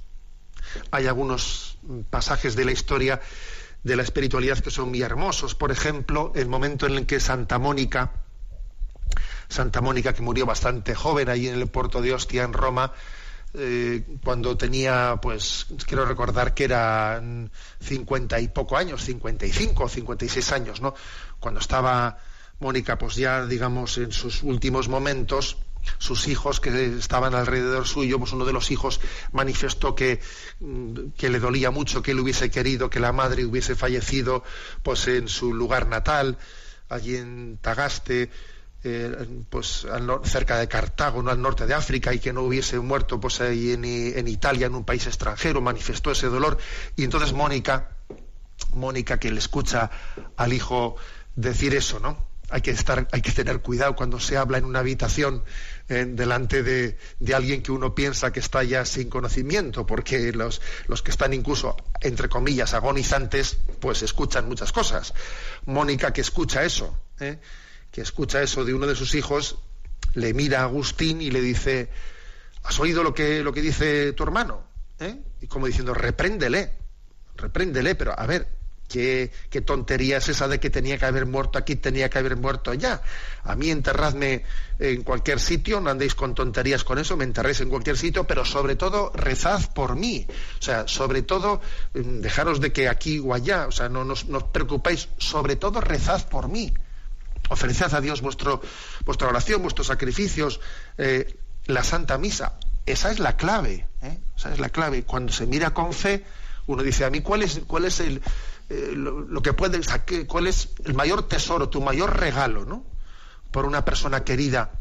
Hay 0.92 1.08
algunos 1.08 1.80
pasajes 2.12 2.56
de 2.56 2.66
la 2.66 2.72
historia 2.72 3.20
de 3.84 3.96
la 3.96 4.04
espiritualidad 4.04 4.60
que 4.60 4.72
son 4.72 4.90
muy 4.90 5.02
hermosos. 5.02 5.56
Por 5.56 5.72
ejemplo, 5.72 6.32
el 6.36 6.48
momento 6.48 6.86
en 6.88 6.94
el 6.94 7.06
que 7.06 7.20
Santa 7.20 7.60
Mónica, 7.60 8.12
Santa 9.48 9.82
Mónica 9.82 10.14
que 10.14 10.22
murió 10.22 10.46
bastante 10.46 10.94
joven 10.94 11.30
ahí 11.30 11.48
en 11.48 11.56
el 11.56 11.68
puerto 11.68 12.02
de 12.02 12.14
Ostia, 12.14 12.44
en 12.44 12.54
Roma, 12.54 12.92
eh, 13.54 14.04
cuando 14.24 14.58
tenía, 14.58 15.20
pues, 15.22 15.68
quiero 15.88 16.06
recordar 16.06 16.54
que 16.54 16.66
eran 16.66 17.50
cincuenta 17.80 18.40
y 18.40 18.50
poco 18.50 18.78
años, 18.78 19.04
cincuenta 19.04 19.46
y 19.46 19.52
cinco 19.52 19.86
o 19.86 19.90
cincuenta 19.90 20.26
y 20.26 20.30
seis 20.30 20.52
años, 20.52 20.82
¿no? 20.82 20.94
Cuando 21.40 21.60
estaba 21.62 22.18
Mónica, 22.60 22.98
pues 22.98 23.16
ya, 23.16 23.46
digamos, 23.46 23.98
en 24.00 24.12
sus 24.12 24.44
últimos 24.44 24.90
momentos, 24.90 25.58
sus 25.98 26.28
hijos 26.28 26.60
que 26.60 26.98
estaban 26.98 27.36
alrededor 27.36 27.88
suyo, 27.88 28.20
pues 28.20 28.34
uno 28.34 28.46
de 28.46 28.54
los 28.54 28.72
hijos 28.72 29.00
manifestó 29.32 29.96
que, 29.96 30.20
mm, 30.60 31.10
que, 31.18 31.30
le 31.30 31.40
dolía 31.40 31.72
mucho 31.72 32.02
que 32.02 32.12
él 32.12 32.20
hubiese 32.20 32.50
querido 32.50 32.90
que 32.90 33.00
la 33.00 33.12
madre 33.12 33.46
hubiese 33.46 33.76
fallecido 33.76 34.44
pues 34.84 35.08
en 35.08 35.28
su 35.28 35.54
lugar 35.54 35.88
natal, 35.88 36.38
allí 36.90 37.16
en 37.16 37.58
Tagaste, 37.62 38.30
eh, 38.84 39.44
pues 39.50 39.86
al 39.86 40.22
cerca 40.24 40.58
de 40.60 40.68
Cartago, 40.68 41.22
no 41.24 41.32
al 41.32 41.42
norte 41.42 41.66
de 41.66 41.74
África, 41.74 42.14
y 42.14 42.20
que 42.20 42.32
no 42.32 42.44
hubiese 42.44 42.80
muerto 42.80 43.20
pues 43.20 43.42
ahí 43.42 43.72
en, 43.72 43.84
en 43.86 44.28
Italia, 44.28 44.68
en 44.68 44.76
un 44.76 44.86
país 44.86 45.08
extranjero, 45.08 45.62
manifestó 45.62 46.12
ese 46.12 46.28
dolor. 46.28 46.58
Y 46.96 47.04
entonces 47.04 47.34
Mónica, 47.34 47.98
Mónica 48.74 49.20
que 49.20 49.32
le 49.32 49.40
escucha 49.40 49.90
al 50.36 50.54
hijo 50.54 50.96
decir 51.36 51.74
eso, 51.76 52.00
¿no? 52.00 52.27
Hay 52.50 52.62
que 52.62 52.72
estar, 52.72 53.08
hay 53.12 53.22
que 53.22 53.32
tener 53.32 53.60
cuidado 53.62 53.96
cuando 53.96 54.20
se 54.20 54.38
habla 54.38 54.58
en 54.58 54.66
una 54.66 54.80
habitación 54.80 55.44
eh, 55.90 56.06
delante 56.08 56.64
de, 56.64 56.98
de, 57.20 57.36
alguien 57.36 57.62
que 57.62 57.72
uno 57.72 57.94
piensa 57.94 58.32
que 58.32 58.40
está 58.40 58.64
ya 58.64 58.86
sin 58.86 59.10
conocimiento, 59.10 59.86
porque 59.86 60.32
los, 60.32 60.62
los 60.88 61.02
que 61.02 61.12
están 61.12 61.34
incluso, 61.34 61.76
entre 62.02 62.30
comillas, 62.30 62.74
agonizantes, 62.74 63.58
pues 63.82 64.02
escuchan 64.02 64.48
muchas 64.48 64.72
cosas. 64.72 65.14
Mónica 65.66 66.14
que 66.14 66.22
escucha 66.22 66.64
eso, 66.64 66.98
¿eh? 67.20 67.40
que 67.92 68.02
escucha 68.02 68.42
eso 68.42 68.64
de 68.64 68.74
uno 68.74 68.88
de 68.88 68.96
sus 68.96 69.14
hijos, 69.16 69.58
le 70.14 70.34
mira 70.34 70.62
a 70.62 70.64
Agustín 70.64 71.22
y 71.22 71.32
le 71.32 71.42
dice, 71.42 71.90
¿has 72.64 72.80
oído 72.80 73.04
lo 73.04 73.14
que, 73.14 73.44
lo 73.44 73.52
que 73.52 73.62
dice 73.62 74.14
tu 74.14 74.24
hermano? 74.24 74.64
¿Eh? 75.00 75.22
Y 75.42 75.48
como 75.48 75.68
diciendo, 75.68 75.94
repréndele, 75.94 76.72
repréndele, 77.36 77.96
pero 77.96 78.18
a 78.18 78.26
ver, 78.26 78.57
¿Qué, 78.88 79.32
tontería 79.66 80.18
es 80.18 80.30
esa 80.30 80.48
de 80.48 80.60
que 80.60 80.70
tenía 80.70 80.98
que 80.98 81.06
haber 81.06 81.26
muerto 81.26 81.58
aquí, 81.58 81.76
tenía 81.76 82.10
que 82.10 82.20
haber 82.20 82.38
muerto 82.38 82.72
allá. 82.72 83.02
A 83.44 83.56
mí 83.56 83.70
enterradme 83.70 84.44
en 84.80 85.04
cualquier 85.04 85.40
sitio, 85.42 85.82
no 85.82 85.90
andéis 85.90 86.16
con 86.16 86.34
tonterías 86.34 86.86
con 86.86 86.98
eso, 86.98 87.18
me 87.18 87.26
enterréis 87.26 87.60
en 87.60 87.70
cualquier 87.70 87.98
sitio, 87.98 88.24
pero 88.26 88.46
sobre 88.46 88.76
todo 88.76 89.12
rezad 89.14 89.62
por 89.74 89.96
mí. 89.98 90.26
O 90.60 90.62
sea, 90.62 90.88
sobre 90.88 91.22
todo, 91.22 91.60
mm, 91.94 92.22
dejaros 92.22 92.62
de 92.62 92.72
que 92.72 92.88
aquí 92.88 93.20
o 93.20 93.34
allá, 93.34 93.68
o 93.68 93.72
sea, 93.72 93.90
no 93.90 94.02
os 94.02 94.26
no 94.28 94.52
preocupéis, 94.52 95.10
sobre 95.18 95.58
todo 95.58 95.82
rezad 95.82 96.26
por 96.30 96.48
mí. 96.48 96.74
Ofreced 97.50 97.94
a 97.94 98.02
Dios 98.02 98.22
vuestro, 98.22 98.62
vuestra 99.06 99.28
oración, 99.28 99.62
vuestros 99.62 99.88
sacrificios, 99.88 100.60
eh, 100.98 101.38
la 101.66 101.84
Santa 101.84 102.18
Misa. 102.18 102.58
Esa 102.86 103.12
es 103.12 103.20
la 103.20 103.36
clave, 103.36 103.86
¿eh? 104.02 104.18
esa 104.38 104.54
es 104.54 104.60
la 104.60 104.70
clave. 104.70 105.04
Cuando 105.04 105.34
se 105.34 105.46
mira 105.46 105.74
con 105.74 105.92
fe, 105.92 106.24
uno 106.68 106.84
dice, 106.84 107.06
a 107.06 107.10
mí, 107.10 107.22
¿cuál 107.22 107.44
es, 107.44 107.62
cuál 107.68 107.86
es 107.86 108.00
el 108.00 108.22
eh, 108.70 108.94
lo, 108.96 109.42
que 109.42 109.54
puedes, 109.54 109.88
cuál 110.28 110.48
es 110.48 110.70
el 110.84 110.94
mayor 110.94 111.28
tesoro, 111.28 111.70
tu 111.70 111.82
mayor 111.82 112.20
regalo, 112.20 112.66
¿no? 112.66 112.84
Por 113.52 113.66
una 113.66 113.86
persona 113.86 114.26
querida 114.26 114.72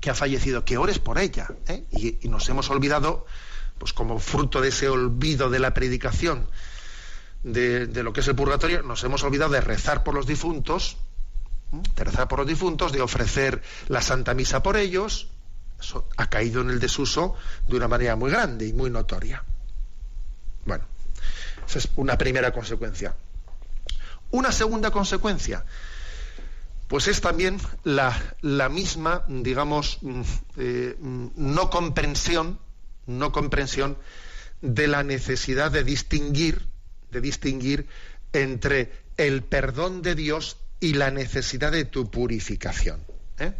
que 0.00 0.10
ha 0.10 0.14
fallecido, 0.14 0.64
que 0.64 0.76
ores 0.76 0.98
por 0.98 1.18
ella. 1.18 1.48
¿eh? 1.66 1.84
Y, 1.92 2.28
nos 2.28 2.48
hemos 2.50 2.68
olvidado, 2.68 3.24
pues 3.78 3.94
como 3.94 4.18
fruto 4.18 4.60
de 4.60 4.68
ese 4.68 4.88
olvido 4.88 5.48
de 5.48 5.58
la 5.58 5.72
predicación 5.72 6.46
de, 7.42 7.86
lo 8.02 8.12
que 8.12 8.20
es 8.20 8.28
el 8.28 8.34
purgatorio, 8.34 8.82
nos 8.82 9.02
hemos 9.04 9.22
olvidado 9.22 9.52
de 9.52 9.62
rezar 9.62 10.02
por 10.02 10.14
los 10.14 10.26
difuntos, 10.26 10.98
de 11.72 12.04
rezar 12.04 12.28
por 12.28 12.40
los 12.40 12.48
difuntos, 12.48 12.92
de 12.92 13.00
ofrecer 13.00 13.62
la 13.88 14.02
Santa 14.02 14.34
Misa 14.34 14.62
por 14.62 14.76
ellos. 14.76 15.28
Eso 15.80 16.08
ha 16.18 16.28
caído 16.28 16.60
en 16.60 16.70
el 16.70 16.80
desuso 16.80 17.34
de 17.66 17.76
una 17.76 17.88
manera 17.88 18.14
muy 18.16 18.30
grande 18.30 18.66
y 18.66 18.74
muy 18.74 18.90
notoria. 18.90 19.42
Bueno. 20.66 20.95
Esa 21.68 21.78
es 21.78 21.88
una 21.96 22.16
primera 22.16 22.52
consecuencia. 22.52 23.14
Una 24.30 24.52
segunda 24.52 24.90
consecuencia, 24.90 25.64
pues 26.88 27.08
es 27.08 27.20
también 27.20 27.58
la, 27.84 28.16
la 28.42 28.68
misma, 28.68 29.24
digamos, 29.28 29.98
mm, 30.02 30.20
eh, 30.58 30.96
mm, 30.98 31.26
no 31.36 31.70
comprensión, 31.70 32.58
no 33.06 33.32
comprensión 33.32 33.96
de 34.62 34.86
la 34.86 35.02
necesidad 35.02 35.70
de 35.70 35.84
distinguir, 35.84 36.66
de 37.10 37.20
distinguir 37.20 37.86
entre 38.32 38.92
el 39.16 39.42
perdón 39.42 40.02
de 40.02 40.14
Dios 40.14 40.58
y 40.80 40.94
la 40.94 41.10
necesidad 41.10 41.72
de 41.72 41.84
tu 41.84 42.10
purificación. 42.10 43.00
¿eh? 43.38 43.52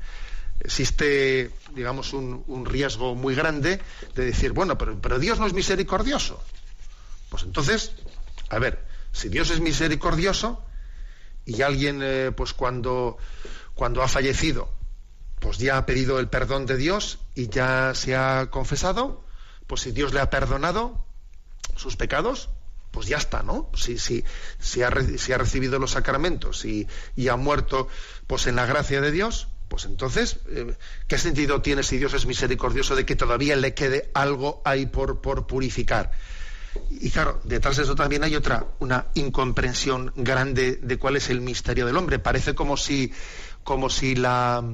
Existe, 0.60 1.50
digamos, 1.74 2.12
un, 2.12 2.44
un, 2.46 2.64
riesgo 2.64 3.14
muy 3.14 3.34
grande 3.34 3.80
de 4.14 4.24
decir, 4.24 4.52
bueno, 4.52 4.78
pero, 4.78 5.00
pero 5.00 5.18
Dios 5.18 5.38
no 5.38 5.46
es 5.46 5.52
misericordioso. 5.52 6.42
Pues 7.28 7.42
entonces, 7.42 7.92
a 8.48 8.58
ver, 8.58 8.84
si 9.12 9.28
Dios 9.28 9.50
es 9.50 9.60
misericordioso 9.60 10.62
y 11.44 11.62
alguien, 11.62 12.00
eh, 12.02 12.32
pues 12.36 12.52
cuando, 12.52 13.18
cuando 13.74 14.02
ha 14.02 14.08
fallecido, 14.08 14.72
pues 15.40 15.58
ya 15.58 15.78
ha 15.78 15.86
pedido 15.86 16.18
el 16.18 16.28
perdón 16.28 16.66
de 16.66 16.76
Dios 16.76 17.18
y 17.34 17.48
ya 17.48 17.94
se 17.94 18.16
ha 18.16 18.48
confesado, 18.50 19.24
pues 19.66 19.82
si 19.82 19.92
Dios 19.92 20.12
le 20.12 20.20
ha 20.20 20.30
perdonado 20.30 21.04
sus 21.76 21.96
pecados, 21.96 22.50
pues 22.90 23.06
ya 23.08 23.18
está, 23.18 23.42
¿no? 23.42 23.70
Si, 23.74 23.98
si, 23.98 24.24
si, 24.58 24.82
ha, 24.82 24.90
si 25.18 25.32
ha, 25.32 25.38
recibido 25.38 25.78
los 25.78 25.90
sacramentos 25.92 26.64
y, 26.64 26.88
y, 27.14 27.28
ha 27.28 27.36
muerto 27.36 27.88
pues 28.26 28.46
en 28.46 28.56
la 28.56 28.64
gracia 28.64 29.00
de 29.00 29.10
Dios, 29.10 29.48
pues 29.68 29.84
entonces, 29.84 30.38
eh, 30.48 30.74
¿qué 31.06 31.18
sentido 31.18 31.60
tiene 31.60 31.82
si 31.82 31.98
Dios 31.98 32.14
es 32.14 32.24
misericordioso 32.24 32.96
de 32.96 33.04
que 33.04 33.16
todavía 33.16 33.56
le 33.56 33.74
quede 33.74 34.10
algo 34.14 34.62
ahí 34.64 34.86
por, 34.86 35.20
por 35.20 35.46
purificar? 35.46 36.12
Y 36.90 37.10
claro, 37.10 37.40
detrás 37.44 37.76
de 37.76 37.84
eso 37.84 37.94
también 37.94 38.24
hay 38.24 38.36
otra, 38.36 38.66
una 38.78 39.06
incomprensión 39.14 40.12
grande 40.16 40.76
de 40.76 40.98
cuál 40.98 41.16
es 41.16 41.30
el 41.30 41.40
misterio 41.40 41.86
del 41.86 41.96
hombre. 41.96 42.18
Parece 42.18 42.54
como 42.54 42.76
si, 42.76 43.12
como 43.64 43.90
si 43.90 44.14
la, 44.14 44.64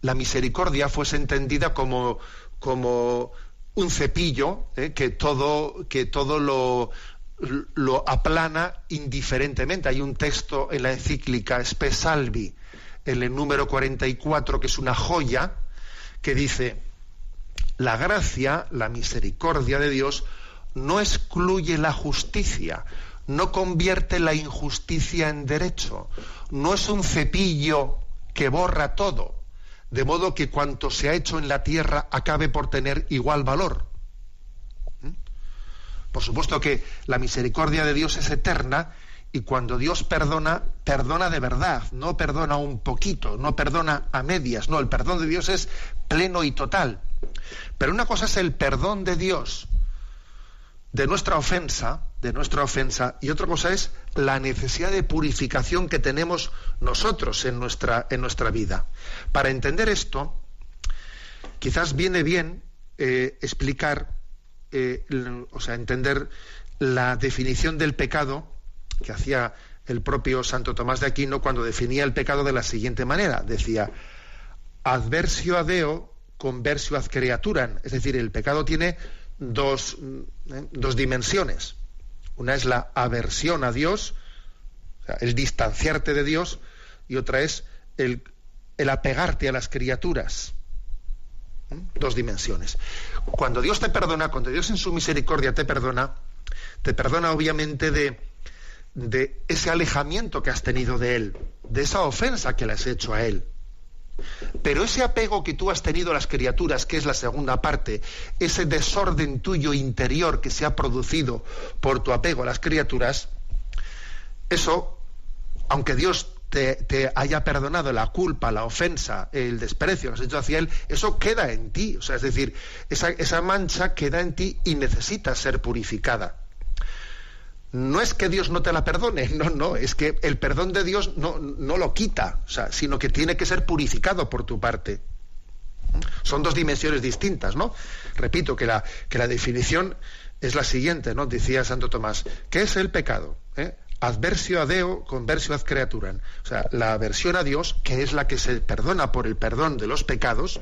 la 0.00 0.14
misericordia 0.14 0.88
fuese 0.88 1.16
entendida 1.16 1.74
como, 1.74 2.18
como 2.58 3.32
un 3.74 3.90
cepillo 3.90 4.66
¿eh? 4.76 4.92
que 4.92 5.10
todo, 5.10 5.86
que 5.88 6.06
todo 6.06 6.38
lo, 6.38 6.90
lo 7.74 8.08
aplana 8.08 8.74
indiferentemente. 8.88 9.88
Hay 9.88 10.00
un 10.00 10.14
texto 10.14 10.68
en 10.70 10.82
la 10.82 10.92
encíclica 10.92 11.64
Spesalvi, 11.64 12.54
en 13.04 13.22
el 13.22 13.34
número 13.34 13.66
44, 13.66 14.60
que 14.60 14.66
es 14.66 14.78
una 14.78 14.94
joya, 14.94 15.52
que 16.22 16.34
dice, 16.34 16.82
la 17.78 17.96
gracia, 17.96 18.66
la 18.70 18.88
misericordia 18.88 19.78
de 19.78 19.88
Dios, 19.88 20.24
no 20.74 21.00
excluye 21.00 21.78
la 21.78 21.92
justicia, 21.92 22.84
no 23.26 23.52
convierte 23.52 24.18
la 24.18 24.34
injusticia 24.34 25.28
en 25.28 25.46
derecho, 25.46 26.08
no 26.50 26.74
es 26.74 26.88
un 26.88 27.02
cepillo 27.02 27.98
que 28.34 28.48
borra 28.48 28.94
todo, 28.94 29.34
de 29.90 30.04
modo 30.04 30.34
que 30.34 30.50
cuanto 30.50 30.90
se 30.90 31.08
ha 31.08 31.14
hecho 31.14 31.38
en 31.38 31.48
la 31.48 31.62
tierra 31.62 32.08
acabe 32.10 32.48
por 32.48 32.70
tener 32.70 33.06
igual 33.10 33.44
valor. 33.44 33.86
¿Mm? 35.02 35.10
Por 36.12 36.22
supuesto 36.22 36.60
que 36.60 36.84
la 37.06 37.18
misericordia 37.18 37.84
de 37.84 37.94
Dios 37.94 38.16
es 38.16 38.30
eterna 38.30 38.94
y 39.32 39.42
cuando 39.42 39.78
Dios 39.78 40.02
perdona, 40.02 40.62
perdona 40.84 41.30
de 41.30 41.38
verdad, 41.38 41.84
no 41.92 42.16
perdona 42.16 42.56
un 42.56 42.80
poquito, 42.80 43.36
no 43.36 43.54
perdona 43.54 44.08
a 44.10 44.22
medias, 44.24 44.68
no, 44.68 44.80
el 44.80 44.88
perdón 44.88 45.20
de 45.20 45.26
Dios 45.26 45.48
es 45.48 45.68
pleno 46.08 46.42
y 46.42 46.50
total. 46.50 47.00
Pero 47.78 47.92
una 47.92 48.06
cosa 48.06 48.24
es 48.24 48.36
el 48.36 48.52
perdón 48.52 49.04
de 49.04 49.14
Dios 49.14 49.68
de 50.92 51.06
nuestra 51.06 51.36
ofensa 51.36 52.10
de 52.20 52.32
nuestra 52.32 52.62
ofensa 52.62 53.16
y 53.20 53.30
otra 53.30 53.46
cosa 53.46 53.72
es 53.72 53.90
la 54.14 54.38
necesidad 54.40 54.90
de 54.90 55.02
purificación 55.02 55.88
que 55.88 55.98
tenemos 55.98 56.52
nosotros 56.80 57.44
en 57.44 57.58
nuestra, 57.58 58.06
en 58.10 58.20
nuestra 58.20 58.50
vida. 58.50 58.86
Para 59.32 59.48
entender 59.48 59.88
esto, 59.88 60.34
quizás 61.58 61.96
viene 61.96 62.22
bien 62.22 62.62
eh, 62.98 63.38
explicar, 63.40 64.14
eh, 64.70 65.06
o 65.50 65.60
sea, 65.60 65.74
entender 65.74 66.28
la 66.78 67.16
definición 67.16 67.78
del 67.78 67.94
pecado 67.94 68.46
que 69.02 69.12
hacía 69.12 69.54
el 69.86 70.02
propio 70.02 70.44
Santo 70.44 70.74
Tomás 70.74 71.00
de 71.00 71.06
Aquino 71.06 71.40
cuando 71.40 71.64
definía 71.64 72.04
el 72.04 72.12
pecado 72.12 72.44
de 72.44 72.52
la 72.52 72.62
siguiente 72.62 73.06
manera. 73.06 73.42
Decía, 73.42 73.90
adversio 74.84 75.56
a 75.56 75.64
Deo, 75.64 76.14
conversio 76.36 76.98
ad 76.98 77.06
creaturan. 77.06 77.80
Es 77.82 77.92
decir, 77.92 78.14
el 78.16 78.30
pecado 78.30 78.66
tiene 78.66 78.98
dos, 79.40 79.96
eh, 80.00 80.66
dos 80.70 80.94
dimensiones. 80.94 81.74
Una 82.36 82.54
es 82.54 82.64
la 82.64 82.90
aversión 82.94 83.64
a 83.64 83.72
Dios, 83.72 84.14
el 85.20 85.34
distanciarte 85.34 86.14
de 86.14 86.22
Dios, 86.22 86.60
y 87.08 87.16
otra 87.16 87.40
es 87.40 87.64
el, 87.96 88.22
apegarte 88.88 89.48
a 89.48 89.52
las 89.52 89.68
criaturas. 89.68 90.52
Dos 91.94 92.14
dimensiones. 92.14 92.78
Cuando 93.26 93.60
Dios 93.60 93.80
te 93.80 93.90
perdona, 93.90 94.28
cuando 94.28 94.50
Dios 94.50 94.70
en 94.70 94.76
su 94.76 94.92
misericordia 94.92 95.54
te 95.54 95.64
perdona, 95.64 96.14
te 96.82 96.94
perdona 96.94 97.32
obviamente 97.32 97.90
de, 97.90 98.18
de 98.94 99.40
ese 99.48 99.70
alejamiento 99.70 100.42
que 100.42 100.50
has 100.50 100.62
tenido 100.62 100.98
de 100.98 101.16
Él, 101.16 101.36
de 101.68 101.82
esa 101.82 102.02
ofensa 102.02 102.56
que 102.56 102.66
le 102.66 102.72
has 102.72 102.86
hecho 102.86 103.14
a 103.14 103.24
Él. 103.24 103.44
Pero 104.62 104.84
ese 104.84 105.02
apego 105.02 105.44
que 105.44 105.54
tú 105.54 105.70
has 105.70 105.82
tenido 105.82 106.10
a 106.10 106.14
las 106.14 106.26
criaturas, 106.26 106.86
que 106.86 106.96
es 106.96 107.06
la 107.06 107.14
segunda 107.14 107.60
parte, 107.60 108.02
ese 108.38 108.66
desorden 108.66 109.40
tuyo 109.40 109.72
interior 109.72 110.40
que 110.40 110.50
se 110.50 110.64
ha 110.64 110.76
producido 110.76 111.44
por 111.80 112.02
tu 112.02 112.12
apego 112.12 112.42
a 112.42 112.46
las 112.46 112.60
criaturas, 112.60 113.28
eso, 114.48 114.98
aunque 115.68 115.94
Dios 115.94 116.28
te, 116.48 117.12
haya 117.14 117.44
perdonado 117.44 117.92
la 117.92 118.08
culpa, 118.08 118.50
la 118.50 118.64
ofensa, 118.64 119.28
el 119.32 119.60
desprecio 119.60 120.10
que 120.10 120.14
has 120.14 120.26
hecho 120.26 120.38
hacia 120.38 120.58
Él, 120.58 120.68
eso 120.88 121.18
queda 121.18 121.52
en 121.52 121.70
ti. 121.70 121.96
O 121.96 122.02
sea, 122.02 122.16
es 122.16 122.22
decir, 122.22 122.54
esa, 122.88 123.10
esa 123.10 123.40
mancha 123.40 123.94
queda 123.94 124.20
en 124.20 124.34
ti 124.34 124.58
y 124.64 124.74
necesita 124.74 125.34
ser 125.34 125.62
purificada 125.62 126.39
no 127.72 128.00
es 128.00 128.14
que 128.14 128.28
Dios 128.28 128.50
no 128.50 128.62
te 128.62 128.72
la 128.72 128.84
perdone, 128.84 129.28
no, 129.34 129.50
no, 129.50 129.76
es 129.76 129.94
que 129.94 130.18
el 130.22 130.38
perdón 130.38 130.72
de 130.72 130.84
Dios 130.84 131.16
no, 131.16 131.38
no 131.38 131.76
lo 131.76 131.94
quita, 131.94 132.40
o 132.46 132.48
sea, 132.48 132.72
sino 132.72 132.98
que 132.98 133.08
tiene 133.08 133.36
que 133.36 133.46
ser 133.46 133.64
purificado 133.66 134.28
por 134.28 134.44
tu 134.44 134.58
parte. 134.60 135.00
Son 136.22 136.42
dos 136.42 136.54
dimensiones 136.54 137.02
distintas, 137.02 137.56
¿no? 137.56 137.74
Repito 138.14 138.54
que 138.54 138.66
la, 138.66 138.84
que 139.08 139.18
la 139.18 139.26
definición 139.26 139.96
es 140.40 140.54
la 140.54 140.64
siguiente, 140.64 141.14
¿no? 141.14 141.26
Decía 141.26 141.64
Santo 141.64 141.90
Tomás, 141.90 142.24
¿qué 142.48 142.62
es 142.62 142.76
el 142.76 142.90
pecado? 142.90 143.36
¿Eh? 143.56 143.74
Adversio 144.00 144.62
a 144.62 144.66
Deo, 144.66 145.04
conversio 145.04 145.54
ad 145.54 145.62
creaturan. 145.62 146.22
O 146.44 146.46
sea, 146.46 146.66
la 146.70 146.94
aversión 146.94 147.36
a 147.36 147.44
Dios, 147.44 147.76
que 147.82 148.02
es 148.02 148.12
la 148.12 148.26
que 148.26 148.38
se 148.38 148.60
perdona 148.60 149.12
por 149.12 149.26
el 149.26 149.36
perdón 149.36 149.76
de 149.76 149.86
los 149.86 150.04
pecados, 150.04 150.60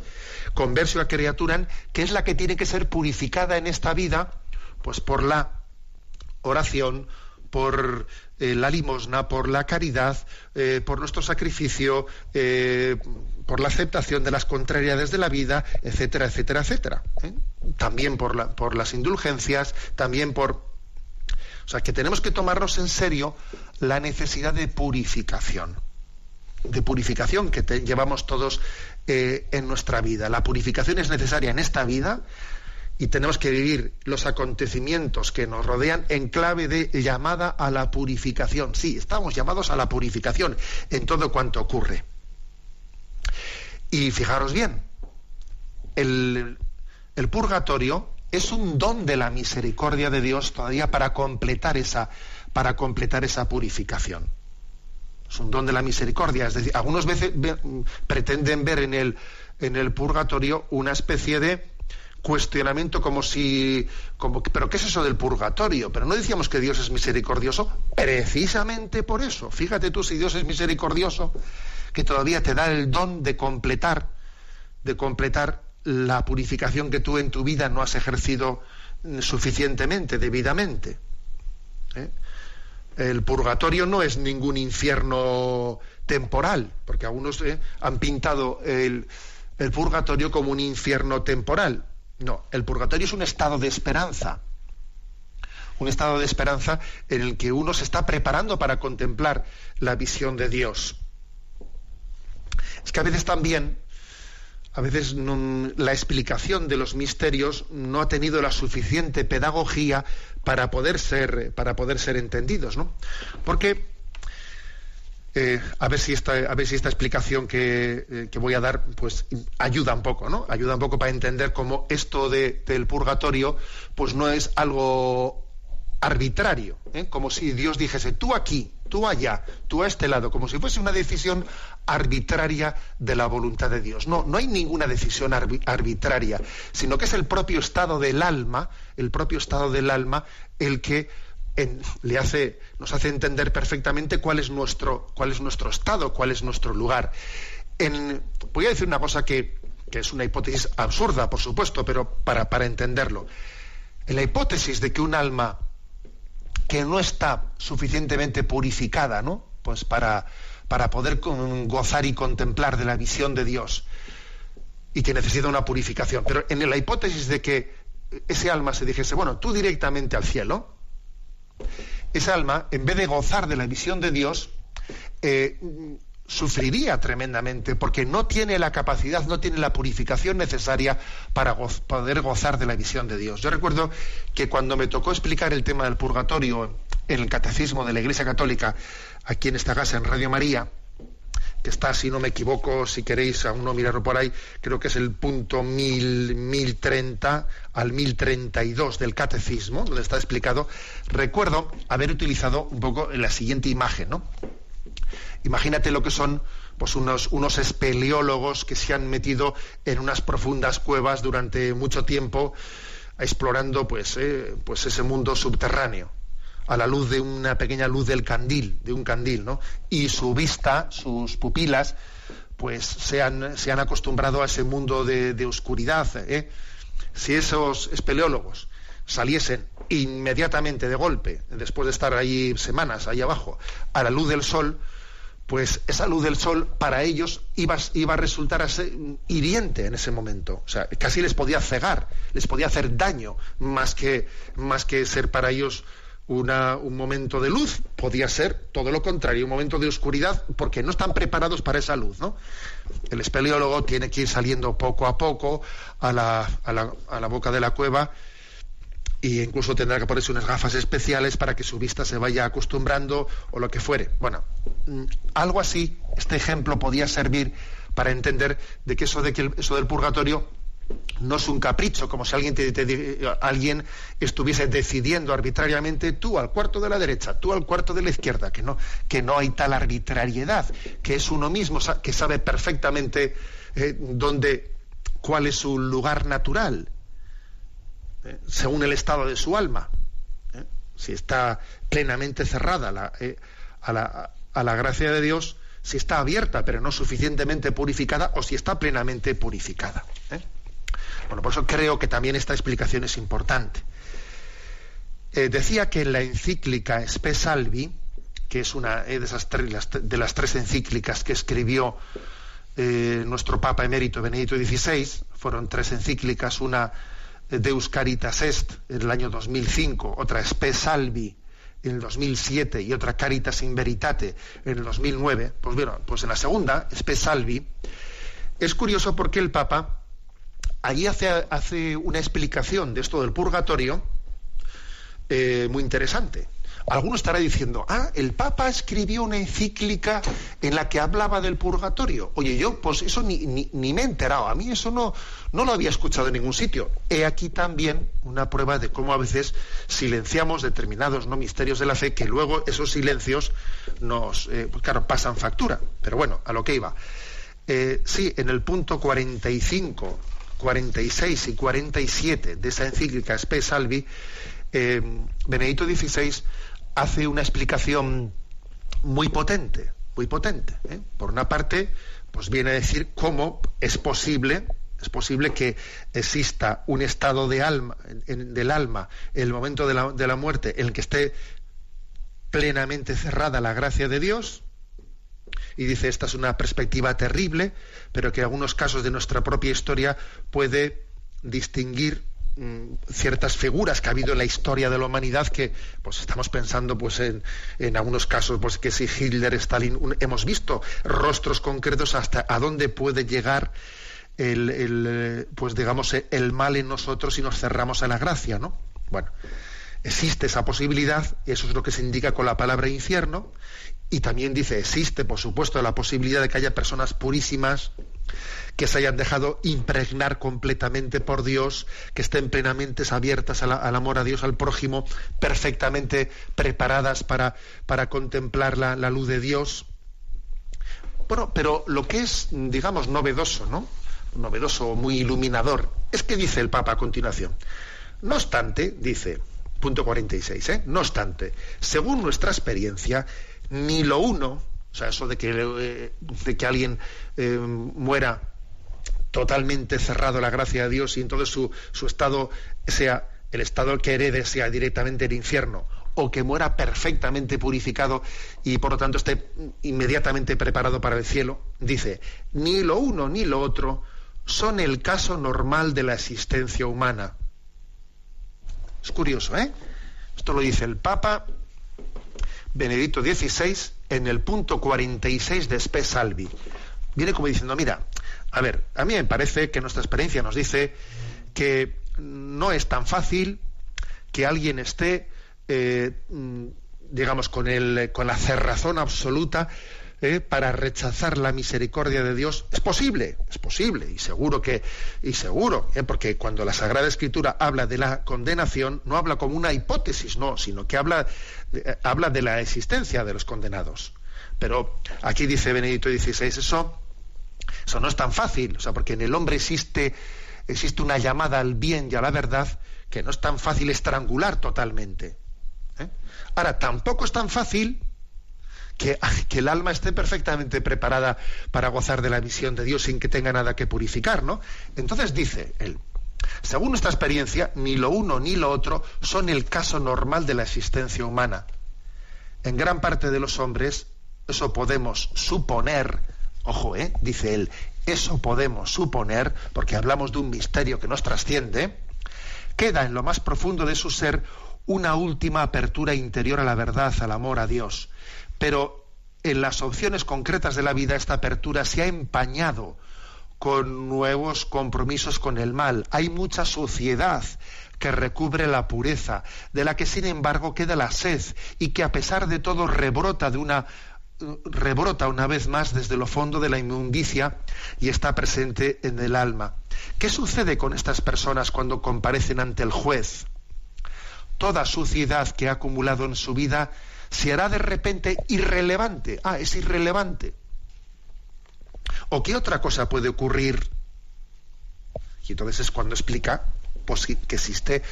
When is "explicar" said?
185.10-185.52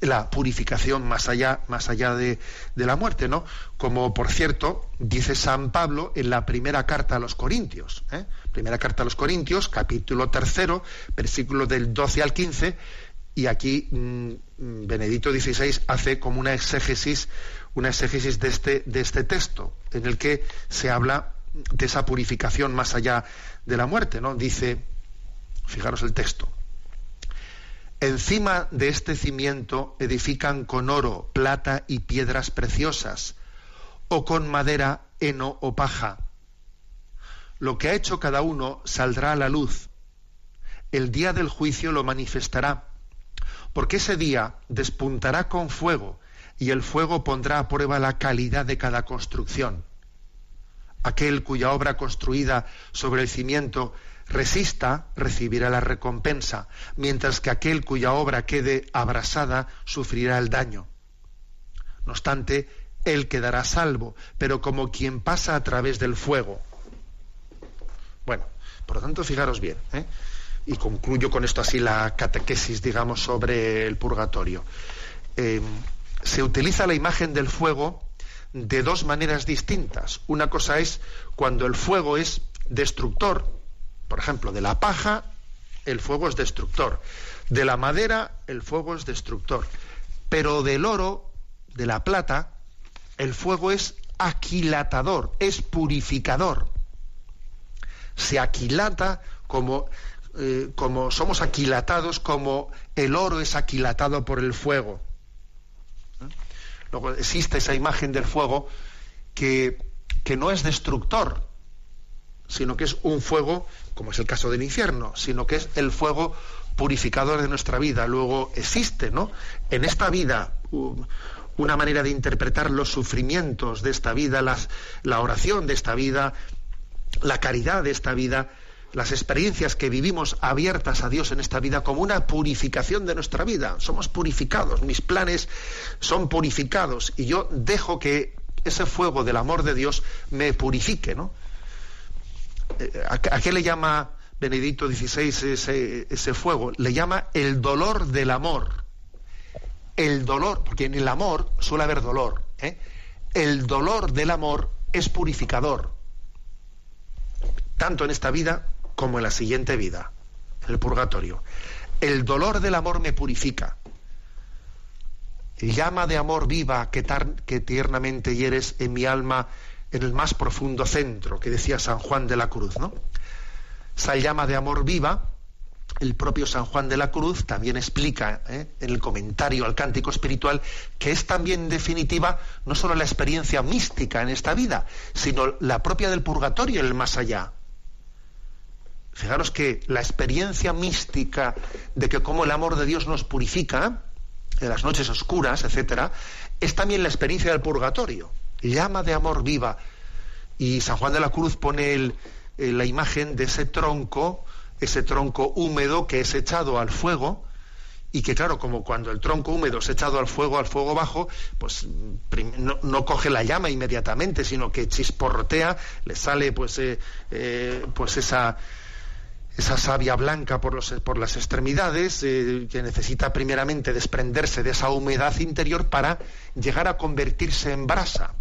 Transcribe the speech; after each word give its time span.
la 0.00 0.28
purificación 0.30 1.06
más 1.06 1.28
allá, 1.28 1.60
más 1.68 1.88
allá 1.88 2.14
de, 2.14 2.38
la 2.74 2.96
muerte, 2.96 3.28
¿no? 3.28 3.44
Como 3.76 4.12
por 4.12 4.30
cierto 4.30 4.90
dice 4.98 5.34
San 5.34 5.70
Pablo 5.70 6.12
en 6.14 6.30
la 6.30 6.44
primera 6.44 6.84
carta 6.84 7.16
a 7.16 7.18
los 7.18 7.34
Corintios, 7.34 8.04
¿eh? 8.12 8.24
primera 8.52 8.78
carta 8.78 9.02
a 9.02 9.04
los 9.04 9.16
Corintios, 9.16 9.68
capítulo 9.68 10.30
tercero, 10.30 10.82
versículo 11.16 11.66
del 11.66 11.94
12 11.94 12.22
al 12.22 12.32
15, 12.32 12.76
y 13.34 13.46
aquí 13.46 13.88
mm, 13.90 14.86
Benedito 14.86 15.30
XVI 15.30 15.80
hace 15.86 16.18
como 16.18 16.40
una 16.40 16.52
exégesis, 16.54 17.28
una 17.76 17.90
exégesis 17.90 18.40
de 18.40 18.48
este, 18.48 18.82
de 18.86 19.00
este 19.00 19.22
texto, 19.22 19.72
en 19.92 20.06
el 20.06 20.16
que 20.16 20.44
se 20.68 20.90
habla 20.90 21.34
de 21.52 21.86
esa 21.86 22.06
purificación 22.06 22.74
más 22.74 22.94
allá 22.94 23.24
de 23.66 23.76
la 23.76 23.86
muerte, 23.86 24.20
¿no? 24.20 24.34
Dice, 24.34 24.82
fijaros 25.66 26.02
el 26.02 26.14
texto. 26.14 26.48
Encima 28.00 28.68
de 28.70 28.88
este 28.88 29.14
cimiento 29.14 29.94
edifican 30.00 30.64
con 30.64 30.88
oro, 30.88 31.30
plata 31.34 31.84
y 31.86 32.00
piedras 32.00 32.50
preciosas, 32.50 33.34
o 34.08 34.24
con 34.24 34.48
madera, 34.48 35.02
heno 35.20 35.58
o 35.60 35.76
paja. 35.76 36.18
Lo 37.58 37.76
que 37.76 37.90
ha 37.90 37.94
hecho 37.94 38.20
cada 38.20 38.40
uno 38.40 38.80
saldrá 38.84 39.32
a 39.32 39.36
la 39.36 39.50
luz. 39.50 39.90
El 40.92 41.10
día 41.10 41.34
del 41.34 41.50
juicio 41.50 41.92
lo 41.92 42.04
manifestará, 42.04 42.84
porque 43.74 43.96
ese 43.96 44.16
día 44.16 44.54
despuntará 44.68 45.48
con 45.50 45.68
fuego 45.68 46.18
y 46.58 46.70
el 46.70 46.82
fuego 46.82 47.24
pondrá 47.24 47.58
a 47.58 47.68
prueba 47.68 47.98
la 47.98 48.18
calidad 48.18 48.64
de 48.64 48.78
cada 48.78 49.04
construcción. 49.04 49.84
Aquel 51.02 51.42
cuya 51.42 51.72
obra 51.72 51.96
construida 51.96 52.66
sobre 52.92 53.22
el 53.22 53.28
cimiento 53.28 53.92
resista 54.28 55.06
recibirá 55.14 55.70
la 55.70 55.80
recompensa, 55.80 56.68
mientras 56.96 57.40
que 57.40 57.50
aquel 57.50 57.84
cuya 57.84 58.12
obra 58.12 58.44
quede 58.44 58.86
abrasada 58.92 59.68
sufrirá 59.84 60.38
el 60.38 60.48
daño. 60.48 60.86
No 62.06 62.12
obstante, 62.12 62.68
él 63.04 63.28
quedará 63.28 63.62
salvo, 63.64 64.16
pero 64.38 64.60
como 64.60 64.90
quien 64.90 65.20
pasa 65.20 65.54
a 65.54 65.62
través 65.62 65.98
del 65.98 66.16
fuego. 66.16 66.60
Bueno, 68.24 68.44
por 68.84 68.96
lo 68.96 69.02
tanto, 69.02 69.22
fijaros 69.22 69.60
bien, 69.60 69.76
¿eh? 69.92 70.04
y 70.66 70.76
concluyo 70.76 71.30
con 71.30 71.44
esto 71.44 71.60
así 71.60 71.78
la 71.78 72.16
catequesis, 72.16 72.82
digamos, 72.82 73.22
sobre 73.22 73.86
el 73.86 73.96
purgatorio. 73.96 74.64
Eh, 75.36 75.60
se 76.26 76.42
utiliza 76.42 76.86
la 76.86 76.94
imagen 76.94 77.34
del 77.34 77.48
fuego 77.48 78.02
de 78.52 78.82
dos 78.82 79.04
maneras 79.04 79.46
distintas. 79.46 80.20
Una 80.26 80.50
cosa 80.50 80.78
es 80.78 81.00
cuando 81.36 81.66
el 81.66 81.74
fuego 81.74 82.16
es 82.16 82.42
destructor, 82.68 83.46
por 84.08 84.18
ejemplo, 84.18 84.52
de 84.52 84.60
la 84.60 84.80
paja, 84.80 85.24
el 85.84 86.00
fuego 86.00 86.28
es 86.28 86.36
destructor. 86.36 87.00
De 87.48 87.64
la 87.64 87.76
madera, 87.76 88.32
el 88.48 88.62
fuego 88.62 88.96
es 88.96 89.06
destructor. 89.06 89.66
Pero 90.28 90.62
del 90.62 90.84
oro, 90.84 91.30
de 91.74 91.86
la 91.86 92.02
plata, 92.02 92.50
el 93.18 93.32
fuego 93.32 93.70
es 93.70 93.94
aquilatador, 94.18 95.32
es 95.38 95.62
purificador. 95.62 96.68
Se 98.16 98.40
aquilata 98.40 99.22
como, 99.46 99.86
eh, 100.38 100.70
como 100.74 101.10
somos 101.12 101.40
aquilatados, 101.40 102.18
como 102.18 102.70
el 102.96 103.14
oro 103.14 103.40
es 103.40 103.54
aquilatado 103.54 104.24
por 104.24 104.40
el 104.40 104.54
fuego. 104.54 105.00
Luego 106.92 107.12
existe 107.12 107.58
esa 107.58 107.74
imagen 107.74 108.12
del 108.12 108.24
fuego 108.24 108.68
que, 109.34 109.78
que 110.24 110.36
no 110.36 110.50
es 110.50 110.62
destructor, 110.62 111.48
sino 112.48 112.76
que 112.76 112.84
es 112.84 112.96
un 113.02 113.20
fuego, 113.20 113.66
como 113.94 114.12
es 114.12 114.18
el 114.18 114.26
caso 114.26 114.50
del 114.50 114.62
infierno, 114.62 115.12
sino 115.16 115.46
que 115.46 115.56
es 115.56 115.68
el 115.74 115.90
fuego 115.90 116.34
purificador 116.76 117.42
de 117.42 117.48
nuestra 117.48 117.78
vida. 117.78 118.06
Luego 118.06 118.52
existe, 118.54 119.10
¿no? 119.10 119.30
En 119.70 119.84
esta 119.84 120.10
vida 120.10 120.60
una 121.56 121.76
manera 121.76 122.02
de 122.02 122.10
interpretar 122.10 122.70
los 122.70 122.90
sufrimientos 122.90 123.82
de 123.82 123.90
esta 123.90 124.12
vida, 124.12 124.42
la 125.02 125.20
oración 125.20 125.66
de 125.66 125.74
esta 125.74 125.94
vida, 125.94 126.34
la 127.22 127.40
caridad 127.40 127.82
de 127.82 127.90
esta 127.90 128.12
vida, 128.14 128.50
las 128.92 129.12
experiencias 129.12 129.76
que 129.76 129.90
vivimos 129.90 130.36
abiertas 130.40 131.02
a 131.02 131.08
Dios 131.08 131.32
en 131.32 131.40
esta 131.40 131.60
vida 131.60 131.82
como 131.82 132.02
una 132.02 132.26
purificación 132.26 133.06
de 133.06 133.14
nuestra 133.14 133.44
vida. 133.44 133.76
Somos 133.78 134.08
purificados, 134.08 134.82
mis 134.82 135.00
planes 135.00 135.48
son 136.00 136.28
purificados 136.28 137.12
y 137.16 137.26
yo 137.26 137.48
dejo 137.50 137.98
que 137.98 138.34
ese 138.64 138.86
fuego 138.86 139.24
del 139.24 139.36
amor 139.36 139.62
de 139.62 139.74
Dios 139.74 140.02
me 140.30 140.52
purifique, 140.52 141.14
¿no? 141.14 141.32
Eh, 142.78 143.04
¿A 143.08 143.40
qué 143.40 143.52
le 143.52 143.62
llama 143.62 144.10
Benedicto 144.40 144.88
XVI 144.88 145.28
ese, 146.10 146.34
fuego? 146.34 146.72
Le 146.76 146.92
llama 146.92 147.28
el 147.32 147.60
dolor 147.60 148.06
del 148.06 148.30
amor. 148.30 148.84
El 149.96 150.26
dolor, 150.26 150.62
porque 150.64 150.86
en 150.86 150.94
el 150.94 151.08
amor 151.08 151.50
suele 151.58 151.84
haber 151.84 152.02
dolor. 152.02 152.42
¿eh? 152.58 152.78
El 153.34 153.66
dolor 153.66 154.12
del 154.12 154.30
amor 154.30 154.70
es 154.92 155.08
purificador, 155.08 155.94
tanto 157.76 158.04
en 158.04 158.10
esta 158.10 158.30
vida 158.30 158.66
como 158.96 159.18
en 159.18 159.22
la 159.22 159.30
siguiente 159.30 159.76
vida, 159.76 160.10
en 160.64 160.72
el 160.72 160.78
purgatorio. 160.80 161.42
El 162.00 162.24
dolor 162.24 162.60
del 162.60 162.74
amor 162.74 163.00
me 163.00 163.12
purifica. 163.12 163.76
Llama 165.58 166.06
de 166.06 166.16
amor 166.16 166.48
viva 166.48 166.90
que, 166.90 167.04
que 167.46 167.60
tiernamente 167.60 168.34
hieres 168.34 168.74
en 168.78 168.92
mi 168.92 169.06
alma 169.06 169.48
en 169.92 170.02
el 170.02 170.12
más 170.12 170.34
profundo 170.34 170.84
centro, 170.84 171.38
que 171.38 171.50
decía 171.50 171.78
San 171.78 171.98
Juan 171.98 172.26
de 172.26 172.36
la 172.36 172.50
Cruz, 172.50 172.78
¿no? 172.78 172.92
Esa 173.96 174.16
llama 174.16 174.46
de 174.46 174.56
amor 174.56 174.84
viva, 174.84 175.30
el 176.00 176.14
propio 176.14 176.46
San 176.46 176.66
Juan 176.66 176.88
de 176.88 176.96
la 176.96 177.10
Cruz 177.10 177.46
también 177.46 177.76
explica 177.76 178.42
¿eh? 178.48 178.66
en 178.80 178.90
el 178.90 178.98
comentario 178.98 179.64
al 179.64 179.74
cántico 179.74 180.10
espiritual 180.10 180.60
que 180.98 181.10
es 181.10 181.26
también 181.26 181.62
en 181.62 181.68
definitiva 181.70 182.38
no 182.66 182.74
solo 182.74 182.94
la 182.94 183.04
experiencia 183.04 183.62
mística 183.62 184.20
en 184.20 184.28
esta 184.28 184.52
vida, 184.54 184.86
sino 185.14 185.54
la 185.60 185.82
propia 185.82 186.10
del 186.10 186.22
purgatorio 186.22 186.80
en 186.80 186.86
el 186.86 186.94
más 186.94 187.16
allá. 187.16 187.52
Fijaros 189.16 189.50
que 189.50 189.80
la 189.86 190.00
experiencia 190.00 190.74
mística 190.74 191.54
de 191.94 192.10
que 192.10 192.20
como 192.20 192.44
el 192.44 192.50
amor 192.50 192.76
de 192.76 192.84
Dios 192.84 193.06
nos 193.06 193.24
purifica 193.24 194.02
en 194.60 194.68
las 194.68 194.84
noches 194.84 195.08
oscuras, 195.08 195.64
etcétera, 195.64 196.12
es 196.60 196.74
también 196.74 197.02
la 197.02 197.08
experiencia 197.08 197.50
del 197.50 197.62
purgatorio. 197.62 198.30
Llama 198.60 199.02
de 199.02 199.14
amor 199.14 199.42
viva. 199.42 199.78
Y 200.58 200.82
San 200.82 200.98
Juan 200.98 201.14
de 201.14 201.20
la 201.20 201.30
Cruz 201.30 201.56
pone 201.56 201.94
eh, 201.94 202.12
la 202.58 202.84
imagen 202.84 203.36
de 203.36 203.44
ese 203.44 203.64
tronco, 203.64 204.44
ese 204.80 205.02
tronco 205.02 205.50
húmedo 205.56 206.06
que 206.06 206.20
es 206.20 206.34
echado 206.34 206.78
al 206.78 206.90
fuego, 206.90 207.42
y 208.12 208.20
que 208.20 208.34
claro, 208.34 208.58
como 208.58 208.84
cuando 208.84 209.10
el 209.10 209.20
tronco 209.20 209.52
húmedo 209.52 209.78
es 209.78 209.88
echado 209.88 210.18
al 210.18 210.26
fuego, 210.26 210.58
al 210.58 210.66
fuego 210.66 210.94
bajo, 210.94 211.28
pues 211.56 211.86
no, 212.82 213.04
coge 213.06 213.30
la 213.30 213.42
llama 213.44 213.70
inmediatamente, 213.70 214.44
sino 214.44 214.70
que 214.70 214.88
chisporrotea, 214.88 215.78
le 216.04 216.14
sale 216.14 216.52
pues, 216.52 216.78
eh, 216.80 216.98
eh, 217.30 217.86
pues 217.94 218.18
esa, 218.18 218.58
esa 219.56 219.78
savia 219.78 220.16
blanca 220.16 220.60
por, 220.60 221.18
las 221.18 221.36
extremidades, 221.36 222.20
que 222.20 222.80
necesita 222.82 223.32
primeramente 223.32 223.92
desprenderse 223.92 224.62
de 224.62 224.70
esa 224.70 224.90
humedad 224.90 225.38
interior 225.40 225.86
para 225.86 226.18
llegar 226.54 226.88
a 226.88 226.96
convertirse 226.96 227.72
en 227.72 227.86
brasa 227.86 228.34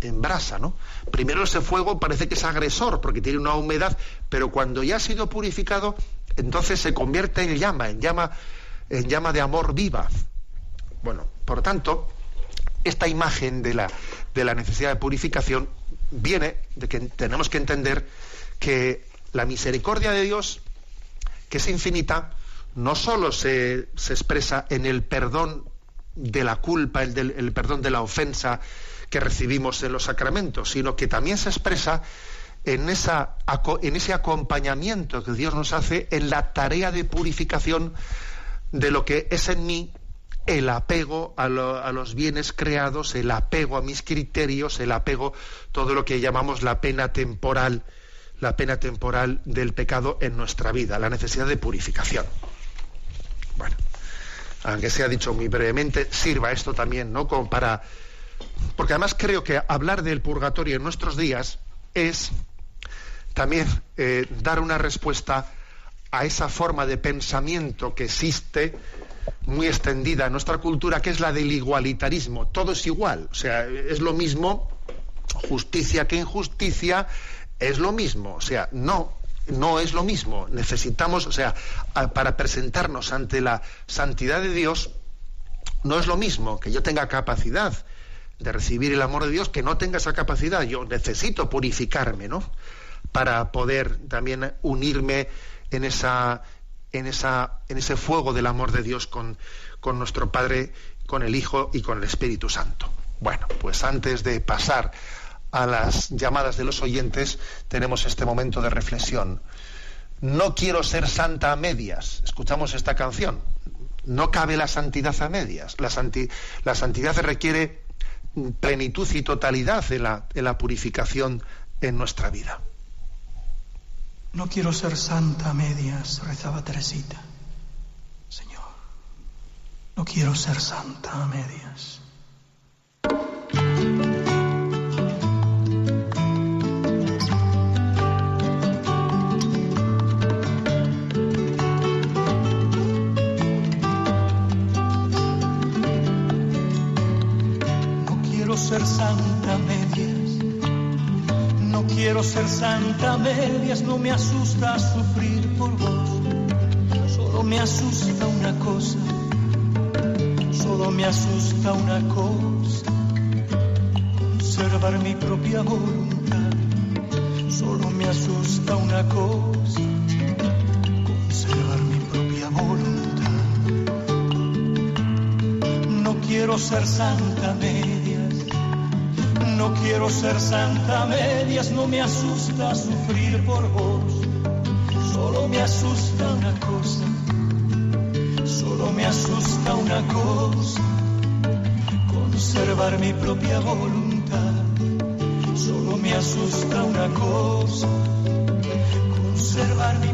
en 0.00 0.20
brasa, 0.20 0.58
¿no? 0.58 0.74
Primero 1.12 1.44
ese 1.44 1.60
fuego 1.60 2.00
parece 2.00 2.26
que 2.26 2.34
es 2.34 2.42
agresor 2.42 3.00
porque 3.00 3.20
tiene 3.20 3.38
una 3.38 3.54
humedad, 3.54 3.96
pero 4.28 4.50
cuando 4.50 4.82
ya 4.82 4.96
ha 4.96 5.00
sido 5.00 5.28
purificado, 5.28 5.94
entonces 6.36 6.80
se 6.80 6.92
convierte 6.92 7.42
en 7.42 7.56
llama, 7.56 7.88
en 7.88 8.00
llama, 8.00 8.32
en 8.90 9.08
llama 9.08 9.32
de 9.32 9.40
amor 9.40 9.74
viva. 9.74 10.08
Bueno, 11.04 11.26
por 11.44 11.62
tanto, 11.62 12.08
esta 12.82 13.06
imagen 13.06 13.62
de 13.62 13.74
la, 13.74 13.88
de 14.34 14.44
la 14.44 14.54
necesidad 14.54 14.90
de 14.90 14.96
purificación 14.96 15.68
viene 16.10 16.56
de 16.74 16.88
que 16.88 17.00
tenemos 17.00 17.48
que 17.48 17.58
entender 17.58 18.08
que 18.58 19.11
la 19.32 19.46
misericordia 19.46 20.10
de 20.12 20.22
Dios, 20.22 20.60
que 21.48 21.58
es 21.58 21.68
infinita, 21.68 22.36
no 22.74 22.94
solo 22.94 23.32
se, 23.32 23.88
se 23.96 24.12
expresa 24.12 24.66
en 24.70 24.86
el 24.86 25.02
perdón 25.02 25.64
de 26.14 26.44
la 26.44 26.56
culpa, 26.56 27.02
el, 27.02 27.14
del, 27.14 27.34
el 27.36 27.52
perdón 27.52 27.82
de 27.82 27.90
la 27.90 28.02
ofensa, 28.02 28.60
que 29.12 29.20
recibimos 29.20 29.82
en 29.82 29.92
los 29.92 30.04
sacramentos, 30.04 30.70
sino 30.70 30.96
que 30.96 31.06
también 31.06 31.36
se 31.36 31.50
expresa 31.50 32.02
en, 32.64 32.88
esa, 32.88 33.36
en 33.82 33.96
ese 33.96 34.14
acompañamiento 34.14 35.22
que 35.22 35.32
Dios 35.32 35.54
nos 35.54 35.74
hace 35.74 36.08
en 36.10 36.30
la 36.30 36.54
tarea 36.54 36.90
de 36.92 37.04
purificación 37.04 37.92
de 38.70 38.90
lo 38.90 39.04
que 39.04 39.28
es 39.30 39.50
en 39.50 39.66
mí 39.66 39.92
el 40.46 40.68
apego 40.70 41.34
a, 41.36 41.44
a, 41.44 41.92
los 41.92 42.14
bienes 42.14 42.52
creados, 42.52 43.14
el 43.14 43.30
apego 43.30 43.76
a 43.76 43.82
mis 43.82 44.02
criterios, 44.02 44.80
el 44.80 44.92
apego, 44.92 45.34
todo 45.72 45.94
lo 45.94 46.04
que 46.04 46.20
llamamos 46.20 46.62
la 46.62 46.80
pena 46.80 47.12
temporal, 47.12 47.84
la 48.42 48.56
pena 48.56 48.78
temporal 48.78 49.40
del 49.44 49.72
pecado 49.72 50.18
en 50.20 50.36
nuestra 50.36 50.72
vida, 50.72 50.98
la 50.98 51.08
necesidad 51.08 51.46
de 51.46 51.56
purificación. 51.56 52.26
Bueno, 53.56 53.76
aunque 54.64 54.90
sea 54.90 55.06
dicho 55.06 55.32
muy 55.32 55.46
brevemente, 55.46 56.08
sirva 56.10 56.50
esto 56.50 56.74
también, 56.74 57.12
¿no? 57.12 57.28
Como 57.28 57.48
para 57.48 57.82
porque 58.74 58.94
además 58.94 59.14
creo 59.16 59.44
que 59.44 59.62
hablar 59.68 60.02
del 60.02 60.20
purgatorio 60.20 60.74
en 60.74 60.82
nuestros 60.82 61.16
días 61.16 61.60
es 61.94 62.32
también 63.32 63.68
eh, 63.96 64.26
dar 64.42 64.58
una 64.58 64.76
respuesta 64.76 65.52
a 66.10 66.24
esa 66.24 66.48
forma 66.48 66.84
de 66.84 66.96
pensamiento 66.96 67.94
que 67.94 68.04
existe 68.04 68.74
muy 69.46 69.68
extendida 69.68 70.26
en 70.26 70.32
nuestra 70.32 70.58
cultura, 70.58 71.00
que 71.00 71.10
es 71.10 71.20
la 71.20 71.32
del 71.32 71.52
igualitarismo. 71.52 72.48
Todo 72.48 72.72
es 72.72 72.84
igual, 72.86 73.28
o 73.30 73.34
sea, 73.34 73.66
es 73.66 74.00
lo 74.00 74.12
mismo 74.12 74.68
justicia 75.48 76.06
que 76.08 76.16
injusticia, 76.16 77.06
es 77.62 77.78
lo 77.78 77.92
mismo, 77.92 78.34
o 78.34 78.40
sea, 78.40 78.68
no, 78.72 79.12
no 79.46 79.80
es 79.80 79.92
lo 79.92 80.02
mismo. 80.02 80.48
Necesitamos, 80.50 81.26
o 81.26 81.32
sea, 81.32 81.54
para 82.12 82.36
presentarnos 82.36 83.12
ante 83.12 83.40
la 83.40 83.62
santidad 83.86 84.40
de 84.40 84.52
Dios, 84.52 84.90
no 85.84 85.98
es 85.98 86.06
lo 86.06 86.16
mismo 86.16 86.60
que 86.60 86.72
yo 86.72 86.82
tenga 86.82 87.08
capacidad 87.08 87.72
de 88.38 88.52
recibir 88.52 88.92
el 88.92 89.02
amor 89.02 89.24
de 89.24 89.30
Dios 89.30 89.48
que 89.48 89.62
no 89.62 89.78
tenga 89.78 89.98
esa 89.98 90.12
capacidad. 90.12 90.62
Yo 90.62 90.84
necesito 90.84 91.48
purificarme, 91.48 92.28
¿no? 92.28 92.42
Para 93.12 93.52
poder 93.52 93.96
también 94.08 94.54
unirme 94.62 95.28
en 95.70 95.84
esa 95.84 96.42
en 96.92 97.06
esa 97.06 97.60
en 97.68 97.78
ese 97.78 97.96
fuego 97.96 98.32
del 98.32 98.46
amor 98.46 98.72
de 98.72 98.82
Dios 98.82 99.06
con, 99.06 99.38
con 99.80 99.98
nuestro 99.98 100.30
Padre, 100.30 100.72
con 101.06 101.22
el 101.22 101.34
Hijo 101.34 101.70
y 101.72 101.82
con 101.82 101.98
el 101.98 102.04
Espíritu 102.04 102.48
Santo. 102.48 102.90
Bueno, 103.20 103.46
pues 103.60 103.84
antes 103.84 104.24
de 104.24 104.40
pasar 104.40 104.90
a 105.52 105.66
las 105.66 106.08
llamadas 106.10 106.56
de 106.56 106.64
los 106.64 106.82
oyentes, 106.82 107.38
tenemos 107.68 108.04
este 108.06 108.24
momento 108.24 108.60
de 108.60 108.70
reflexión. 108.70 109.40
No 110.20 110.54
quiero 110.54 110.82
ser 110.82 111.08
santa 111.08 111.52
a 111.52 111.56
medias. 111.56 112.22
Escuchamos 112.24 112.74
esta 112.74 112.94
canción. 112.94 113.40
No 114.04 114.30
cabe 114.30 114.56
la 114.56 114.66
santidad 114.66 115.14
a 115.20 115.28
medias. 115.28 115.76
La, 115.78 115.90
la 116.64 116.74
santidad 116.74 117.16
requiere 117.18 117.82
plenitud 118.60 119.08
y 119.12 119.22
totalidad 119.22 119.90
en 119.92 120.02
la, 120.04 120.26
en 120.34 120.44
la 120.44 120.58
purificación 120.58 121.42
en 121.80 121.98
nuestra 121.98 122.30
vida. 122.30 122.60
No 124.32 124.48
quiero 124.48 124.72
ser 124.72 124.96
santa 124.96 125.50
a 125.50 125.54
medias, 125.54 126.22
rezaba 126.26 126.64
Teresita. 126.64 127.20
Señor, 128.28 128.62
no 129.96 130.04
quiero 130.04 130.34
ser 130.34 130.58
santa 130.58 131.22
a 131.22 131.26
medias. 131.26 132.01
Quiero 151.88 152.22
ser 152.22 152.48
santa 152.48 153.16
medias, 153.16 153.82
no 153.82 153.98
me 153.98 154.10
asusta 154.10 154.78
sufrir 154.78 155.56
por 155.56 155.70
vos. 155.76 156.10
Solo 157.14 157.42
me 157.42 157.58
asusta 157.58 158.26
una 158.26 158.58
cosa, 158.58 158.98
solo 160.52 160.90
me 160.90 161.04
asusta 161.04 161.72
una 161.72 162.00
cosa. 162.14 162.86
Conservar 164.18 164.98
mi 164.98 165.14
propia 165.14 165.62
voluntad, 165.62 166.52
solo 167.50 167.90
me 167.90 168.04
asusta 168.08 168.76
una 168.76 169.02
cosa. 169.08 169.80
Conservar 171.06 171.80
mi 171.82 171.98
propia 172.12 172.48
voluntad. 172.50 173.02
No 176.02 176.14
quiero 176.26 176.58
ser 176.58 176.86
santa 176.86 177.54
medias 177.54 177.91
no 179.62 179.72
quiero 179.74 180.10
ser 180.10 180.40
santa 180.40 181.06
medias, 181.06 181.70
no 181.70 181.86
me 181.86 182.00
asusta 182.00 182.74
sufrir 182.74 183.44
por 183.46 183.62
vos. 183.70 184.12
Solo 185.12 185.46
me 185.46 185.60
asusta 185.60 186.24
una 186.40 186.52
cosa, 186.58 187.04
solo 188.44 188.90
me 188.90 189.06
asusta 189.06 189.74
una 189.74 190.00
cosa, 190.08 190.80
conservar 192.12 192.98
mi 192.98 193.12
propia 193.12 193.60
voluntad. 193.60 194.52
Solo 195.54 195.96
me 195.96 196.12
asusta 196.12 196.82
una 196.82 197.08
cosa, 197.14 197.86
conservar 199.16 199.94
mi 200.00 200.11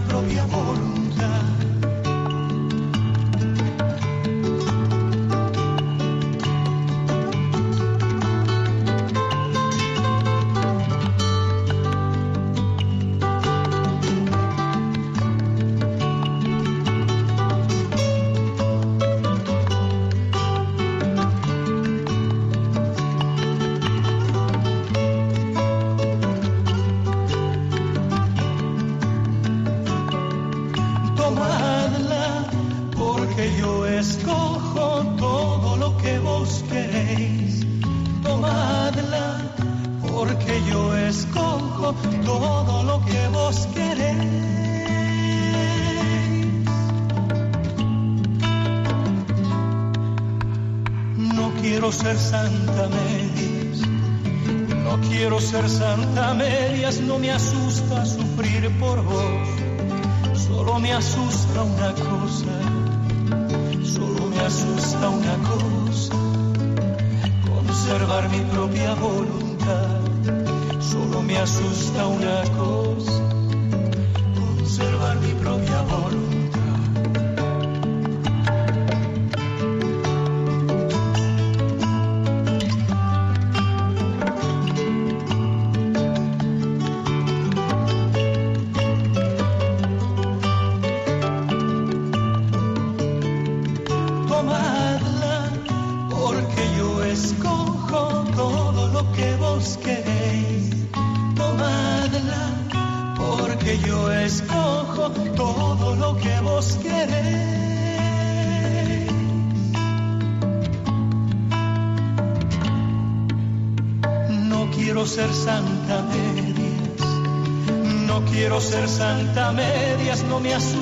cosa, 61.79 62.59
solo 63.83 64.29
me 64.29 64.41
asusta 64.45 65.09
una 65.09 65.37
cosa, 65.49 66.15
conservar 67.47 68.29
mi 68.31 68.41
propia 68.51 68.95
voluntad, 68.95 70.01
Solo 70.81 71.23
me 71.23 71.39
asusta 71.39 72.07
una 72.07 72.43
cosa, 72.57 73.23
conservar 74.35 75.19
mi 75.21 75.33
propia 75.35 75.83
voluntad. 75.83 76.38
Medias, 120.41 120.78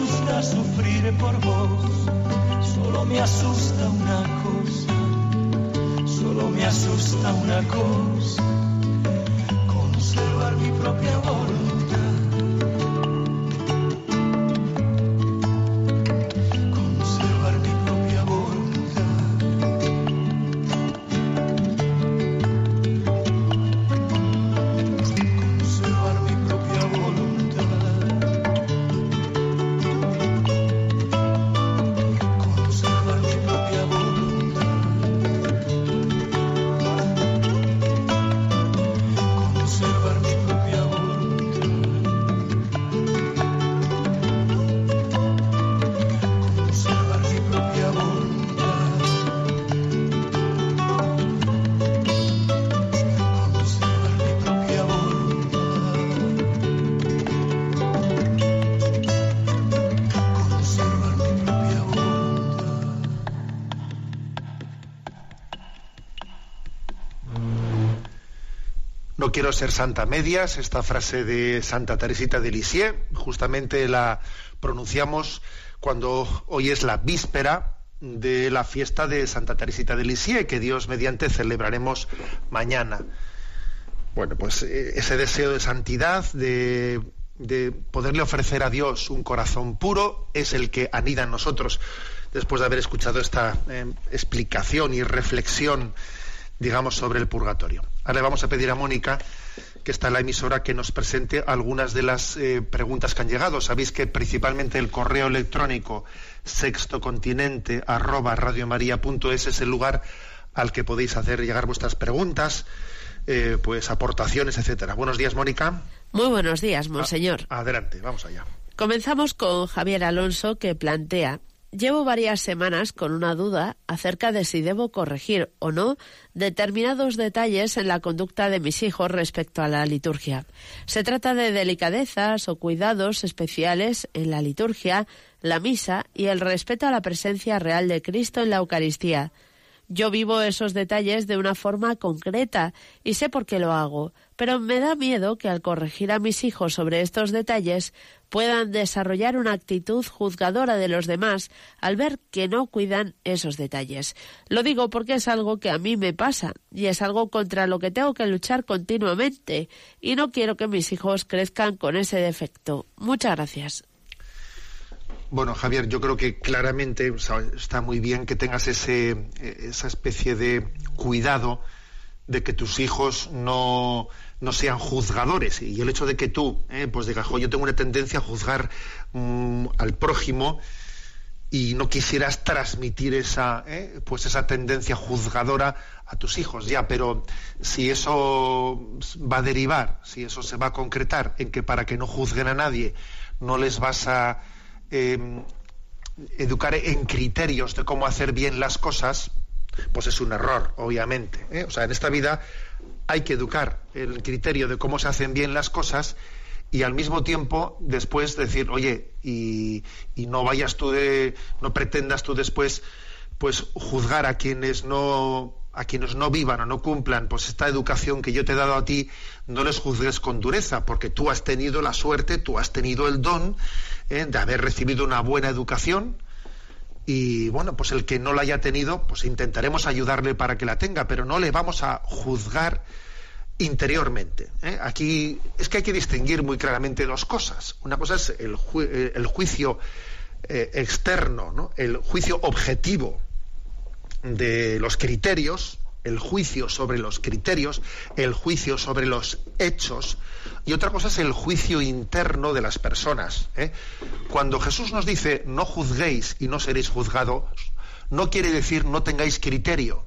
quiero 69.36 69.52
ser 69.52 69.70
santa 69.70 70.06
medias, 70.06 70.56
esta 70.56 70.82
frase 70.82 71.22
de 71.22 71.62
Santa 71.62 71.98
Teresita 71.98 72.40
de 72.40 72.50
Lisieux, 72.50 72.96
justamente 73.12 73.86
la 73.86 74.20
pronunciamos 74.60 75.42
cuando 75.78 76.26
hoy 76.46 76.70
es 76.70 76.82
la 76.82 76.96
víspera 76.96 77.80
de 78.00 78.50
la 78.50 78.64
fiesta 78.64 79.06
de 79.06 79.26
Santa 79.26 79.54
Teresita 79.54 79.94
de 79.94 80.06
Lisieux, 80.06 80.46
que 80.46 80.58
Dios 80.58 80.88
mediante 80.88 81.28
celebraremos 81.28 82.08
mañana. 82.48 83.04
Bueno, 84.14 84.36
pues 84.36 84.62
eh, 84.62 84.94
ese 84.96 85.18
deseo 85.18 85.52
de 85.52 85.60
santidad, 85.60 86.24
de, 86.32 87.02
de 87.38 87.72
poderle 87.72 88.22
ofrecer 88.22 88.62
a 88.62 88.70
Dios 88.70 89.10
un 89.10 89.22
corazón 89.22 89.76
puro, 89.76 90.30
es 90.32 90.54
el 90.54 90.70
que 90.70 90.88
anida 90.94 91.24
en 91.24 91.30
nosotros 91.30 91.78
después 92.32 92.60
de 92.60 92.66
haber 92.68 92.78
escuchado 92.78 93.20
esta 93.20 93.54
eh, 93.68 93.84
explicación 94.10 94.94
y 94.94 95.02
reflexión 95.02 95.92
digamos, 96.58 96.96
sobre 96.96 97.18
el 97.18 97.28
purgatorio. 97.28 97.82
Ahora 98.06 98.20
le 98.20 98.22
vamos 98.22 98.44
a 98.44 98.48
pedir 98.48 98.70
a 98.70 98.76
Mónica, 98.76 99.18
que 99.82 99.90
está 99.90 100.06
en 100.06 100.12
la 100.12 100.20
emisora, 100.20 100.62
que 100.62 100.74
nos 100.74 100.92
presente 100.92 101.42
algunas 101.44 101.92
de 101.92 102.04
las 102.04 102.36
eh, 102.36 102.62
preguntas 102.62 103.16
que 103.16 103.22
han 103.22 103.28
llegado. 103.28 103.60
Sabéis 103.60 103.90
que 103.90 104.06
principalmente 104.06 104.78
el 104.78 104.90
correo 104.90 105.26
electrónico 105.26 106.04
sextocontinente 106.44 107.82
arroba 107.84 108.36
radiomaria.es 108.36 109.48
es 109.48 109.60
el 109.60 109.70
lugar 109.70 110.02
al 110.54 110.70
que 110.70 110.84
podéis 110.84 111.16
hacer 111.16 111.40
llegar 111.40 111.66
vuestras 111.66 111.96
preguntas, 111.96 112.64
eh, 113.26 113.58
pues 113.60 113.90
aportaciones, 113.90 114.56
etcétera. 114.56 114.94
Buenos 114.94 115.18
días, 115.18 115.34
Mónica. 115.34 115.82
Muy 116.12 116.28
buenos 116.28 116.60
días, 116.60 116.88
monseñor. 116.88 117.46
Adelante, 117.48 118.00
vamos 118.00 118.24
allá. 118.24 118.44
Comenzamos 118.76 119.34
con 119.34 119.66
Javier 119.66 120.04
Alonso 120.04 120.60
que 120.60 120.76
plantea 120.76 121.40
Llevo 121.72 122.04
varias 122.04 122.40
semanas 122.40 122.92
con 122.92 123.12
una 123.12 123.34
duda 123.34 123.76
acerca 123.86 124.32
de 124.32 124.44
si 124.44 124.62
debo 124.62 124.90
corregir 124.90 125.50
o 125.58 125.72
no 125.72 125.96
determinados 126.32 127.16
detalles 127.16 127.76
en 127.76 127.88
la 127.88 128.00
conducta 128.00 128.48
de 128.48 128.60
mis 128.60 128.82
hijos 128.82 129.10
respecto 129.10 129.62
a 129.62 129.68
la 129.68 129.84
liturgia. 129.84 130.46
Se 130.86 131.02
trata 131.02 131.34
de 131.34 131.52
delicadezas 131.52 132.48
o 132.48 132.56
cuidados 132.56 133.24
especiales 133.24 134.08
en 134.14 134.30
la 134.30 134.42
liturgia, 134.42 135.06
la 135.40 135.60
misa 135.60 136.06
y 136.14 136.26
el 136.26 136.40
respeto 136.40 136.86
a 136.86 136.90
la 136.92 137.02
presencia 137.02 137.58
real 137.58 137.88
de 137.88 138.00
Cristo 138.00 138.42
en 138.42 138.50
la 138.50 138.56
Eucaristía. 138.56 139.32
Yo 139.88 140.10
vivo 140.10 140.40
esos 140.40 140.74
detalles 140.74 141.28
de 141.28 141.36
una 141.36 141.54
forma 141.54 141.94
concreta 141.94 142.74
y 143.04 143.14
sé 143.14 143.28
por 143.28 143.46
qué 143.46 143.60
lo 143.60 143.72
hago, 143.72 144.12
pero 144.34 144.58
me 144.58 144.80
da 144.80 144.96
miedo 144.96 145.38
que 145.38 145.48
al 145.48 145.62
corregir 145.62 146.10
a 146.10 146.18
mis 146.18 146.42
hijos 146.42 146.74
sobre 146.74 147.02
estos 147.02 147.30
detalles 147.30 147.94
puedan 148.28 148.72
desarrollar 148.72 149.36
una 149.36 149.52
actitud 149.52 150.04
juzgadora 150.04 150.76
de 150.76 150.88
los 150.88 151.06
demás 151.06 151.50
al 151.80 151.94
ver 151.94 152.18
que 152.32 152.48
no 152.48 152.66
cuidan 152.66 153.14
esos 153.22 153.56
detalles. 153.56 154.16
Lo 154.48 154.64
digo 154.64 154.90
porque 154.90 155.14
es 155.14 155.28
algo 155.28 155.58
que 155.58 155.70
a 155.70 155.78
mí 155.78 155.96
me 155.96 156.12
pasa 156.12 156.52
y 156.72 156.86
es 156.86 157.00
algo 157.00 157.30
contra 157.30 157.68
lo 157.68 157.78
que 157.78 157.92
tengo 157.92 158.12
que 158.12 158.26
luchar 158.26 158.64
continuamente 158.64 159.68
y 160.00 160.16
no 160.16 160.32
quiero 160.32 160.56
que 160.56 160.66
mis 160.66 160.92
hijos 160.92 161.24
crezcan 161.24 161.76
con 161.76 161.96
ese 161.96 162.18
defecto. 162.18 162.86
Muchas 162.96 163.36
gracias. 163.36 163.84
Bueno, 165.30 165.54
Javier, 165.54 165.88
yo 165.88 166.00
creo 166.00 166.16
que 166.16 166.38
claramente 166.38 167.12
está 167.56 167.80
muy 167.80 167.98
bien 167.98 168.26
que 168.26 168.36
tengas 168.36 168.68
ese, 168.68 169.10
eh, 169.40 169.56
esa 169.70 169.88
especie 169.88 170.36
de 170.36 170.72
cuidado 170.94 171.60
de 172.28 172.44
que 172.44 172.52
tus 172.52 172.78
hijos 172.78 173.30
no, 173.32 174.08
no 174.40 174.52
sean 174.52 174.78
juzgadores. 174.78 175.62
Y 175.62 175.80
el 175.80 175.88
hecho 175.88 176.06
de 176.06 176.16
que 176.16 176.28
tú, 176.28 176.64
eh, 176.70 176.86
pues 176.86 177.06
digas, 177.06 177.26
"Jo, 177.26 177.38
yo 177.38 177.50
tengo 177.50 177.64
una 177.64 177.74
tendencia 177.74 178.20
a 178.20 178.22
juzgar 178.22 178.70
mm, 179.12 179.66
al 179.78 179.94
prójimo 179.94 180.60
y 181.50 181.74
no 181.74 181.88
quisieras 181.88 182.44
transmitir 182.44 183.14
esa, 183.14 183.64
eh, 183.66 184.00
pues 184.04 184.26
esa 184.26 184.46
tendencia 184.46 184.94
juzgadora 184.94 185.76
a 186.06 186.16
tus 186.16 186.38
hijos, 186.38 186.66
ya, 186.66 186.86
pero 186.86 187.24
si 187.60 187.90
eso 187.90 188.80
va 189.20 189.38
a 189.38 189.42
derivar, 189.42 190.00
si 190.04 190.24
eso 190.24 190.42
se 190.42 190.56
va 190.56 190.66
a 190.66 190.72
concretar 190.72 191.34
en 191.38 191.50
que 191.50 191.62
para 191.62 191.84
que 191.84 191.96
no 191.96 192.06
juzguen 192.06 192.48
a 192.48 192.54
nadie 192.54 192.94
no 193.40 193.58
les 193.58 193.78
vas 193.80 194.06
a 194.08 194.40
eh, 194.90 195.42
educar 196.38 196.74
en 196.74 197.04
criterios 197.04 197.74
de 197.74 197.84
cómo 197.84 198.06
hacer 198.06 198.32
bien 198.32 198.60
las 198.60 198.78
cosas, 198.78 199.30
pues 199.92 200.06
es 200.06 200.20
un 200.20 200.32
error, 200.32 200.72
obviamente. 200.76 201.46
¿eh? 201.50 201.64
O 201.64 201.70
sea, 201.70 201.84
en 201.84 201.90
esta 201.90 202.08
vida 202.08 202.40
hay 203.06 203.22
que 203.22 203.34
educar 203.34 203.80
el 203.94 204.22
criterio 204.22 204.68
de 204.68 204.78
cómo 204.78 204.98
se 204.98 205.08
hacen 205.08 205.34
bien 205.34 205.54
las 205.54 205.70
cosas 205.70 206.16
y 206.70 206.82
al 206.82 206.94
mismo 206.94 207.22
tiempo 207.22 207.76
después 207.80 208.36
decir, 208.36 208.70
oye, 208.70 209.12
y, 209.22 209.84
y 210.14 210.26
no 210.26 210.44
vayas 210.44 210.76
tú 210.76 210.90
de, 210.90 211.34
no 211.60 211.72
pretendas 211.72 212.22
tú 212.22 212.34
después, 212.34 212.82
pues 213.38 213.66
juzgar 213.74 214.26
a 214.26 214.36
quienes 214.36 214.84
no 214.84 215.54
a 215.76 215.84
quienes 215.84 216.14
no 216.14 216.30
vivan 216.30 216.60
o 216.62 216.66
no 216.66 216.80
cumplan 216.80 217.28
pues 217.28 217.48
esta 217.48 217.68
educación 217.68 218.22
que 218.22 218.32
yo 218.32 218.46
te 218.46 218.52
he 218.52 218.56
dado 218.56 218.74
a 218.74 218.86
ti, 218.86 219.10
no 219.46 219.62
les 219.62 219.78
juzgues 219.78 220.20
con 220.20 220.40
dureza, 220.40 220.86
porque 220.86 221.10
tú 221.10 221.30
has 221.30 221.44
tenido 221.44 221.82
la 221.82 221.92
suerte, 221.92 222.38
tú 222.38 222.58
has 222.58 222.72
tenido 222.72 223.06
el 223.08 223.20
don 223.20 223.56
¿eh? 224.10 224.26
de 224.26 224.38
haber 224.38 224.60
recibido 224.60 225.04
una 225.04 225.20
buena 225.20 225.48
educación 225.48 226.16
y 227.06 227.50
bueno, 227.50 227.76
pues 227.76 227.92
el 227.92 228.04
que 228.04 228.18
no 228.18 228.32
la 228.32 228.42
haya 228.42 228.60
tenido, 228.60 229.06
pues 229.06 229.24
intentaremos 229.24 229.86
ayudarle 229.86 230.34
para 230.34 230.58
que 230.58 230.66
la 230.66 230.76
tenga, 230.76 231.06
pero 231.06 231.24
no 231.24 231.38
le 231.38 231.52
vamos 231.52 231.84
a 231.84 232.02
juzgar 232.04 232.82
interiormente. 233.58 234.48
¿eh? 234.62 234.78
Aquí 234.82 235.40
es 235.56 235.68
que 235.68 235.78
hay 235.78 235.82
que 235.84 235.92
distinguir 235.92 236.42
muy 236.42 236.58
claramente 236.58 237.06
dos 237.06 237.24
cosas. 237.24 237.76
Una 237.82 237.96
cosa 237.96 238.16
es 238.16 238.34
el, 238.38 238.56
ju 238.56 238.80
el 238.80 239.26
juicio 239.26 239.78
eh, 240.48 240.70
externo, 240.74 241.52
¿no? 241.52 241.70
el 241.76 241.98
juicio 241.98 242.40
objetivo 242.42 243.20
de 244.24 244.80
los 244.80 244.96
criterios 244.96 245.78
el 246.06 246.20
juicio 246.20 246.68
sobre 246.68 246.98
los 246.98 247.18
criterios, 247.18 247.82
el 248.16 248.32
juicio 248.32 248.78
sobre 248.78 249.06
los 249.06 249.40
hechos, 249.58 250.18
y 250.64 250.72
otra 250.72 250.90
cosa 250.90 251.08
es 251.08 251.18
el 251.18 251.32
juicio 251.32 251.82
interno 251.82 252.52
de 252.52 252.60
las 252.60 252.78
personas. 252.78 253.48
¿eh? 253.56 253.72
Cuando 254.30 254.60
Jesús 254.60 254.92
nos 254.92 255.04
dice 255.04 255.42
no 255.46 255.64
juzguéis 255.64 256.36
y 256.38 256.46
no 256.46 256.60
seréis 256.60 256.88
juzgados, 256.88 257.44
no 258.08 258.30
quiere 258.30 258.52
decir 258.52 258.84
no 258.84 259.02
tengáis 259.02 259.40
criterio, 259.40 260.06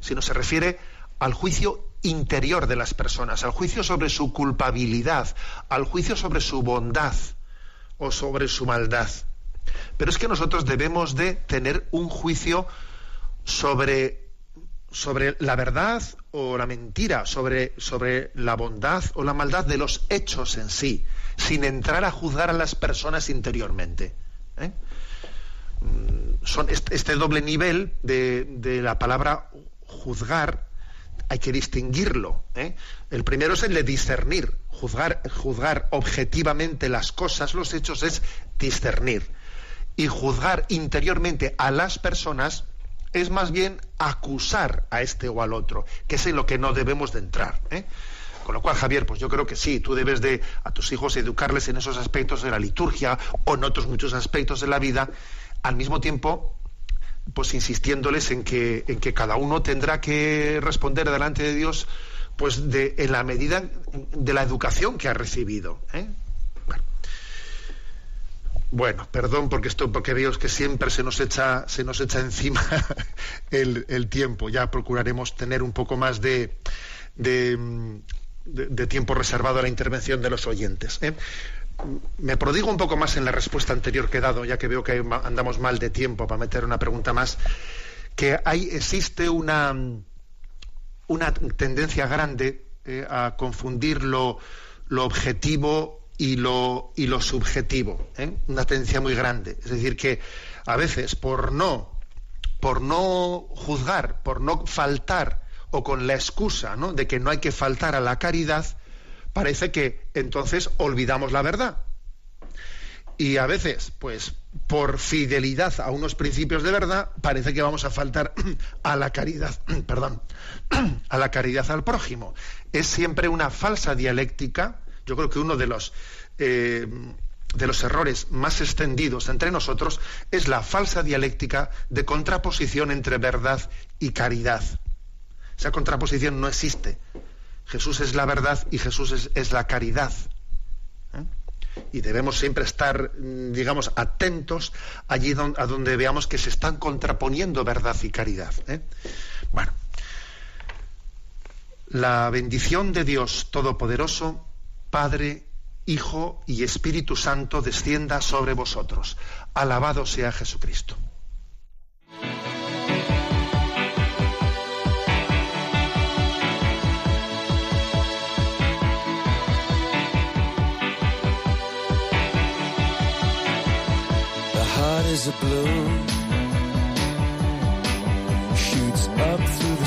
sino 0.00 0.20
se 0.20 0.32
refiere 0.32 0.80
al 1.20 1.32
juicio 1.32 1.88
interior 2.02 2.66
de 2.66 2.74
las 2.74 2.92
personas, 2.92 3.44
al 3.44 3.52
juicio 3.52 3.84
sobre 3.84 4.08
su 4.08 4.32
culpabilidad, 4.32 5.36
al 5.68 5.84
juicio 5.84 6.16
sobre 6.16 6.40
su 6.40 6.62
bondad 6.62 7.14
o 7.98 8.10
sobre 8.10 8.48
su 8.48 8.66
maldad. 8.66 9.08
Pero 9.96 10.10
es 10.10 10.18
que 10.18 10.26
nosotros 10.26 10.64
debemos 10.64 11.14
de 11.14 11.34
tener 11.34 11.86
un 11.92 12.08
juicio 12.08 12.66
sobre, 13.44 14.21
sobre 14.92 15.36
la 15.40 15.56
verdad 15.56 16.02
o 16.30 16.56
la 16.56 16.66
mentira, 16.66 17.26
sobre, 17.26 17.72
sobre 17.78 18.30
la 18.34 18.54
bondad 18.54 19.02
o 19.14 19.24
la 19.24 19.34
maldad 19.34 19.64
de 19.64 19.78
los 19.78 20.06
hechos 20.08 20.56
en 20.56 20.70
sí, 20.70 21.04
sin 21.36 21.64
entrar 21.64 22.04
a 22.04 22.10
juzgar 22.10 22.50
a 22.50 22.54
las 22.54 22.74
personas 22.74 23.28
interiormente. 23.30 24.14
¿eh? 24.58 24.70
Mm, 25.80 26.44
son 26.44 26.68
este, 26.68 27.14
doble 27.16 27.42
nivel 27.42 27.94
de, 28.02 28.44
de 28.48 28.82
la 28.82 28.98
palabra 28.98 29.50
juzgar 29.86 30.72
hay 31.28 31.38
que 31.38 31.52
distinguirlo. 31.52 32.44
¿eh? 32.54 32.76
El 33.10 33.24
primero 33.24 33.54
es 33.54 33.62
el 33.62 33.72
de 33.72 33.82
discernir. 33.82 34.54
Juzgar, 34.68 35.22
juzgar 35.30 35.88
objetivamente 35.90 36.90
las 36.90 37.12
cosas, 37.12 37.54
los 37.54 37.72
hechos, 37.72 38.02
es 38.02 38.20
discernir. 38.58 39.26
Y 39.96 40.08
juzgar 40.08 40.66
interiormente 40.68 41.54
a 41.56 41.70
las 41.70 41.98
personas 41.98 42.64
es 43.12 43.30
más 43.30 43.50
bien 43.52 43.80
acusar 43.98 44.86
a 44.90 45.02
este 45.02 45.28
o 45.28 45.42
al 45.42 45.52
otro, 45.52 45.84
que 46.06 46.16
es 46.16 46.26
en 46.26 46.36
lo 46.36 46.46
que 46.46 46.58
no 46.58 46.72
debemos 46.72 47.12
de 47.12 47.20
entrar. 47.20 47.60
¿eh? 47.70 47.84
Con 48.44 48.54
lo 48.54 48.62
cual, 48.62 48.76
Javier, 48.76 49.06
pues 49.06 49.20
yo 49.20 49.28
creo 49.28 49.46
que 49.46 49.56
sí, 49.56 49.80
tú 49.80 49.94
debes 49.94 50.20
de 50.20 50.40
a 50.64 50.72
tus 50.72 50.90
hijos 50.92 51.16
educarles 51.16 51.68
en 51.68 51.76
esos 51.76 51.96
aspectos 51.96 52.42
de 52.42 52.50
la 52.50 52.58
liturgia 52.58 53.18
o 53.44 53.54
en 53.54 53.64
otros 53.64 53.86
muchos 53.86 54.14
aspectos 54.14 54.60
de 54.60 54.66
la 54.66 54.78
vida, 54.78 55.10
al 55.62 55.76
mismo 55.76 56.00
tiempo 56.00 56.56
pues 57.34 57.54
insistiéndoles 57.54 58.32
en 58.32 58.42
que, 58.42 58.84
en 58.88 58.98
que 58.98 59.14
cada 59.14 59.36
uno 59.36 59.62
tendrá 59.62 60.00
que 60.00 60.58
responder 60.60 61.08
delante 61.08 61.44
de 61.44 61.54
Dios 61.54 61.86
pues 62.36 62.70
de, 62.70 62.96
en 62.98 63.12
la 63.12 63.22
medida 63.22 63.62
de 64.12 64.32
la 64.32 64.42
educación 64.42 64.98
que 64.98 65.08
ha 65.08 65.14
recibido. 65.14 65.78
¿eh? 65.92 66.08
Bueno. 68.72 69.06
perdón 69.10 69.48
porque 69.48 69.68
esto, 69.68 69.92
porque 69.92 70.14
veo 70.14 70.32
que 70.32 70.48
siempre 70.48 70.90
se 70.90 71.02
nos 71.02 71.20
echa, 71.20 71.68
se 71.68 71.84
nos 71.84 72.00
echa 72.00 72.18
encima 72.18 72.60
el, 73.50 74.08
tiempo. 74.08 74.48
Ya 74.48 74.70
procuraremos 74.70 75.36
tener 75.36 75.62
un 75.62 75.72
poco 75.72 75.96
más 75.96 76.20
de, 76.20 76.56
de, 77.14 77.56
tiempo 78.88 79.14
reservado 79.14 79.60
a 79.60 79.62
la 79.62 79.68
intervención 79.68 80.22
de 80.22 80.30
los 80.30 80.46
oyentes. 80.46 80.98
¿eh? 81.02 81.14
me 82.18 82.36
prodigo 82.36 82.70
un 82.70 82.76
poco 82.76 82.96
más 82.96 83.16
en 83.16 83.24
la 83.24 83.32
respuesta 83.32 83.72
anterior 83.72 84.08
que 84.08 84.18
he 84.18 84.20
dado, 84.20 84.44
ya 84.44 84.58
que 84.58 84.68
veo 84.68 84.82
que 84.82 85.04
andamos 85.24 85.58
mal 85.58 85.78
de 85.78 85.90
tiempo 85.90 86.26
para 86.26 86.38
meter 86.38 86.64
una 86.64 86.78
pregunta 86.78 87.12
más, 87.12 87.38
que 88.14 88.38
hay, 88.44 88.68
existe 88.70 89.28
una, 89.28 89.74
una 91.08 91.34
tendencia 91.34 92.06
grande 92.06 92.66
eh, 92.84 93.06
a 93.08 93.36
confundir 93.36 94.02
lo, 94.02 94.38
objetivo 94.90 96.01
y 96.18 96.36
lo, 96.36 96.92
y 96.96 97.06
lo 97.06 97.20
subjetivo, 97.20 98.10
¿eh? 98.16 98.36
una 98.48 98.64
tendencia 98.64 99.00
muy 99.00 99.14
grande. 99.14 99.58
Es 99.62 99.70
decir, 99.70 99.96
que 99.96 100.20
a 100.66 100.76
veces 100.76 101.16
por 101.16 101.52
no, 101.52 101.98
por 102.60 102.80
no 102.80 103.46
juzgar, 103.50 104.22
por 104.22 104.40
no 104.40 104.66
faltar, 104.66 105.42
o 105.72 105.82
con 105.82 106.06
la 106.06 106.14
excusa 106.14 106.76
de 106.76 107.06
que 107.06 107.18
no 107.18 107.30
hay 107.30 107.38
que 107.38 107.50
faltar 107.50 107.96
a 107.96 108.00
la 108.00 108.18
caridad, 108.18 108.64
parece 109.32 109.72
que 109.72 110.06
entonces 110.14 110.70
olvidamos 110.76 111.32
la 111.32 111.42
verdad. 111.42 111.78
Y 113.16 113.38
a 113.38 113.46
veces, 113.46 113.92
pues 113.98 114.34
por 114.66 114.98
fidelidad 114.98 115.80
a 115.80 115.90
unos 115.90 116.14
principios 116.14 116.62
de 116.62 116.72
verdad, 116.72 117.10
parece 117.20 117.54
que 117.54 117.62
vamos 117.62 117.84
a 117.84 117.90
faltar 117.90 118.34
a 118.82 118.96
la 118.96 119.10
caridad, 119.10 119.58
perdón, 119.86 120.20
a 121.08 121.18
la 121.18 121.30
caridad 121.30 121.70
al 121.70 121.84
prójimo. 121.84 122.34
Es 122.72 122.86
siempre 122.86 123.28
una 123.28 123.50
falsa 123.50 123.94
dialéctica. 123.94 124.80
Yo 125.06 125.16
creo 125.16 125.30
que 125.30 125.38
uno 125.38 125.56
de 125.56 125.66
los 125.66 125.92
eh, 126.38 126.86
de 127.54 127.66
los 127.66 127.82
errores 127.82 128.28
más 128.30 128.60
extendidos 128.60 129.28
entre 129.28 129.50
nosotros 129.50 130.00
es 130.30 130.48
la 130.48 130.62
falsa 130.62 131.02
dialéctica 131.02 131.70
de 131.90 132.04
contraposición 132.04 132.90
entre 132.90 133.18
verdad 133.18 133.70
y 133.98 134.12
caridad. 134.12 134.62
Esa 135.58 135.70
contraposición 135.70 136.40
no 136.40 136.48
existe. 136.48 136.98
Jesús 137.66 138.00
es 138.00 138.14
la 138.14 138.24
verdad 138.24 138.66
y 138.70 138.78
Jesús 138.78 139.30
es, 139.34 139.52
la 139.52 139.66
caridad. 139.66 140.12
¿eh? 141.14 141.24
Y 141.92 142.00
debemos 142.00 142.38
siempre 142.38 142.64
estar, 142.64 143.12
mm, 143.18 143.52
digamos, 143.52 143.92
atentos 143.96 144.72
allí 145.06 145.34
a 145.56 145.66
donde 145.66 145.96
veamos 145.96 146.26
que 146.26 146.38
se 146.38 146.48
están 146.48 146.76
contraponiendo 146.76 147.64
verdad 147.64 147.96
y 148.02 148.10
caridad. 148.10 148.54
¿eh? 148.66 148.80
Bueno, 149.52 149.72
la 151.88 152.30
bendición 152.30 152.92
de 152.92 153.04
Dios 153.04 153.48
Todopoderoso, 153.50 154.44
Padre, 154.92 155.48
Hijo 155.86 156.42
y 156.46 156.64
Espíritu 156.64 157.16
Santo 157.16 157.62
descienda 157.62 158.20
sobre 158.20 158.52
vosotros. 158.52 159.16
Alabado 159.54 160.04
sea 160.04 160.30
Jesucristo. 160.30 160.96
is 175.12 175.26
a 175.26 175.32
shoots 178.56 179.08
up 179.08 179.40
through 179.40 179.76
the 179.76 179.86